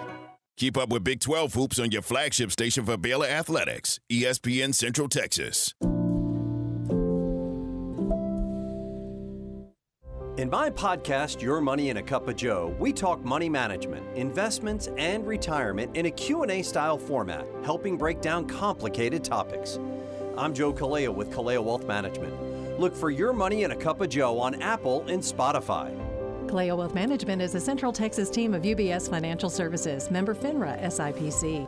[0.61, 5.09] Keep up with Big 12 hoops on your flagship station for Baylor Athletics, ESPN Central
[5.09, 5.73] Texas.
[10.37, 14.87] In my podcast, Your Money in a Cup of Joe, we talk money management, investments,
[14.99, 19.79] and retirement in a Q&A style format, helping break down complicated topics.
[20.37, 22.79] I'm Joe Kaleo with Kaleo Wealth Management.
[22.79, 26.10] Look for Your Money in a Cup of Joe on Apple and Spotify.
[26.47, 31.67] Kaleo Wealth Management is a Central Texas team of UBS Financial Services, member FINRA SIPC.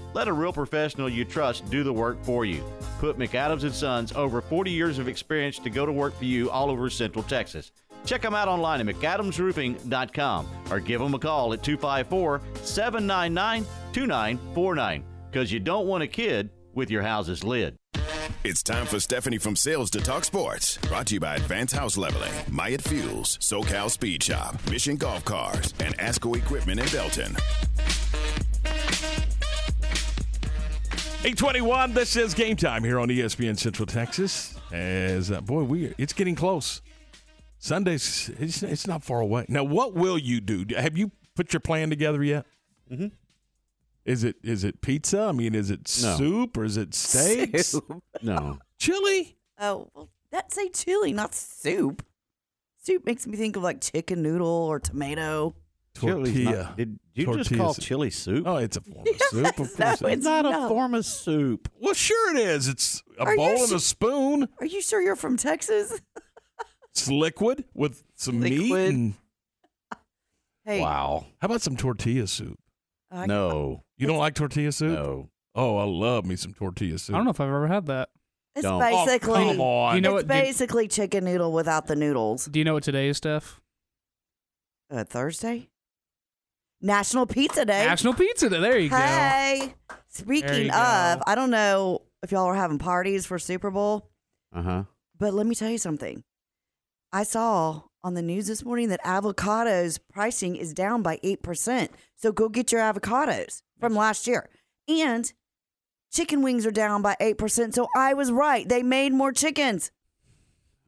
[0.13, 2.63] Let a real professional you trust do the work for you.
[2.99, 6.49] Put McAdams and Sons over 40 years of experience to go to work for you
[6.49, 7.71] all over Central Texas.
[8.05, 15.03] Check them out online at McAdamsRoofing.com or give them a call at 254 799 2949
[15.29, 17.75] because you don't want a kid with your house's lid.
[18.43, 20.77] It's time for Stephanie from Sales to Talk Sports.
[20.77, 25.73] Brought to you by Advanced House Leveling, Myatt Fuels, SoCal Speed Shop, Mission Golf Cars,
[25.79, 27.35] and Asco Equipment in Belton.
[31.23, 34.55] 821, this is game time here on ESPN Central Texas.
[34.71, 36.81] As, uh, boy, we it's getting close.
[37.59, 39.45] Sundays, it's, it's not far away.
[39.47, 40.65] Now, what will you do?
[40.75, 42.47] Have you put your plan together yet?
[42.91, 43.07] Mm-hmm.
[44.03, 45.21] Is it is it pizza?
[45.21, 46.17] I mean, is it No.
[46.17, 47.67] soup or is it steaks?
[47.67, 48.03] Soup.
[48.23, 48.57] No.
[48.79, 49.37] Chili?
[49.59, 52.03] Oh, well, that's a chili, not soup.
[52.83, 55.53] Soup makes me think of like chicken noodle or tomato.
[55.99, 56.63] Chili's Tortilla.
[56.63, 57.83] not- did you just Tortilla call soup.
[57.83, 58.47] chili soup?
[58.47, 59.45] Oh, it's a form of soup.
[59.45, 60.17] Of course, No, it is.
[60.17, 60.45] it's not.
[60.95, 61.69] of soup.
[61.79, 62.67] Well, sure it is.
[62.67, 64.47] It's a Are you bowl and su- a spoon.
[64.59, 65.99] Are you sure you're from Texas?
[66.91, 68.59] It's liquid with some meat.
[68.61, 68.89] Liquid.
[68.93, 69.13] And,
[70.65, 71.25] Hey, Wow.
[71.39, 72.59] how about some tortilla soup?
[73.09, 73.83] I- No.
[73.97, 74.91] You don't like tortilla soup?
[74.93, 75.29] No.
[75.55, 77.13] Oh, I love me some tortilla soup.
[77.15, 78.09] I don't know if I've ever had that.
[78.55, 78.79] It's Don't.
[78.79, 79.41] basically.
[79.43, 79.95] Oh, come on.
[79.95, 80.35] You know it's what?
[80.35, 82.45] Do, basically chicken noodle without the noodles.
[82.45, 83.59] do you know what today is, Steph?
[84.89, 85.69] Uh, Thursday,
[86.81, 87.85] National Pizza Day.
[87.85, 88.59] National Pizza Day.
[88.59, 88.97] There you go.
[88.97, 89.73] Hey,
[90.07, 91.23] speaking you of, go.
[91.27, 94.09] I don't know if y'all are having parties for Super Bowl,
[94.53, 94.83] Uh huh.
[95.17, 96.23] but let me tell you something.
[97.13, 101.89] I saw on the news this morning that avocados pricing is down by 8%.
[102.15, 104.49] So go get your avocados from last year.
[104.87, 105.31] And
[106.11, 107.73] chicken wings are down by 8%.
[107.75, 108.67] So I was right.
[108.67, 109.91] They made more chickens.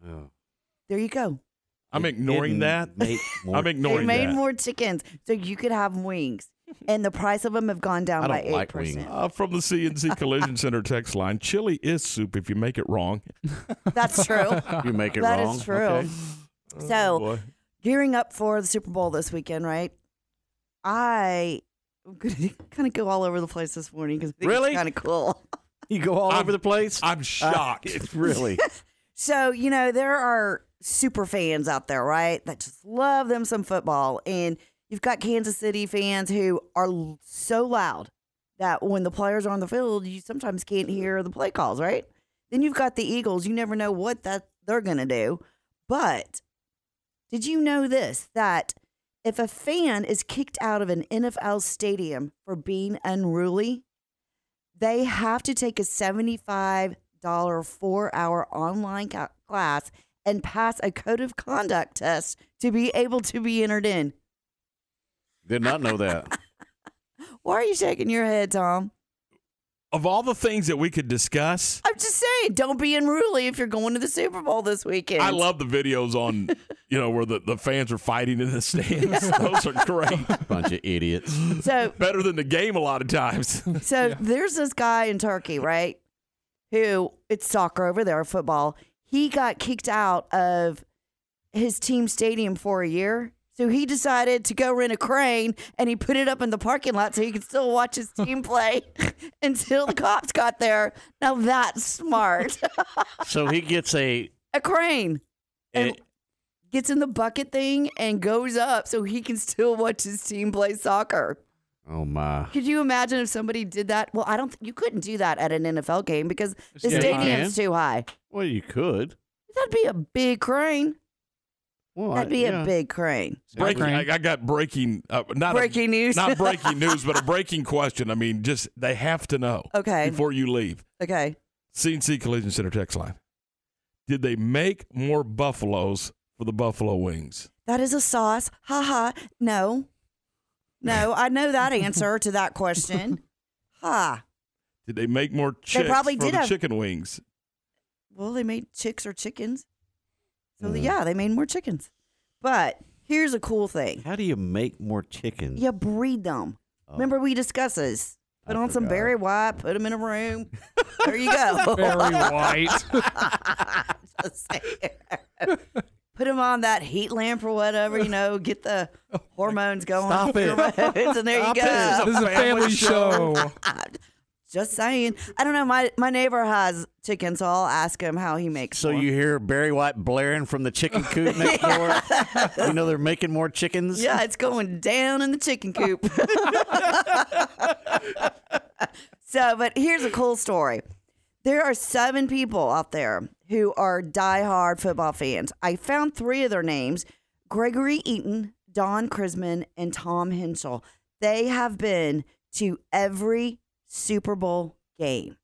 [0.08, 0.30] Oh.
[0.90, 1.40] There you go.
[1.94, 2.98] I'm ignoring that.
[2.98, 4.08] make more- I'm ignoring.
[4.08, 4.14] That.
[4.14, 4.36] They ignoring made that.
[4.36, 5.04] more chickens.
[5.28, 6.50] So you could have wings.
[6.88, 8.54] And the price of them have gone down I by don't 8%.
[8.54, 9.06] like wings.
[9.08, 12.86] Uh, from the CNC Collision Center text line, chili is soup if you make it
[12.90, 13.22] wrong.
[13.94, 14.60] That's true.
[14.84, 15.56] You make it That wrong.
[15.58, 15.76] is true.
[15.78, 16.08] Okay.
[16.80, 17.40] So, boy.
[17.84, 19.92] gearing up for the Super Bowl this weekend, right?
[20.84, 21.62] I
[22.08, 24.70] am going to kind of go all over the place this morning because Really?
[24.72, 25.42] it's kind of cool.
[25.90, 27.00] You go all I'm- over the place.
[27.04, 27.86] I'm shocked.
[27.86, 28.58] it's really.
[29.16, 32.46] So, you know, there are super fans out there, right?
[32.46, 34.22] That just love them some football.
[34.26, 34.58] And
[34.90, 36.90] you've got Kansas City fans who are
[37.24, 38.10] so loud
[38.60, 41.82] that when the players are on the field, you sometimes can't hear the play calls,
[41.82, 42.06] right?
[42.52, 43.48] Then you've got the Eagles.
[43.48, 45.40] You never know what that they're going to do.
[45.88, 46.42] But
[47.32, 48.74] did you know this that
[49.24, 53.84] if a fan is kicked out of an NFL stadium for being unruly,
[54.78, 56.96] they have to take a $75
[57.66, 59.10] four hour online
[59.48, 59.92] class
[60.26, 64.14] and pass a code of conduct test to be able to be entered in.
[65.46, 66.40] Did not know that.
[67.44, 68.92] Why are you shaking your head, Tom?
[69.92, 73.60] Of all the things that we could discuss, I'm just saying, don't be unruly if
[73.60, 75.22] you're going to the Super Bowl this weekend.
[75.22, 76.50] I love the videos on,
[76.90, 79.30] you know, where the, the fans are fighting in the stands.
[79.38, 80.18] Those are great.
[80.48, 81.32] Bunch of idiots.
[81.62, 83.62] So, Better than the game a lot of times.
[83.86, 86.00] so there's this guy in Turkey, right?
[86.72, 88.76] Who it's soccer over there, football.
[89.14, 90.84] He got kicked out of
[91.52, 93.32] his team stadium for a year.
[93.56, 96.58] So he decided to go rent a crane and he put it up in the
[96.58, 98.82] parking lot so he could still watch his team play
[99.44, 100.94] until the cops got there.
[101.22, 102.58] Now that's smart.
[103.28, 104.32] So he gets a.
[104.52, 105.22] a crane
[105.76, 105.96] and a-
[106.72, 110.52] gets in the bucket thing and goes up so he can still watch his team
[110.52, 111.38] play soccer.
[111.90, 112.48] Oh my!
[112.54, 114.10] Could you imagine if somebody did that?
[114.14, 114.50] Well, I don't.
[114.50, 117.66] Th- you couldn't do that at an NFL game because the Yeah, you stadium's can.
[117.66, 118.06] too high.
[118.30, 119.16] Well, you could.
[119.56, 120.96] That'd be a big crane.
[121.96, 122.64] Well, That'd be yeah.
[122.64, 123.38] a big crane.
[123.56, 126.16] Breaking, I, I got breaking, uh, not Breaking a, news.
[126.16, 128.10] not breaking news, but a breaking question.
[128.10, 129.62] I mean, just they have to know.
[129.76, 130.10] Okay.
[130.10, 131.36] Before you leave, Okay.
[131.76, 133.14] CNC Collision Center text line.
[134.08, 137.52] Did they make more buffaloes for the buffalo wings?
[137.68, 138.50] That is a sauce.
[138.64, 139.14] Ha ha.
[139.40, 139.86] No.
[140.84, 143.22] No, I know that answer to that question.
[143.82, 144.24] Ha.
[144.86, 147.20] Did they make more chicks probably for did the have- chicken wings?
[148.14, 149.66] Well, they made chicks or chickens.
[150.62, 150.84] So Mm.
[150.84, 151.90] yeah, they made more chickens.
[152.42, 154.02] But here's a cool thing.
[154.04, 155.62] How do you make more chickens?
[155.62, 156.58] You breed them.
[156.92, 158.18] Remember we discussed this.
[158.46, 160.50] Put on some Barry White, put them in a room.
[161.06, 161.76] There you go.
[161.76, 162.86] Very white.
[166.16, 166.26] Just saying.
[166.26, 170.08] Put them on that heat lamp or whatever, you know, get the oh hormones going.
[170.08, 170.50] Stop it.
[170.50, 171.66] Hormones, and there Stop you it.
[171.66, 172.06] go.
[172.06, 173.52] This is a family show.
[174.52, 175.16] Just saying.
[175.36, 175.66] I don't know.
[175.66, 178.78] My my neighbor has chickens, so I'll ask him how he makes.
[178.78, 179.02] So more.
[179.02, 182.68] you hear Barry White blaring from the chicken coop next door.
[182.68, 184.04] You know they're making more chickens.
[184.04, 186.06] Yeah, it's going down in the chicken coop.
[189.26, 190.82] so, but here's a cool story.
[191.44, 195.52] There are seven people out there who are diehard football fans.
[195.62, 197.06] I found three of their names
[197.50, 200.84] Gregory Eaton, Don Crisman, and Tom Henschel.
[201.20, 205.36] They have been to every Super Bowl game.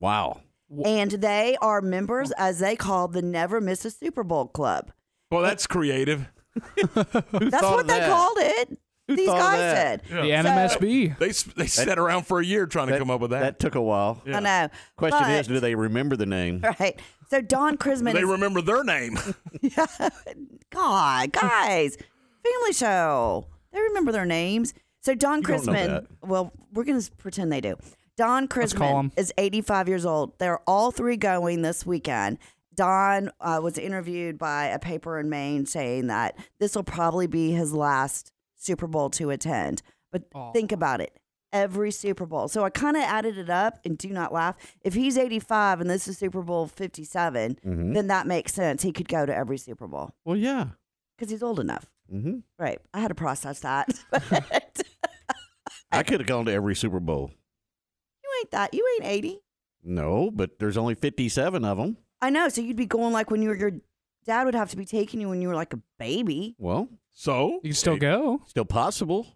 [0.00, 0.42] Wow.
[0.84, 4.92] And they are members, as they call the Never Miss a Super Bowl Club.
[5.30, 6.28] Well, that's creative.
[6.74, 8.78] That's what of they called it.
[9.08, 10.02] These guys that?
[10.06, 10.10] did.
[10.10, 11.18] The So- NMSB.
[11.18, 13.40] They s- they sat around for a year trying to come up with that.
[13.40, 14.22] That took a while.
[14.26, 14.68] I know.
[14.96, 16.62] Question But- is, do they remember the name?
[16.80, 17.00] Right.
[17.30, 19.18] So Don Crisman they is remember their name.
[20.70, 21.96] God, guys,
[22.44, 23.46] family show.
[23.72, 24.74] They remember their names.
[25.00, 25.86] So Don You don't know Crisman.
[25.86, 26.06] that.
[26.28, 27.76] Well, we're gonna s- pretend they do.
[28.16, 30.38] Don Let's call Crisman is 85 years old.
[30.38, 32.38] They're all three going this weekend.
[32.74, 37.52] Don uh, was interviewed by a paper in Maine saying that this will probably be
[37.52, 38.32] his last
[38.68, 39.80] Super Bowl to attend.
[40.12, 40.52] But Aw.
[40.52, 41.18] think about it.
[41.52, 42.46] Every Super Bowl.
[42.48, 44.54] So I kind of added it up and do not laugh.
[44.82, 47.94] If he's 85 and this is Super Bowl 57, Mhm.
[47.94, 48.82] then that makes sense.
[48.82, 50.68] He could go to every Super Bowl Well, yeah.
[51.16, 51.86] because he's old enough.
[52.10, 52.80] hmm Right.
[52.92, 53.88] I had to process that.
[55.90, 57.30] I could have gone to every Super Bowl.
[58.22, 58.74] you ain't that.
[58.74, 59.40] You ain't 80.
[59.82, 61.96] No, but there's only 57 of them.
[62.20, 62.48] I know.
[62.50, 63.72] So you'd be going like when you were your
[64.26, 66.54] dad would have to be taking you when you were like a baby.
[66.58, 66.88] Well,
[67.20, 68.42] so You can still go.
[68.46, 69.26] still possible.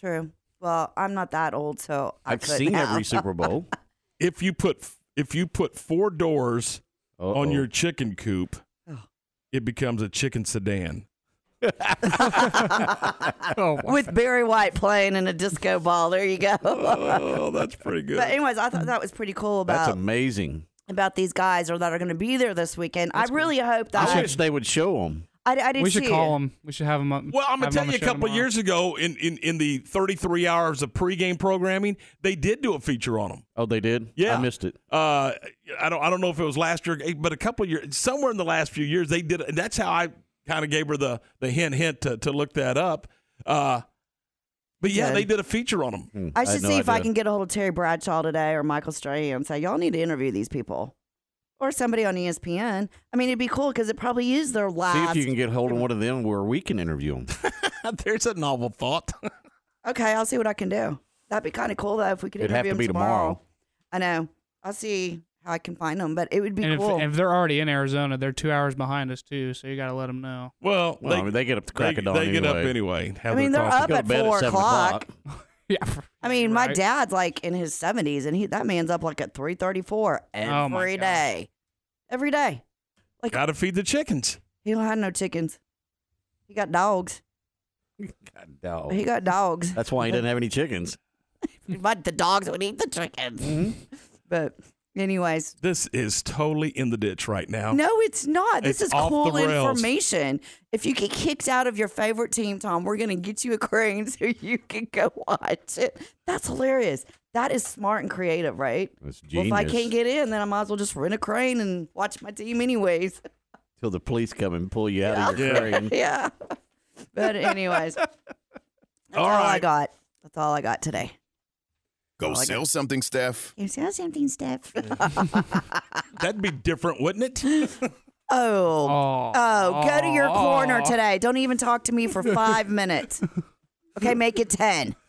[0.00, 0.30] True.
[0.60, 2.88] Well, I'm not that old, so I I've seen have.
[2.90, 3.66] every Super Bowl.
[4.20, 4.84] if you put
[5.16, 6.80] if you put four doors
[7.20, 7.52] on Uh-oh.
[7.52, 8.56] your chicken coop,
[8.90, 8.98] Oh.
[9.52, 11.06] it becomes a chicken sedan.
[13.56, 16.10] Oh, With Barry White playing in a disco ball.
[16.10, 16.56] There you go.
[16.62, 18.16] Oh, that's pretty good.
[18.18, 20.66] But anyways, I thought that was pretty cool about That's amazing.
[20.88, 23.12] about these guys or that are going to be there this weekend.
[23.14, 25.24] I really hope that I wish they would show them.
[25.48, 26.10] I, I did we should too.
[26.10, 26.52] call him.
[26.62, 27.12] We should have him.
[27.12, 28.34] Up, Well, I'm gonna tell you, a couple tomorrow.
[28.34, 32.80] years ago, in, in in the 33 hours of pregame programming, they did do a
[32.80, 33.44] feature on them.
[33.56, 34.12] Oh, they did?
[34.14, 34.36] Yeah.
[34.36, 34.76] I missed it.
[34.90, 35.32] Uh,
[35.80, 38.30] I don't I don't know if it was last year, but a couple years, somewhere
[38.30, 39.40] in the last few years, they did.
[39.40, 40.08] And that's how I
[40.46, 43.08] kind of gave her the the hint hint to to look that up.
[43.46, 43.82] Uh,
[44.80, 46.02] but yeah, they did a feature on them.
[46.12, 48.22] Hmm, I had should no see if I can get a hold of Terry Bradshaw
[48.22, 50.94] today or Michael Strahan and say, y'all need to interview these people.
[51.60, 52.88] Or somebody on ESPN.
[53.12, 55.10] I mean, it'd be cool because it probably is their See last.
[55.10, 57.26] if you can get hold of one of them where we can interview them.
[58.04, 59.10] There's a novel thought.
[59.86, 60.98] Okay, I'll see what I can do.
[61.30, 62.86] That'd be kind of cool though if we could It'd have interview to them be
[62.86, 63.10] tomorrow.
[63.34, 63.40] tomorrow.
[63.92, 64.28] I know.
[64.62, 66.98] I'll see how I can find them, but it would be and cool.
[66.98, 69.52] if, if they're already in Arizona, they're two hours behind us too.
[69.54, 70.52] So you got to let them know.
[70.60, 72.56] Well, Well, I mean, they get up to crack they, of dawn they get up
[72.56, 72.70] anyway.
[73.08, 73.14] anyway.
[73.24, 73.82] I mean, their they're coffee.
[73.82, 75.08] up Go to at bed at four 7 o'clock.
[75.24, 75.44] o'clock.
[75.70, 75.84] Yeah.
[76.22, 79.34] I mean, my dad's like in his seventies, and he that man's up like at
[79.34, 81.00] three thirty-four Oh, my every gosh.
[81.02, 81.48] day,
[82.08, 82.64] every day.
[83.22, 84.38] Like Got to feed the chickens.
[84.64, 85.58] he don't have no chickens.
[86.46, 87.20] He got dogs.
[88.00, 88.92] God, dog.
[88.92, 89.74] He got dogs.
[89.74, 90.96] That's why he doesn't have any chickens.
[91.68, 93.40] but the dogs would eat the chickens.
[93.42, 93.70] Mm-hmm.
[94.28, 94.54] But
[95.00, 97.72] anyways, This is totally in the ditch right now.
[97.72, 98.62] no, it's not.
[98.62, 100.40] This It's is cool information.
[100.72, 103.58] If you get kicked out of your favorite team, Tom, we're gonna get you a
[103.58, 106.00] crane so you can go watch it.
[106.26, 107.04] That's hilarious.
[107.34, 108.90] That is smart and creative, right?
[109.00, 109.50] That's genius.
[109.50, 111.60] Well, if I can't get in, then I might as well just rent a crane
[111.60, 113.20] and watch my team anyways.
[113.80, 115.58] Till the police come and pull you out of your yeah.
[115.58, 115.88] crane.
[115.92, 116.28] yeah.
[117.14, 118.18] But anyways, that's
[119.14, 119.90] all, All I got.
[120.22, 121.12] That's all I got today.
[122.18, 123.54] Go Oh, I sell something, Steph.
[123.56, 124.72] You sell something, Steph.
[126.20, 127.92] That'd be different, wouldn't it?
[128.30, 129.32] Oh.
[129.34, 131.16] Oh, go to your corner today.
[131.16, 133.22] Don't even talk to me for five minutes.
[133.96, 134.94] Okay, make it 10.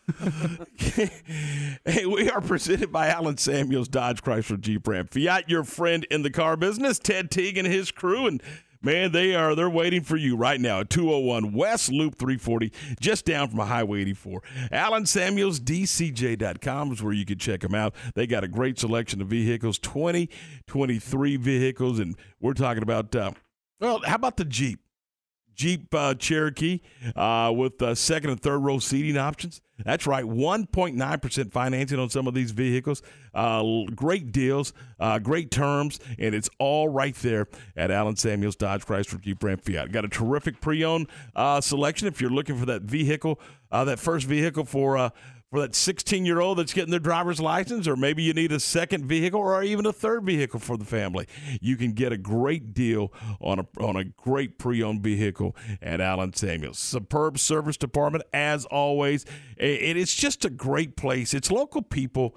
[1.84, 6.22] Hey, we are presented by Allen Samuels, Dodge Chrysler Jeep Ram Fiat, your friend in
[6.22, 8.42] the car business, Ted Teague and his crew, and
[8.82, 13.24] man, they are they're waiting for you right now at 201 West Loop 340, just
[13.24, 14.42] down from Highway 84.
[14.72, 17.94] Allen Samuels, DCJ.com is where you can check them out.
[18.14, 20.28] They got a great selection of vehicles, 20,
[20.66, 23.32] 23 vehicles, and we're talking about uh,
[23.80, 24.80] well, how about the Jeep?
[25.60, 26.80] Jeep uh, Cherokee
[27.14, 29.60] uh, with uh, second and third row seating options.
[29.84, 33.02] That's right, 1.9% financing on some of these vehicles.
[33.34, 37.46] Uh, great deals, uh, great terms, and it's all right there
[37.76, 39.92] at Allen Samuels Dodge Chrysler Jeep Ram Fiat.
[39.92, 43.38] Got a terrific pre-owned uh, selection if you're looking for that vehicle,
[43.70, 45.12] that first vehicle for
[45.50, 48.60] for that 16 year old that's getting their driver's license, or maybe you need a
[48.60, 51.26] second vehicle or even a third vehicle for the family.
[51.60, 56.32] You can get a great deal on a on a great pre-owned vehicle at Allen
[56.34, 56.78] Samuels.
[56.78, 59.24] Superb service department as always,
[59.58, 61.34] and it's just a great place.
[61.34, 62.36] It's local people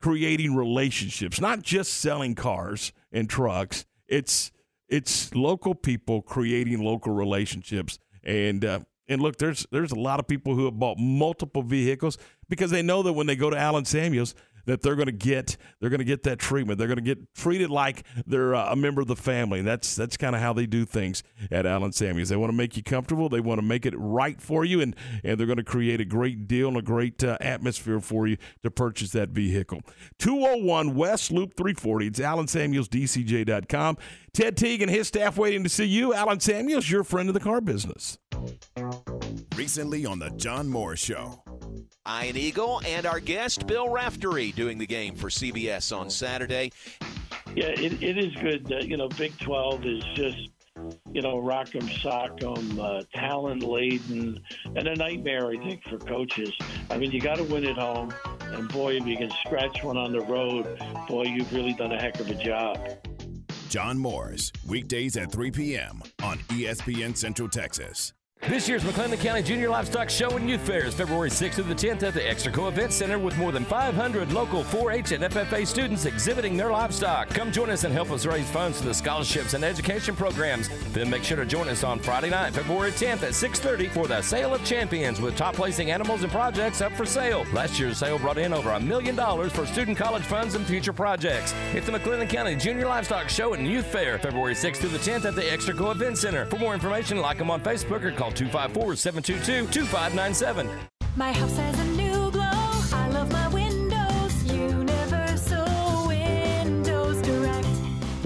[0.00, 3.84] creating relationships, not just selling cars and trucks.
[4.06, 4.52] It's
[4.88, 10.26] it's local people creating local relationships, and uh, and look, there's there's a lot of
[10.26, 12.18] people who have bought multiple vehicles
[12.48, 14.34] because they know that when they go to Allen Samuels
[14.68, 16.78] that they're going to get they're going to get that treatment.
[16.78, 19.60] They're going to get treated like they're uh, a member of the family.
[19.60, 22.28] And that's that's kind of how they do things at Allen Samuels.
[22.28, 23.30] They want to make you comfortable.
[23.30, 24.94] They want to make it right for you, and
[25.24, 28.36] and they're going to create a great deal and a great uh, atmosphere for you
[28.62, 29.80] to purchase that vehicle.
[30.18, 32.06] 201 West Loop 340.
[32.06, 33.96] It's Allen Samuels DCJ.com.
[34.34, 36.12] Ted Teague and his staff waiting to see you.
[36.12, 38.18] Allen Samuels, your friend of the car business.
[39.58, 41.42] Recently on the John Moore Show.
[42.08, 46.70] Ian Eagle and our guest Bill Raftery doing the game for CBS on Saturday.
[47.56, 48.72] Yeah, it, it is good.
[48.72, 50.50] Uh, you know, Big 12 is just,
[51.12, 54.40] you know, rock'em sock'em, uh, talent laden,
[54.76, 56.52] and a nightmare, I think, for coaches.
[56.88, 58.14] I mean, you got to win at home.
[58.42, 62.00] And boy, if you can scratch one on the road, boy, you've really done a
[62.00, 62.78] heck of a job.
[63.68, 66.00] John Moore's weekdays at 3 p.m.
[66.22, 68.12] on ESPN Central Texas.
[68.46, 71.74] This year's McLennan County Junior Livestock Show and Youth Fair is February 6th through the
[71.74, 76.06] 10th at the Extraco Event Center with more than 500 local 4-H and FFA students
[76.06, 77.28] exhibiting their livestock.
[77.30, 80.70] Come join us and help us raise funds for the scholarships and education programs.
[80.92, 84.22] Then make sure to join us on Friday night, February 10th at 6:30 for the
[84.22, 87.44] Sale of Champions with top placing animals and projects up for sale.
[87.52, 90.92] Last year's sale brought in over a million dollars for student college funds and future
[90.92, 91.52] projects.
[91.74, 95.24] It's the McLennan County Junior Livestock Show and Youth Fair, February 6th through the 10th
[95.24, 96.46] at the Extraco Event Center.
[96.46, 100.68] For more information, like them on Facebook or call 254 722 2597.
[101.16, 101.87] My house has a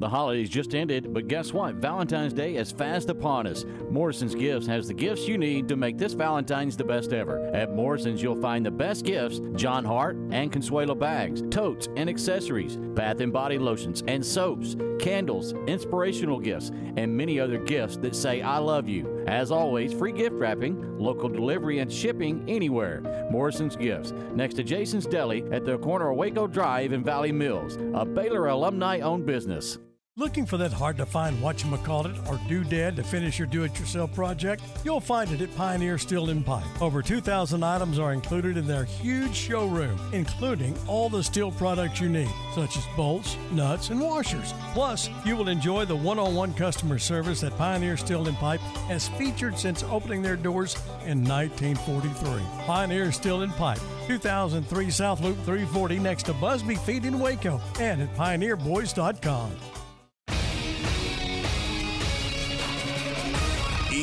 [0.00, 1.74] The holidays just ended, but guess what?
[1.74, 3.66] Valentine's Day is fast upon us.
[3.90, 7.46] Morrison's Gifts has the gifts you need to make this Valentine's the best ever.
[7.54, 12.78] At Morrison's, you'll find the best gifts Jon Hart and Consuela bags, totes and accessories,
[12.78, 18.40] bath and body lotions and soaps, candles, inspirational gifts, and many other gifts that say,
[18.40, 19.22] I love you.
[19.26, 23.28] As always, free gift wrapping, local delivery, and shipping anywhere.
[23.30, 27.76] Morrison's Gifts, next to Jason's Deli at the corner of Waco Drive in Valley Mills,
[27.92, 29.78] a Baylor alumni owned business.
[30.16, 34.12] Looking for that hard to find whatchamacallit or doodad to finish your do it yourself
[34.12, 34.60] project?
[34.84, 36.64] You'll find it at Pioneer Steel and Pipe.
[36.82, 42.08] Over 2,000 items are included in their huge showroom, including all the steel products you
[42.08, 44.52] need, such as bolts, nuts, and washers.
[44.72, 48.60] Plus, you will enjoy the one on one customer service that Pioneer Steel and Pipe
[48.88, 50.74] has featured since opening their doors
[51.06, 52.42] in 1943.
[52.66, 58.02] Pioneer Steel and Pipe, 2003 South Loop 340 next to Busby Feed in Waco, and
[58.02, 59.52] at pioneerboys.com.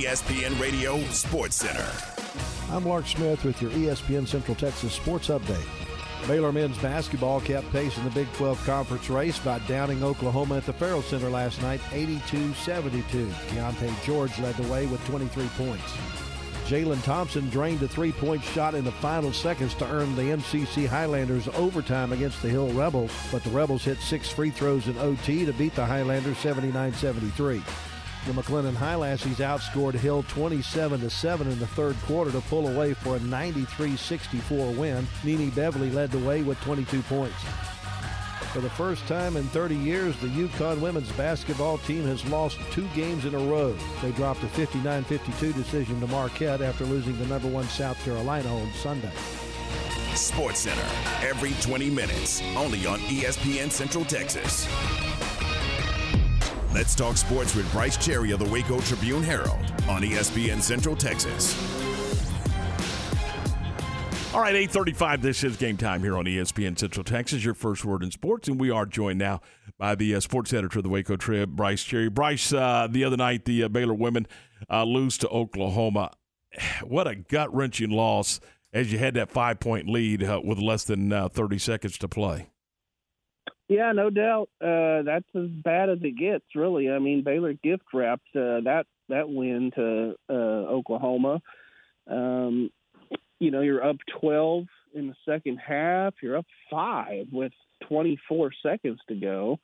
[0.07, 1.85] ESPN Radio Sports Center.
[2.71, 5.67] I'm Lark Smith with your ESPN Central Texas Sports Update.
[6.29, 10.65] Baylor men's basketball kept pace in the Big 12 conference race by downing Oklahoma at
[10.65, 13.03] the Ferrell Center last night 82-72.
[13.49, 15.91] Keyonte George led the way with 23 points.
[16.67, 21.49] Jalen Thompson drained a three-point shot in the final seconds to earn the MCC Highlanders
[21.49, 25.51] overtime against the Hill Rebels, but the Rebels hit six free throws in OT to
[25.51, 27.86] beat the Highlanders 79-73.
[28.27, 32.93] The McLennan Highlassies outscored Hill 27 to 7 in the third quarter to pull away
[32.93, 35.07] for a 93-64 win.
[35.23, 37.41] Nene Beverly led the way with 22 points.
[38.51, 42.85] For the first time in 30 years, the UConn women's basketball team has lost two
[42.93, 43.73] games in a row.
[44.01, 48.69] They dropped a 59-52 decision to Marquette after losing the number one South Carolina on
[48.73, 49.11] Sunday.
[50.15, 50.85] Sports Center,
[51.25, 54.67] every 20 minutes, only on ESPN Central Texas.
[56.77, 61.55] Let's talk sports with Brice Cherry of the Waco Tribune Herald on ESPN Central Texas.
[64.31, 68.03] All right, 835, this is game time here on ESPN Central Texas, your first word
[68.03, 68.47] in sports.
[68.47, 69.41] And we are joined now
[69.79, 72.09] by the uh, sports editor of the Waco Trib, Brice Cherry.
[72.09, 74.27] Brice, uh, the other night, the uh, Baylor women
[74.69, 76.11] uh, lose to Oklahoma.
[76.83, 78.39] What a gut wrenching loss
[78.71, 82.07] as you had that five point lead uh, with less than uh, 30 seconds to
[82.07, 82.51] play.
[83.67, 84.49] Yeah, no doubt.
[84.61, 86.89] Uh, that's as bad as it gets, really.
[86.89, 91.41] I mean, Baylor gift wrapped uh, that that win to uh, Oklahoma.
[92.09, 92.69] Um,
[93.39, 96.13] you know, you're up 12 in the second half.
[96.21, 97.51] You're up five with
[97.89, 99.59] 24 seconds to go,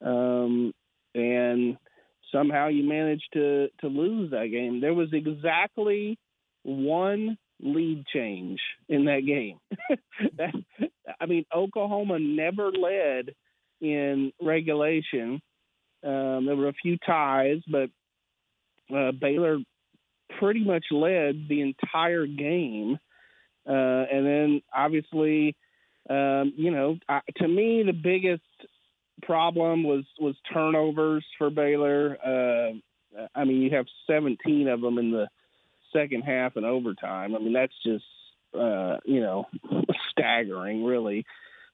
[0.00, 0.72] um,
[1.14, 1.76] and
[2.30, 4.80] somehow you managed to to lose that game.
[4.80, 6.16] There was exactly
[6.62, 9.58] one lead change in that game.
[10.36, 10.54] that,
[11.20, 13.34] I mean, Oklahoma never led
[13.80, 15.40] in regulation.
[16.04, 17.90] Um, there were a few ties, but
[18.94, 19.58] uh, Baylor
[20.38, 22.98] pretty much led the entire game.
[23.66, 23.72] Uh,
[24.10, 25.56] and then obviously,
[26.10, 28.42] um, you know, I, to me, the biggest
[29.22, 32.16] problem was was turnovers for Baylor.
[32.24, 32.72] Uh,
[33.34, 35.28] I mean, you have 17 of them in the
[35.92, 37.34] second half and overtime.
[37.34, 38.04] I mean, that's just
[38.54, 39.46] uh, you know
[40.10, 41.24] staggering, really.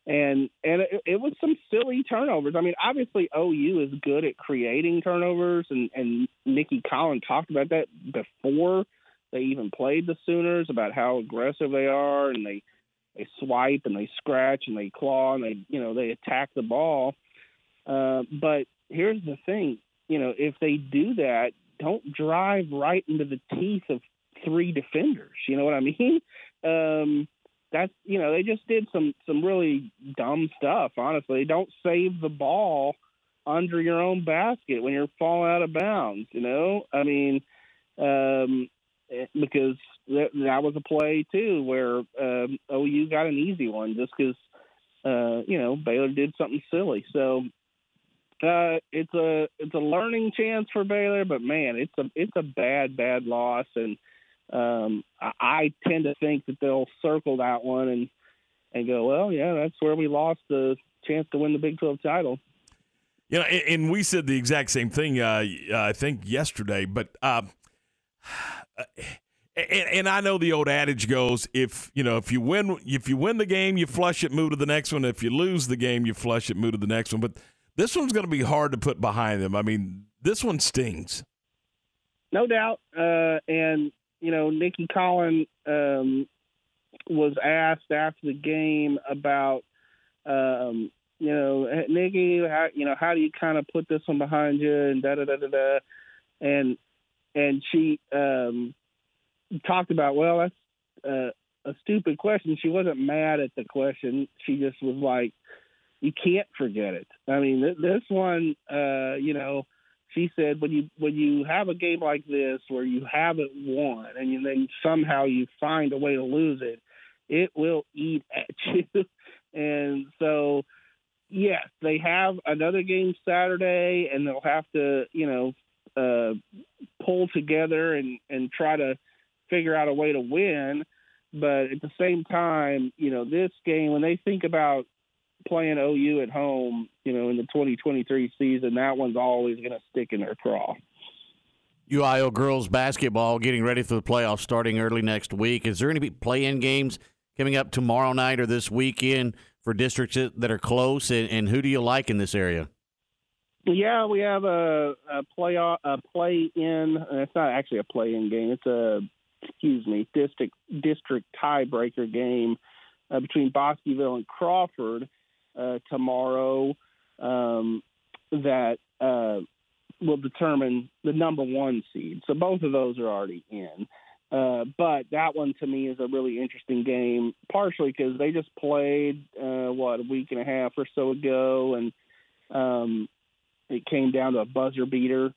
[0.07, 2.55] And and it, it was some silly turnovers.
[2.57, 7.71] I mean, obviously OU is good at creating turnovers, and and Nicki Collen talked about
[7.71, 8.85] that before
[9.33, 12.63] they even played the Sooners about how aggressive they are, and they
[13.17, 16.63] they swipe and they scratch and they claw and they you know they attack the
[16.63, 17.15] ball.
[17.87, 19.79] Uh, but here's the thing,
[20.09, 24.01] you know, if they do that, don't drive right into the teeth of
[24.45, 25.37] three defenders.
[25.47, 26.21] You know what I mean?
[26.65, 27.29] Um,
[27.71, 30.91] that's you know they just did some some really dumb stuff.
[30.97, 32.97] Honestly, don't save the ball
[33.47, 36.29] under your own basket when you're falling out of bounds.
[36.33, 37.43] You know, I mean,
[37.99, 38.69] um,
[39.11, 39.77] eh, because
[40.09, 44.37] that, that was a play too where um, OU got an easy one just because
[45.05, 47.05] uh, you know Baylor did something silly.
[47.13, 47.45] So
[48.43, 52.43] uh, it's a it's a learning chance for Baylor, but man, it's a it's a
[52.43, 53.97] bad bad loss, and
[54.53, 58.09] um, I, I tend to think that they'll circle that one and
[58.73, 62.01] and go, well, yeah, that's where we lost the chance to win the Big Twelve
[62.03, 62.39] title.
[63.31, 65.45] Know, and, and we said the exact same thing, uh,
[65.75, 66.85] I think, yesterday.
[66.85, 67.43] But uh,
[69.57, 73.09] and, and I know the old adage goes: if you know, if you win, if
[73.09, 75.05] you win the game, you flush it, move to the next one.
[75.05, 77.21] If you lose the game, you flush it, move to the next one.
[77.21, 77.33] But
[77.79, 79.57] this one's going to be hard to put behind them.
[79.57, 81.23] I mean, this one stings.
[82.33, 82.81] No doubt.
[82.95, 86.29] Uh, and, you know, Nicki Collen um,
[87.09, 89.63] was asked after the game about,
[90.27, 90.91] um,
[91.21, 94.19] you know, "Eh, Nicki, how you know, how do you kind of put this one
[94.19, 95.79] behind you and da da da da da,
[96.41, 96.77] and
[97.35, 98.75] and she um
[99.67, 100.55] talked about, well, that's
[101.05, 101.31] uh,
[101.69, 102.57] a stupid question.
[102.61, 104.29] She wasn't mad at the question.
[104.45, 105.33] She just was like,
[106.01, 107.09] you can't forget it.
[107.27, 109.65] I mean, th- this one, uh, you know,
[110.15, 114.07] she said when you when you have a game like this where you haven't won
[114.19, 116.81] and you, then somehow you find a way to lose it,
[117.29, 119.05] it will eat at you.
[119.53, 120.63] and so,
[121.29, 125.53] yes, they have another game Saturday, and they'll have to, you know,
[125.97, 126.35] uh,
[127.05, 128.97] pull together and and try to
[129.51, 130.85] figure out a way to win.
[131.35, 134.87] But at the same time, you know, this game when they think about
[135.47, 139.81] playing OU at home, you know, in the 2023 season, that one's always going to
[139.91, 140.75] stick in their craw.
[141.91, 145.67] UIL girls basketball getting ready for the playoffs starting early next week.
[145.67, 146.99] Is there any play-in games
[147.37, 151.11] coming up tomorrow night or this weekend for districts that are close?
[151.11, 152.69] And, and who do you like in this area?
[153.65, 155.77] Yeah, we have a, a play a
[156.13, 156.99] play in.
[157.11, 158.51] It's not actually a play in game.
[158.51, 159.01] It's a
[159.43, 162.57] excuse me district district tiebreaker game
[163.11, 165.09] uh, between Bosqueville and Crawford
[165.59, 166.75] uh, tomorrow.
[167.19, 167.83] Um,
[168.31, 169.41] that uh,
[170.01, 172.23] will determine the number one seed.
[172.27, 173.87] So both of those are already in.
[174.31, 178.55] Uh, but that one to me is a really interesting game, partially because they just
[178.57, 181.93] played uh, what a week and a half or so ago, and
[182.51, 183.09] um,
[183.71, 185.33] it came down to a buzzer beater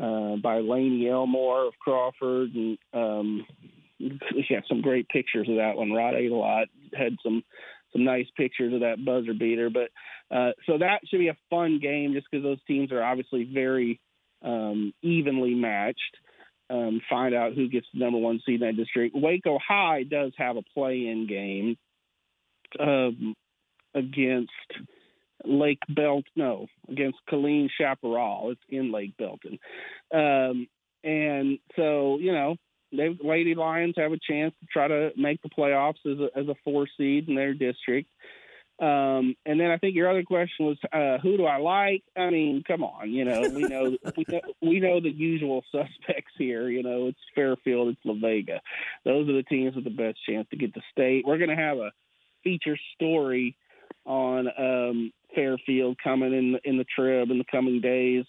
[0.00, 3.46] uh, by Laney Elmore of Crawford, and um,
[3.98, 5.90] we got some great pictures of that one.
[5.90, 7.42] Rod Aydelotte, had some
[7.92, 9.90] some nice pictures of that buzzer beater, but
[10.34, 14.00] uh, so that should be a fun game just because those teams are obviously very
[14.42, 16.00] um, evenly matched.
[16.68, 19.14] Um, find out who gets the number one seed in that district.
[19.14, 21.76] Waco High does have a play-in game
[22.80, 23.34] um,
[23.94, 24.50] against
[25.44, 26.24] Lake Belt.
[26.34, 28.50] No, against Killeen Chaparral.
[28.50, 29.58] It's in Lake Belton,
[30.12, 30.66] um,
[31.04, 32.56] and so you know
[32.92, 36.48] they Lady Lions have a chance to try to make the playoffs as a, as
[36.48, 38.08] a four seed in their district.
[38.78, 42.02] Um, and then I think your other question was, uh, who do I like?
[42.14, 46.32] I mean, come on, you know, we know we know, we know the usual suspects
[46.36, 46.68] here.
[46.68, 48.60] You know, it's Fairfield, it's La Vega.
[49.04, 51.24] Those are the teams with the best chance to get to state.
[51.26, 51.92] We're going to have a
[52.44, 53.56] feature story
[54.04, 58.26] on um, Fairfield coming in in the trib in the coming days.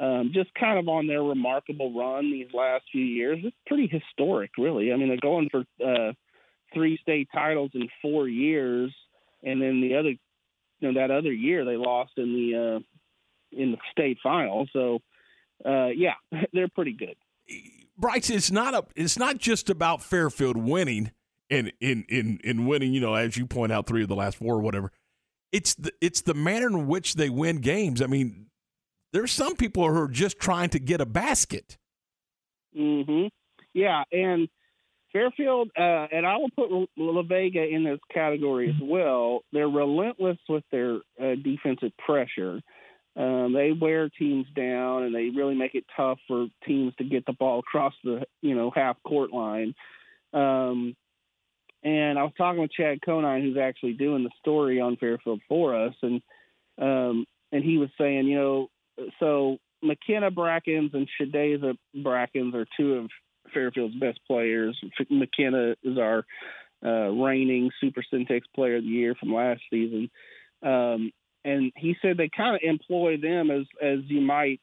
[0.00, 3.40] Um, just kind of on their remarkable run these last few years.
[3.42, 4.92] It's pretty historic, really.
[4.92, 6.12] I mean, they're going for uh,
[6.72, 8.94] three state titles in four years
[9.42, 12.80] and then the other, you know, that other year they lost in the uh,
[13.60, 14.68] in the state final.
[14.72, 15.00] So,
[15.64, 16.14] uh, yeah,
[16.52, 17.16] they're pretty good.
[17.96, 21.12] Brice, it's not a it's not just about Fairfield winning
[21.50, 24.36] and in in in winning, you know, as you point out, three of the last
[24.36, 24.92] four or whatever.
[25.50, 28.02] It's the it's the manner in which they win games.
[28.02, 28.46] I mean,
[29.12, 31.76] there's some people who are just trying to get a basket.
[32.76, 33.28] Mm-hmm.
[33.74, 34.48] Yeah, and
[35.12, 39.40] Fairfield, uh, and I will put La Vega in this category as well.
[39.52, 42.60] They're relentless with their uh, defensive pressure.
[43.16, 47.26] Um, they wear teams down, and they really make it tough for teams to get
[47.26, 49.74] the ball across the you know half court line.
[50.32, 50.94] Um,
[51.82, 55.86] and I was talking with Chad Conine, who's actually doing the story on Fairfield for
[55.86, 56.20] us, and
[56.80, 58.68] um, and he was saying, you know,
[59.20, 63.10] so McKenna Brackens and Shadeza Brackens are two of
[63.52, 64.78] Fairfield's best players.
[65.10, 66.24] McKenna is our
[66.84, 70.10] uh, reigning Super Centex Player of the Year from last season,
[70.62, 71.12] um,
[71.44, 74.60] and he said they kind of employ them as as you might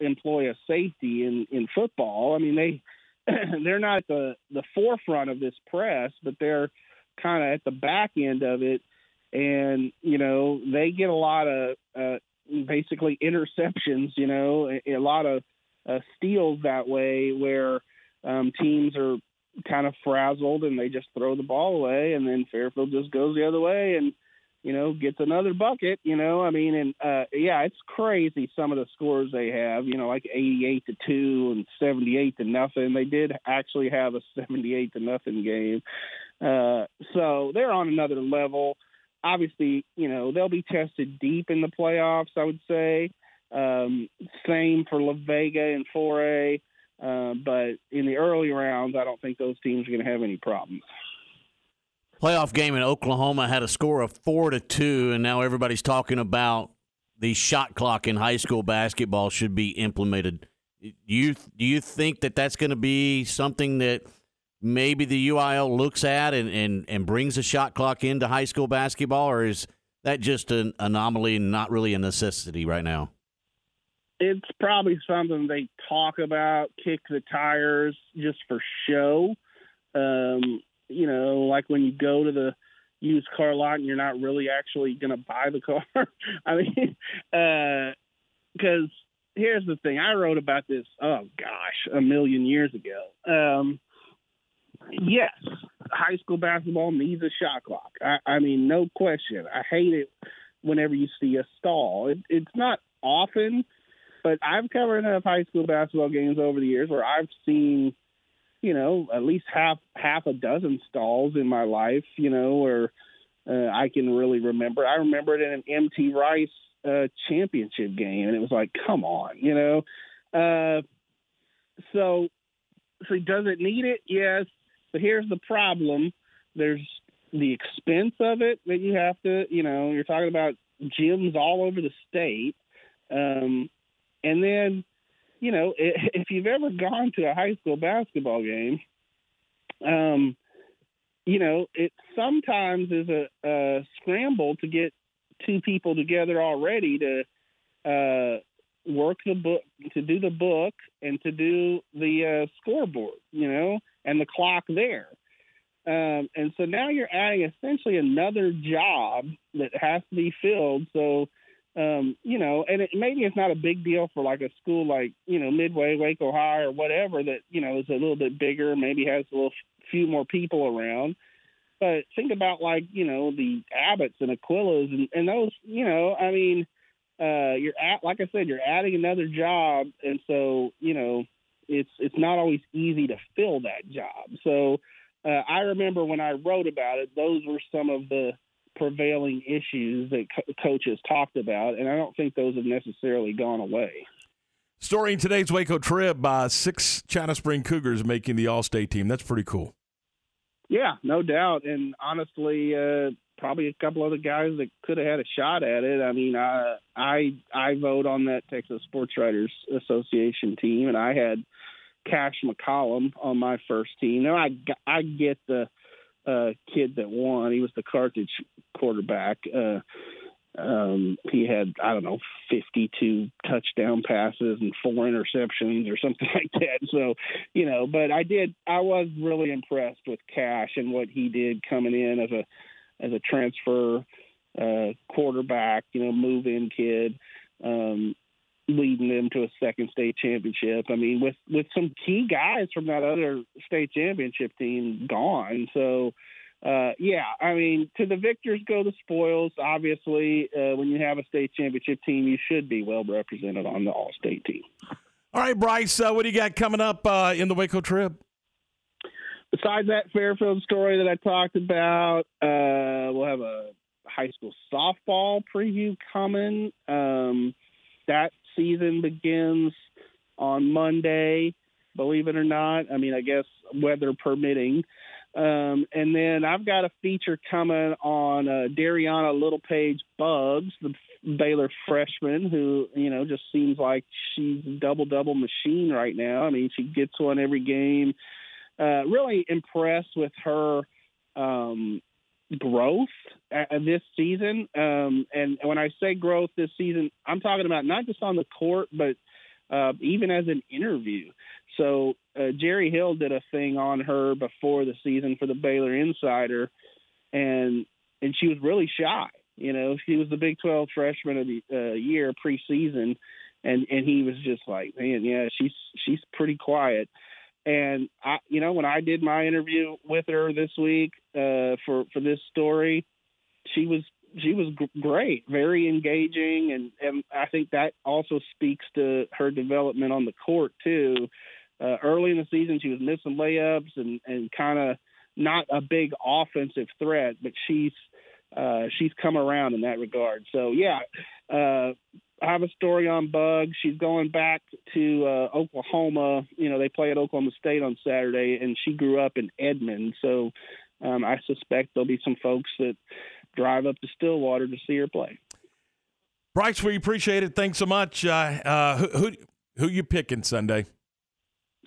[0.00, 2.34] employ a safety in in football.
[2.34, 2.82] I mean they
[3.64, 6.70] they're not at the the forefront of this press, but they're
[7.22, 8.82] kind of at the back end of it,
[9.32, 12.18] and you know they get a lot of uh,
[12.66, 14.12] basically interceptions.
[14.16, 15.42] You know, a, a lot of
[15.88, 17.80] uh, steals that way where
[18.24, 19.16] um, teams are
[19.68, 23.34] kind of frazzled and they just throw the ball away, and then Fairfield just goes
[23.34, 24.12] the other way and
[24.62, 26.00] you know gets another bucket.
[26.04, 29.86] You know, I mean, and uh, yeah, it's crazy some of the scores they have.
[29.86, 32.94] You know, like eighty-eight to two and seventy-eight to nothing.
[32.94, 35.82] They did actually have a seventy-eight to nothing game,
[36.40, 38.76] uh, so they're on another level.
[39.24, 42.36] Obviously, you know they'll be tested deep in the playoffs.
[42.36, 43.10] I would say.
[43.52, 44.08] Um,
[44.46, 46.60] same for La Vega and 4A.
[47.02, 50.22] Uh, but in the early rounds, I don't think those teams are going to have
[50.22, 50.82] any problems.
[52.22, 56.20] Playoff game in Oklahoma had a score of four to two, and now everybody's talking
[56.20, 56.70] about
[57.18, 60.46] the shot clock in high school basketball should be implemented.
[60.80, 64.02] Do you do you think that that's going to be something that
[64.62, 68.68] maybe the UIL looks at and, and, and brings a shot clock into high school
[68.68, 69.66] basketball, or is
[70.04, 73.10] that just an anomaly and not really a necessity right now?
[74.24, 79.34] it's probably something they talk about, kick the tires just for show.
[79.94, 82.54] Um, you know, like when you go to the
[83.00, 85.84] used car lot and you're not really actually going to buy the car.
[86.46, 86.96] I mean,
[88.52, 88.90] because
[89.34, 93.08] here's the thing I wrote about this, oh gosh, a million years ago.
[93.26, 93.80] Um,
[94.90, 95.30] yes,
[95.90, 97.92] high school basketball needs a shot clock.
[98.00, 99.46] I, I mean, no question.
[99.52, 100.10] I hate it
[100.62, 102.08] whenever you see a stall.
[102.08, 103.64] It, it's not often
[104.22, 107.94] but I've covered enough high school basketball games over the years where I've seen,
[108.60, 112.04] you know, at least half half a dozen stalls in my life.
[112.16, 112.92] You know, where
[113.48, 114.86] uh, I can really remember.
[114.86, 116.48] I remember it in an MT Rice
[116.84, 119.82] uh, championship game, and it was like, come on, you know.
[120.32, 120.82] Uh,
[121.92, 122.28] so,
[123.08, 124.00] so does it need it?
[124.06, 124.46] Yes,
[124.92, 126.12] but here's the problem:
[126.54, 126.86] there's
[127.32, 131.64] the expense of it that you have to, you know, you're talking about gyms all
[131.64, 132.54] over the state.
[133.10, 133.70] Um,
[134.22, 134.84] and then,
[135.40, 138.80] you know, if you've ever gone to a high school basketball game,
[139.84, 140.36] um,
[141.24, 144.92] you know, it sometimes is a, a scramble to get
[145.46, 147.20] two people together already to
[147.84, 148.40] uh,
[148.86, 149.62] work the book,
[149.94, 154.64] to do the book, and to do the uh, scoreboard, you know, and the clock
[154.68, 155.08] there.
[155.86, 160.86] Um, and so now you're adding essentially another job that has to be filled.
[160.92, 161.28] So
[161.74, 164.86] um, you know, and it, maybe it's not a big deal for like a school
[164.86, 168.38] like you know Midway, Waco High, or whatever that you know is a little bit
[168.38, 169.52] bigger, maybe has a little
[169.90, 171.16] few more people around.
[171.80, 176.14] But think about like you know the Abbotts and Aquillas and, and those, you know,
[176.14, 176.66] I mean,
[177.18, 181.24] uh, you're at like I said, you're adding another job, and so you know
[181.72, 184.30] it's it's not always easy to fill that job.
[184.44, 184.78] So
[185.24, 188.32] uh, I remember when I wrote about it, those were some of the
[188.76, 193.60] prevailing issues that co- coaches talked about, and I don't think those have necessarily gone
[193.60, 194.06] away.
[194.80, 199.08] Story in today's Waco Trib: by six China Spring Cougars making the All-State team.
[199.08, 199.74] That's pretty cool.
[200.68, 201.64] Yeah, no doubt.
[201.64, 205.84] And honestly, uh, probably a couple other guys that could have had a shot at
[205.84, 206.00] it.
[206.00, 211.12] I mean, I I I vote on that Texas Sports Writers Association team, and I
[211.12, 211.44] had
[212.08, 214.22] Cash McCollum on my first team.
[214.22, 214.50] Now I
[214.86, 215.68] I get the
[216.26, 217.52] uh, kid that won.
[217.52, 218.30] He was the Carthage
[218.76, 219.38] quarterback.
[219.52, 219.80] Uh,
[220.58, 222.18] um, he had I don't know
[222.50, 226.86] 52 touchdown passes and four interceptions or something like that.
[226.90, 227.14] So,
[227.54, 231.62] you know, but I did I was really impressed with Cash and what he did
[231.68, 234.04] coming in as a as a transfer
[234.60, 235.84] uh, quarterback.
[235.92, 237.18] You know, move in kid.
[237.64, 238.14] Um,
[238.68, 240.86] leading them to a second state championship.
[240.88, 246.12] I mean, with with some key guys from that other state championship team gone, so
[246.64, 249.52] uh, yeah, I mean, to the victors go the spoils.
[249.58, 253.84] Obviously, uh, when you have a state championship team, you should be well represented on
[253.84, 254.62] the All State team.
[255.34, 258.12] All right, Brice, uh, what do you got coming up uh, in the Waco trip?
[259.50, 263.70] Besides that Fairfield story that I talked about, uh, we'll have a
[264.06, 266.70] high school softball preview coming.
[266.86, 267.54] Um,
[268.08, 269.72] that season begins
[270.38, 271.54] on Monday,
[271.96, 272.92] believe it or not.
[272.92, 274.84] I mean, I guess weather permitting.
[275.34, 280.92] Um, and then I've got a feature coming on uh, Dariana Littlepage Bugs, the
[281.24, 284.04] Baylor freshman, who you know just seems like
[284.34, 286.44] she's a double double machine right now.
[286.44, 288.14] I mean, she gets one every game.
[288.78, 290.82] Uh, really impressed with her
[291.36, 292.02] um,
[292.58, 293.08] growth
[293.54, 294.68] uh, this season.
[294.76, 298.46] Um, and when I say growth this season, I'm talking about not just on the
[298.58, 299.16] court, but
[299.72, 301.30] uh, even as an interview.
[301.76, 305.94] So uh, Jerry Hill did a thing on her before the season for the Baylor
[305.94, 306.70] Insider,
[307.32, 307.86] and
[308.20, 309.26] and she was really shy.
[309.56, 313.16] You know, she was the Big 12 freshman of the uh, year preseason,
[313.64, 315.72] and and he was just like, man, yeah, she's
[316.04, 317.08] she's pretty quiet.
[317.64, 322.04] And I, you know, when I did my interview with her this week uh, for
[322.12, 323.06] for this story,
[323.74, 324.02] she was
[324.40, 330.12] she was great, very engaging, and and I think that also speaks to her development
[330.12, 331.28] on the court too.
[331.80, 334.96] Uh, early in the season, she was missing layups and and kind of
[335.36, 337.92] not a big offensive threat, but she's
[338.56, 340.44] uh, she's come around in that regard.
[340.52, 341.00] So yeah,
[341.52, 341.92] uh,
[342.42, 343.68] I have a story on Bug.
[343.82, 344.62] She's going back
[344.94, 346.42] to uh, Oklahoma.
[346.56, 350.14] You know, they play at Oklahoma State on Saturday, and she grew up in Edmond.
[350.20, 350.50] So
[351.04, 352.94] um, I suspect there'll be some folks that
[353.56, 355.38] drive up to Stillwater to see her play.
[356.54, 357.54] Brice, we appreciate it.
[357.54, 358.26] Thanks so much.
[358.26, 359.32] Uh, uh, who, who
[359.78, 360.86] who you picking Sunday?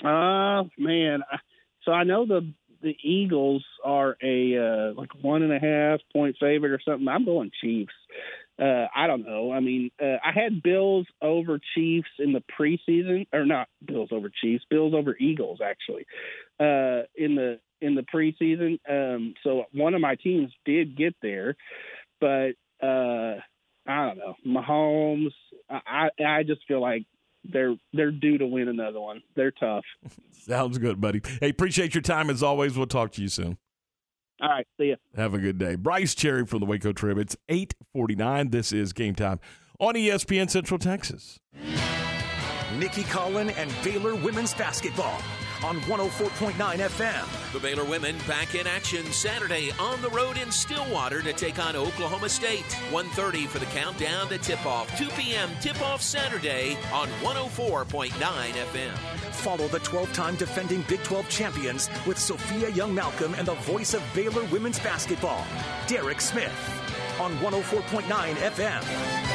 [0.03, 1.39] Uh man, I-
[1.83, 2.51] so I know the
[2.85, 7.07] the Eagles are a uh, like one and a half point favorite or something.
[7.07, 7.93] I'm going Chiefs.
[8.61, 9.51] Uh, I don't know.
[9.51, 14.29] I mean, uh, I had Bills over Chiefs in the preseason, or not Bills over
[14.29, 16.05] Chiefs, Bills over Eagles actually
[16.59, 18.79] uh, in the in the preseason.
[18.87, 21.57] Um, so one of my teams did get there,
[22.21, 22.51] but
[22.81, 23.39] uh,
[23.87, 24.35] I don't know.
[24.45, 25.33] Mahomes,
[25.69, 27.05] I I I just feel like
[27.51, 29.21] they're they're due to win another one.
[29.35, 29.83] They're tough.
[30.31, 31.21] Sounds good, buddy.
[31.41, 32.77] Hey, appreciate your time as always.
[32.77, 33.57] We'll talk to you soon.
[34.41, 34.95] All right, see ya.
[35.15, 35.75] Have a good day.
[35.75, 37.17] Brice Cherry from the Waco Trib.
[37.17, 38.49] It's 849.
[38.49, 39.39] This is game time
[39.79, 41.39] on ESPN Central Texas.
[42.77, 45.21] Nicki Collen and Baylor women's basketball
[45.63, 47.53] on 104.9 FM.
[47.53, 51.75] The Baylor women back in action Saturday on the road in Stillwater to take on
[51.75, 52.65] Oklahoma State.
[52.91, 54.95] 1:30 for the countdown to tip-off.
[54.97, 55.49] 2 p.m.
[55.61, 58.97] tip-off Saturday on 104.9 FM.
[59.33, 63.93] Follow the 12 time defending Big 12 champions with Sophia Young Malcolm and the voice
[63.93, 65.45] of Baylor women's basketball,
[65.87, 66.51] Derek Smith,
[67.19, 68.03] on 104.9
[68.35, 69.34] FM.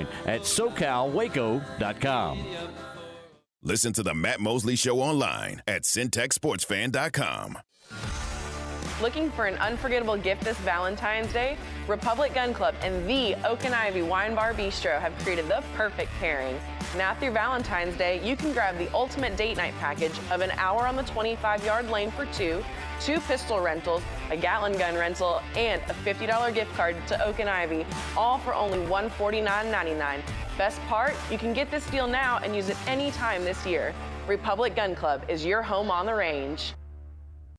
[0.25, 2.39] at socalwaco.com.
[3.63, 7.59] Listen to the Matt Mosley Show online at centexsportsfan.com.
[9.01, 11.57] Looking for an unforgettable gift this Valentine's Day?
[11.87, 16.11] Republic Gun Club and the Oak and Ivy Wine Bar Bistro have created the perfect
[16.19, 16.55] pairing.
[16.95, 20.85] Now through Valentine's Day, you can grab the ultimate date night package of an hour
[20.85, 22.63] on the 25 yard lane for two,
[22.99, 27.49] two pistol rentals, a Gatling gun rental, and a $50 gift card to Oak and
[27.49, 30.21] Ivy, all for only $149.99.
[30.59, 33.95] Best part, you can get this deal now and use it any time this year.
[34.27, 36.75] Republic Gun Club is your home on the range.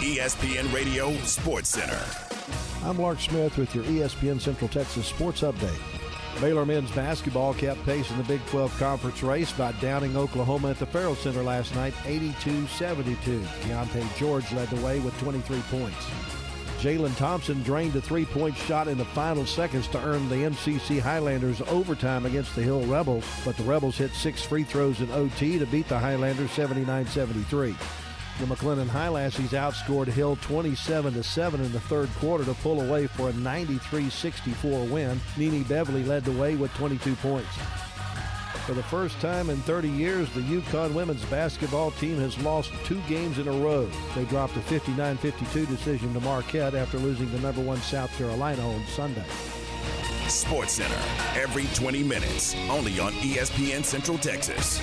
[0.00, 2.00] ESPN Radio Sports Center.
[2.84, 5.80] I'm Lark Smith with your ESPN Central Texas Sports Update.
[6.40, 10.78] Baylor men's basketball kept pace in the Big 12 conference race by downing Oklahoma at
[10.78, 13.40] the Ferrell Center last night, 82-72.
[13.42, 16.43] Keyonte George led the way with 23 points.
[16.84, 21.62] Jalen Thompson drained a three-point shot in the final seconds to earn the MCC Highlanders
[21.62, 25.64] overtime against the Hill Rebels, but the Rebels hit six free throws in OT to
[25.64, 27.74] beat the Highlanders 79-73.
[28.38, 33.30] The McLennan Highlassies outscored Hill 27 7 in the third quarter to pull away for
[33.30, 35.18] a 93-64 win.
[35.38, 37.48] Nene Beverly led the way with 22 points.
[38.66, 42.98] For the first time in 30 years, the UConn women's basketball team has lost two
[43.06, 43.86] games in a row.
[44.14, 48.82] They dropped a 59-52 decision to Marquette after losing to number one South Carolina on
[48.86, 49.24] Sunday.
[50.28, 50.98] Sports Center,
[51.38, 54.78] every 20 minutes, only on ESPN Central Texas.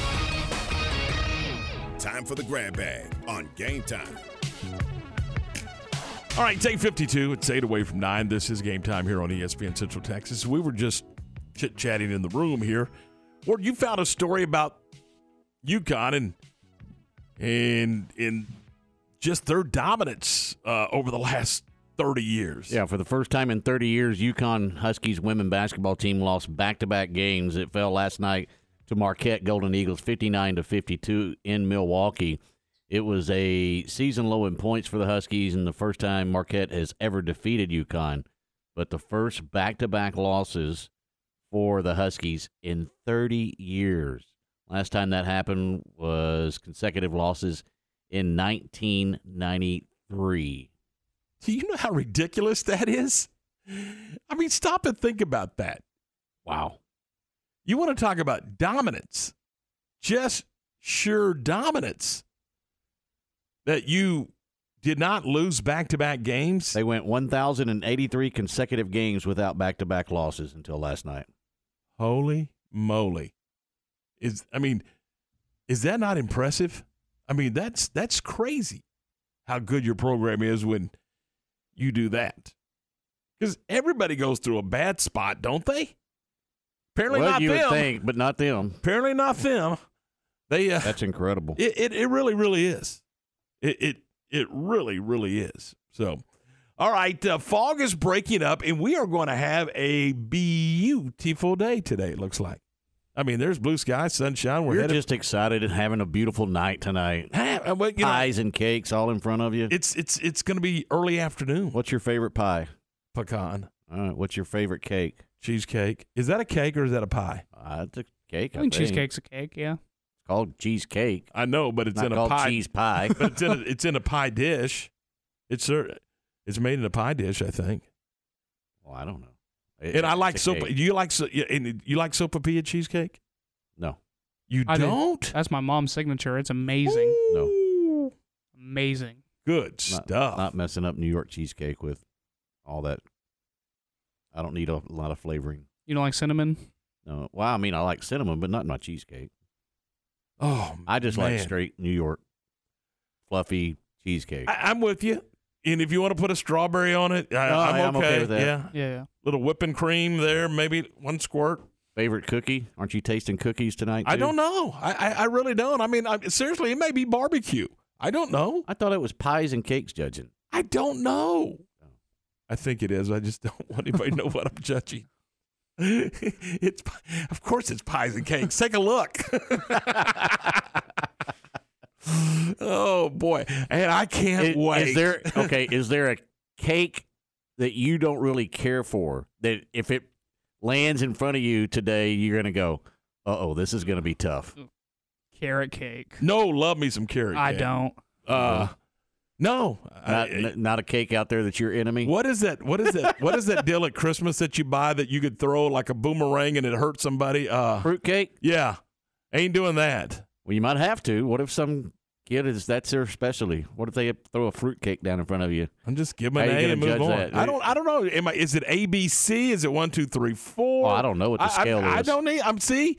[1.97, 4.15] Time for the grab bag on game time.
[6.37, 7.33] All right, it's 852.
[7.33, 8.29] It's 8 away from 9.
[8.29, 10.45] This is game time here on ESPN Central Texas.
[10.45, 11.03] We were just
[11.57, 12.87] chit chatting in the room here.
[13.45, 14.77] Ward, you found a story about
[15.65, 16.33] UConn and
[17.39, 18.47] and in
[19.19, 21.63] just their dominance uh, over the last
[21.97, 22.71] 30 years.
[22.71, 27.13] Yeah, for the first time in 30 years, UConn Huskies women basketball team lost back-to-back
[27.13, 27.55] games.
[27.55, 28.49] It fell last night
[28.87, 32.39] to Marquette Golden Eagles 59 to 52 in Milwaukee.
[32.89, 36.71] It was a season low in points for the Huskies and the first time Marquette
[36.71, 38.25] has ever defeated UConn,
[38.75, 40.89] but the first back-to-back losses
[41.51, 44.25] for the Huskies in 30 years.
[44.69, 47.65] Last time that happened was consecutive losses
[48.09, 50.71] in 1993.
[51.41, 53.27] Do you know how ridiculous that is?
[53.67, 55.83] I mean, stop and think about that.
[56.45, 56.79] Wow.
[57.65, 59.33] You want to talk about dominance,
[60.01, 60.45] just
[60.79, 62.23] sure dominance.
[63.65, 64.31] That you
[64.81, 66.73] did not lose back to back games.
[66.73, 71.27] They went 1,083 consecutive games without back to back losses until last night.
[71.99, 73.33] Holy moly.
[74.19, 74.83] Is I mean,
[75.67, 76.83] is that not impressive?
[77.27, 78.83] I mean, that's that's crazy
[79.47, 80.91] how good your program is when
[81.75, 82.53] you do that.
[83.39, 85.95] Because everybody goes through a bad spot, don't they?
[86.95, 87.59] Apparently well, not you them.
[87.59, 88.73] would think, but not them.
[88.77, 89.77] Apparently not them.
[90.49, 91.55] They uh, That's incredible.
[91.57, 93.01] it, it it really really is.
[93.61, 93.97] It it
[94.29, 95.75] it really really is.
[95.93, 96.19] So,
[96.81, 101.55] all right, uh, fog is breaking up, and we are going to have a beautiful
[101.55, 102.09] day today.
[102.09, 102.59] It looks like.
[103.15, 104.65] I mean, there's blue sky, sunshine.
[104.65, 104.95] We're You're headed.
[104.95, 107.29] just excited and having a beautiful night tonight.
[107.33, 109.67] Ah, well, you know, Pies and cakes all in front of you.
[109.69, 111.71] it's it's it's going to be early afternoon.
[111.71, 112.67] What's your favorite pie?
[113.13, 114.17] Pecan All right.
[114.17, 115.19] What's your favorite cake?
[115.41, 116.05] cheesecake.
[116.15, 117.43] Is that a cake or is that a pie?
[117.53, 118.55] Uh, it's a cake.
[118.55, 119.73] I I think think cheesecake's a cake, yeah.
[119.73, 121.29] It's called cheesecake.
[121.35, 122.47] I know, but it's Not in a called pie.
[122.49, 123.09] cheese pie.
[123.19, 124.89] but it's in a, it's in a pie dish.
[125.49, 125.97] It's cer-
[126.45, 127.83] it's made in a pie dish, I think.
[128.83, 129.27] Well, I don't know.
[129.81, 130.59] It- and I like a soap.
[130.59, 130.77] cake.
[130.77, 133.19] You like so, and you like sopapilla cheesecake?
[133.77, 133.97] No.
[134.47, 134.83] You I do.
[134.83, 135.33] don't?
[135.33, 136.37] That's my mom's signature.
[136.37, 137.07] It's amazing.
[137.33, 138.11] No.
[138.59, 139.17] Amazing.
[139.45, 140.37] Good Not, stuff.
[140.37, 142.03] not messing up New York cheesecake with
[142.65, 142.99] all that.
[144.35, 145.65] I don't need a lot of flavoring.
[145.87, 146.57] You don't like cinnamon?
[147.05, 147.27] No.
[147.33, 149.31] Well, I mean, I like cinnamon, but not in my cheesecake.
[150.39, 152.19] oh, I just like straight New York
[153.29, 154.47] fluffy cheesecake.
[154.49, 155.23] I, I'm with you.
[155.63, 157.95] And if you want to put a strawberry on it, I, Oh, I'm, yeah, I'm
[157.97, 158.41] okay with that.
[158.41, 159.05] Yeah, Yeah, yeah.
[159.23, 161.61] little whipping cream there, maybe one squirt.
[161.95, 162.69] Favorite cookie?
[162.77, 164.05] Aren't you tasting cookies tonight?
[164.07, 164.71] I don't know.
[164.75, 165.81] I, I, I really don't.
[165.81, 167.67] I mean, I, seriously, it may be barbecue.
[167.99, 168.63] I don't know.
[168.67, 170.29] I thought it was pies and cakes judging.
[170.53, 171.57] I don't know.
[172.49, 173.11] I think it is.
[173.11, 175.07] I just don't want anybody to know what I'm judging.
[175.77, 176.81] it's
[177.29, 178.57] of course it's pies and cakes.
[178.57, 179.17] Take a look.
[182.59, 184.87] oh boy, and I can't Is- wait.
[184.89, 185.67] Is there okay?
[185.69, 186.17] Is there a
[186.57, 187.05] cake
[187.57, 190.03] that you don't really care for that if it
[190.61, 192.81] lands in front of you today, you're gonna go,
[193.25, 194.55] "Uh oh, this is gonna be tough."
[195.39, 196.21] Carrot cake.
[196.21, 197.33] no, love me some carrot.
[197.35, 197.41] Cake.
[197.41, 197.59] I cake.
[197.59, 197.93] don't.
[198.27, 198.67] Uh,
[199.39, 199.79] no.
[200.07, 202.05] Not, I- n- not a cake out there that's your enemy.
[202.05, 202.61] what is that?
[202.61, 203.19] What is that?
[203.21, 205.95] what is that deal at Christmas that you buy that you could throw like a
[205.95, 207.49] boomerang and it hurts somebody?
[207.49, 208.35] Uh, Fruit cake?
[208.41, 208.75] yeah,
[209.33, 210.27] ain't doing that.
[210.45, 211.25] Well, you might have to.
[211.25, 211.91] What if some
[212.31, 213.65] kid is that's their specialty?
[213.75, 215.67] What if they throw a fruitcake down in front of you?
[215.85, 217.09] I'm just giving an A and move on.
[217.09, 217.35] that?
[217.35, 217.61] I don't.
[217.67, 218.05] I don't know.
[218.05, 218.33] Am I?
[218.33, 219.51] Is it A B C?
[219.51, 220.87] Is it one two three four?
[220.89, 221.93] Oh, I don't know what the I- scale I, is.
[221.97, 222.39] I don't need.
[222.41, 222.97] I'm see.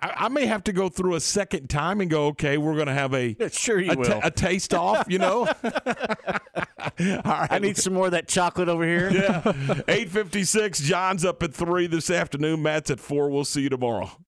[0.00, 2.26] I, I may have to go through a second time and go.
[2.28, 4.20] Okay, we're going to have a Sure, you a, will.
[4.22, 5.06] a taste off.
[5.08, 5.40] You know.
[5.64, 7.48] All right.
[7.50, 9.10] I need some more of that chocolate over here.
[9.10, 9.80] Yeah.
[9.88, 10.80] Eight fifty six.
[10.80, 12.62] John's up at three this afternoon.
[12.62, 13.28] Matt's at four.
[13.30, 14.10] We'll see you tomorrow.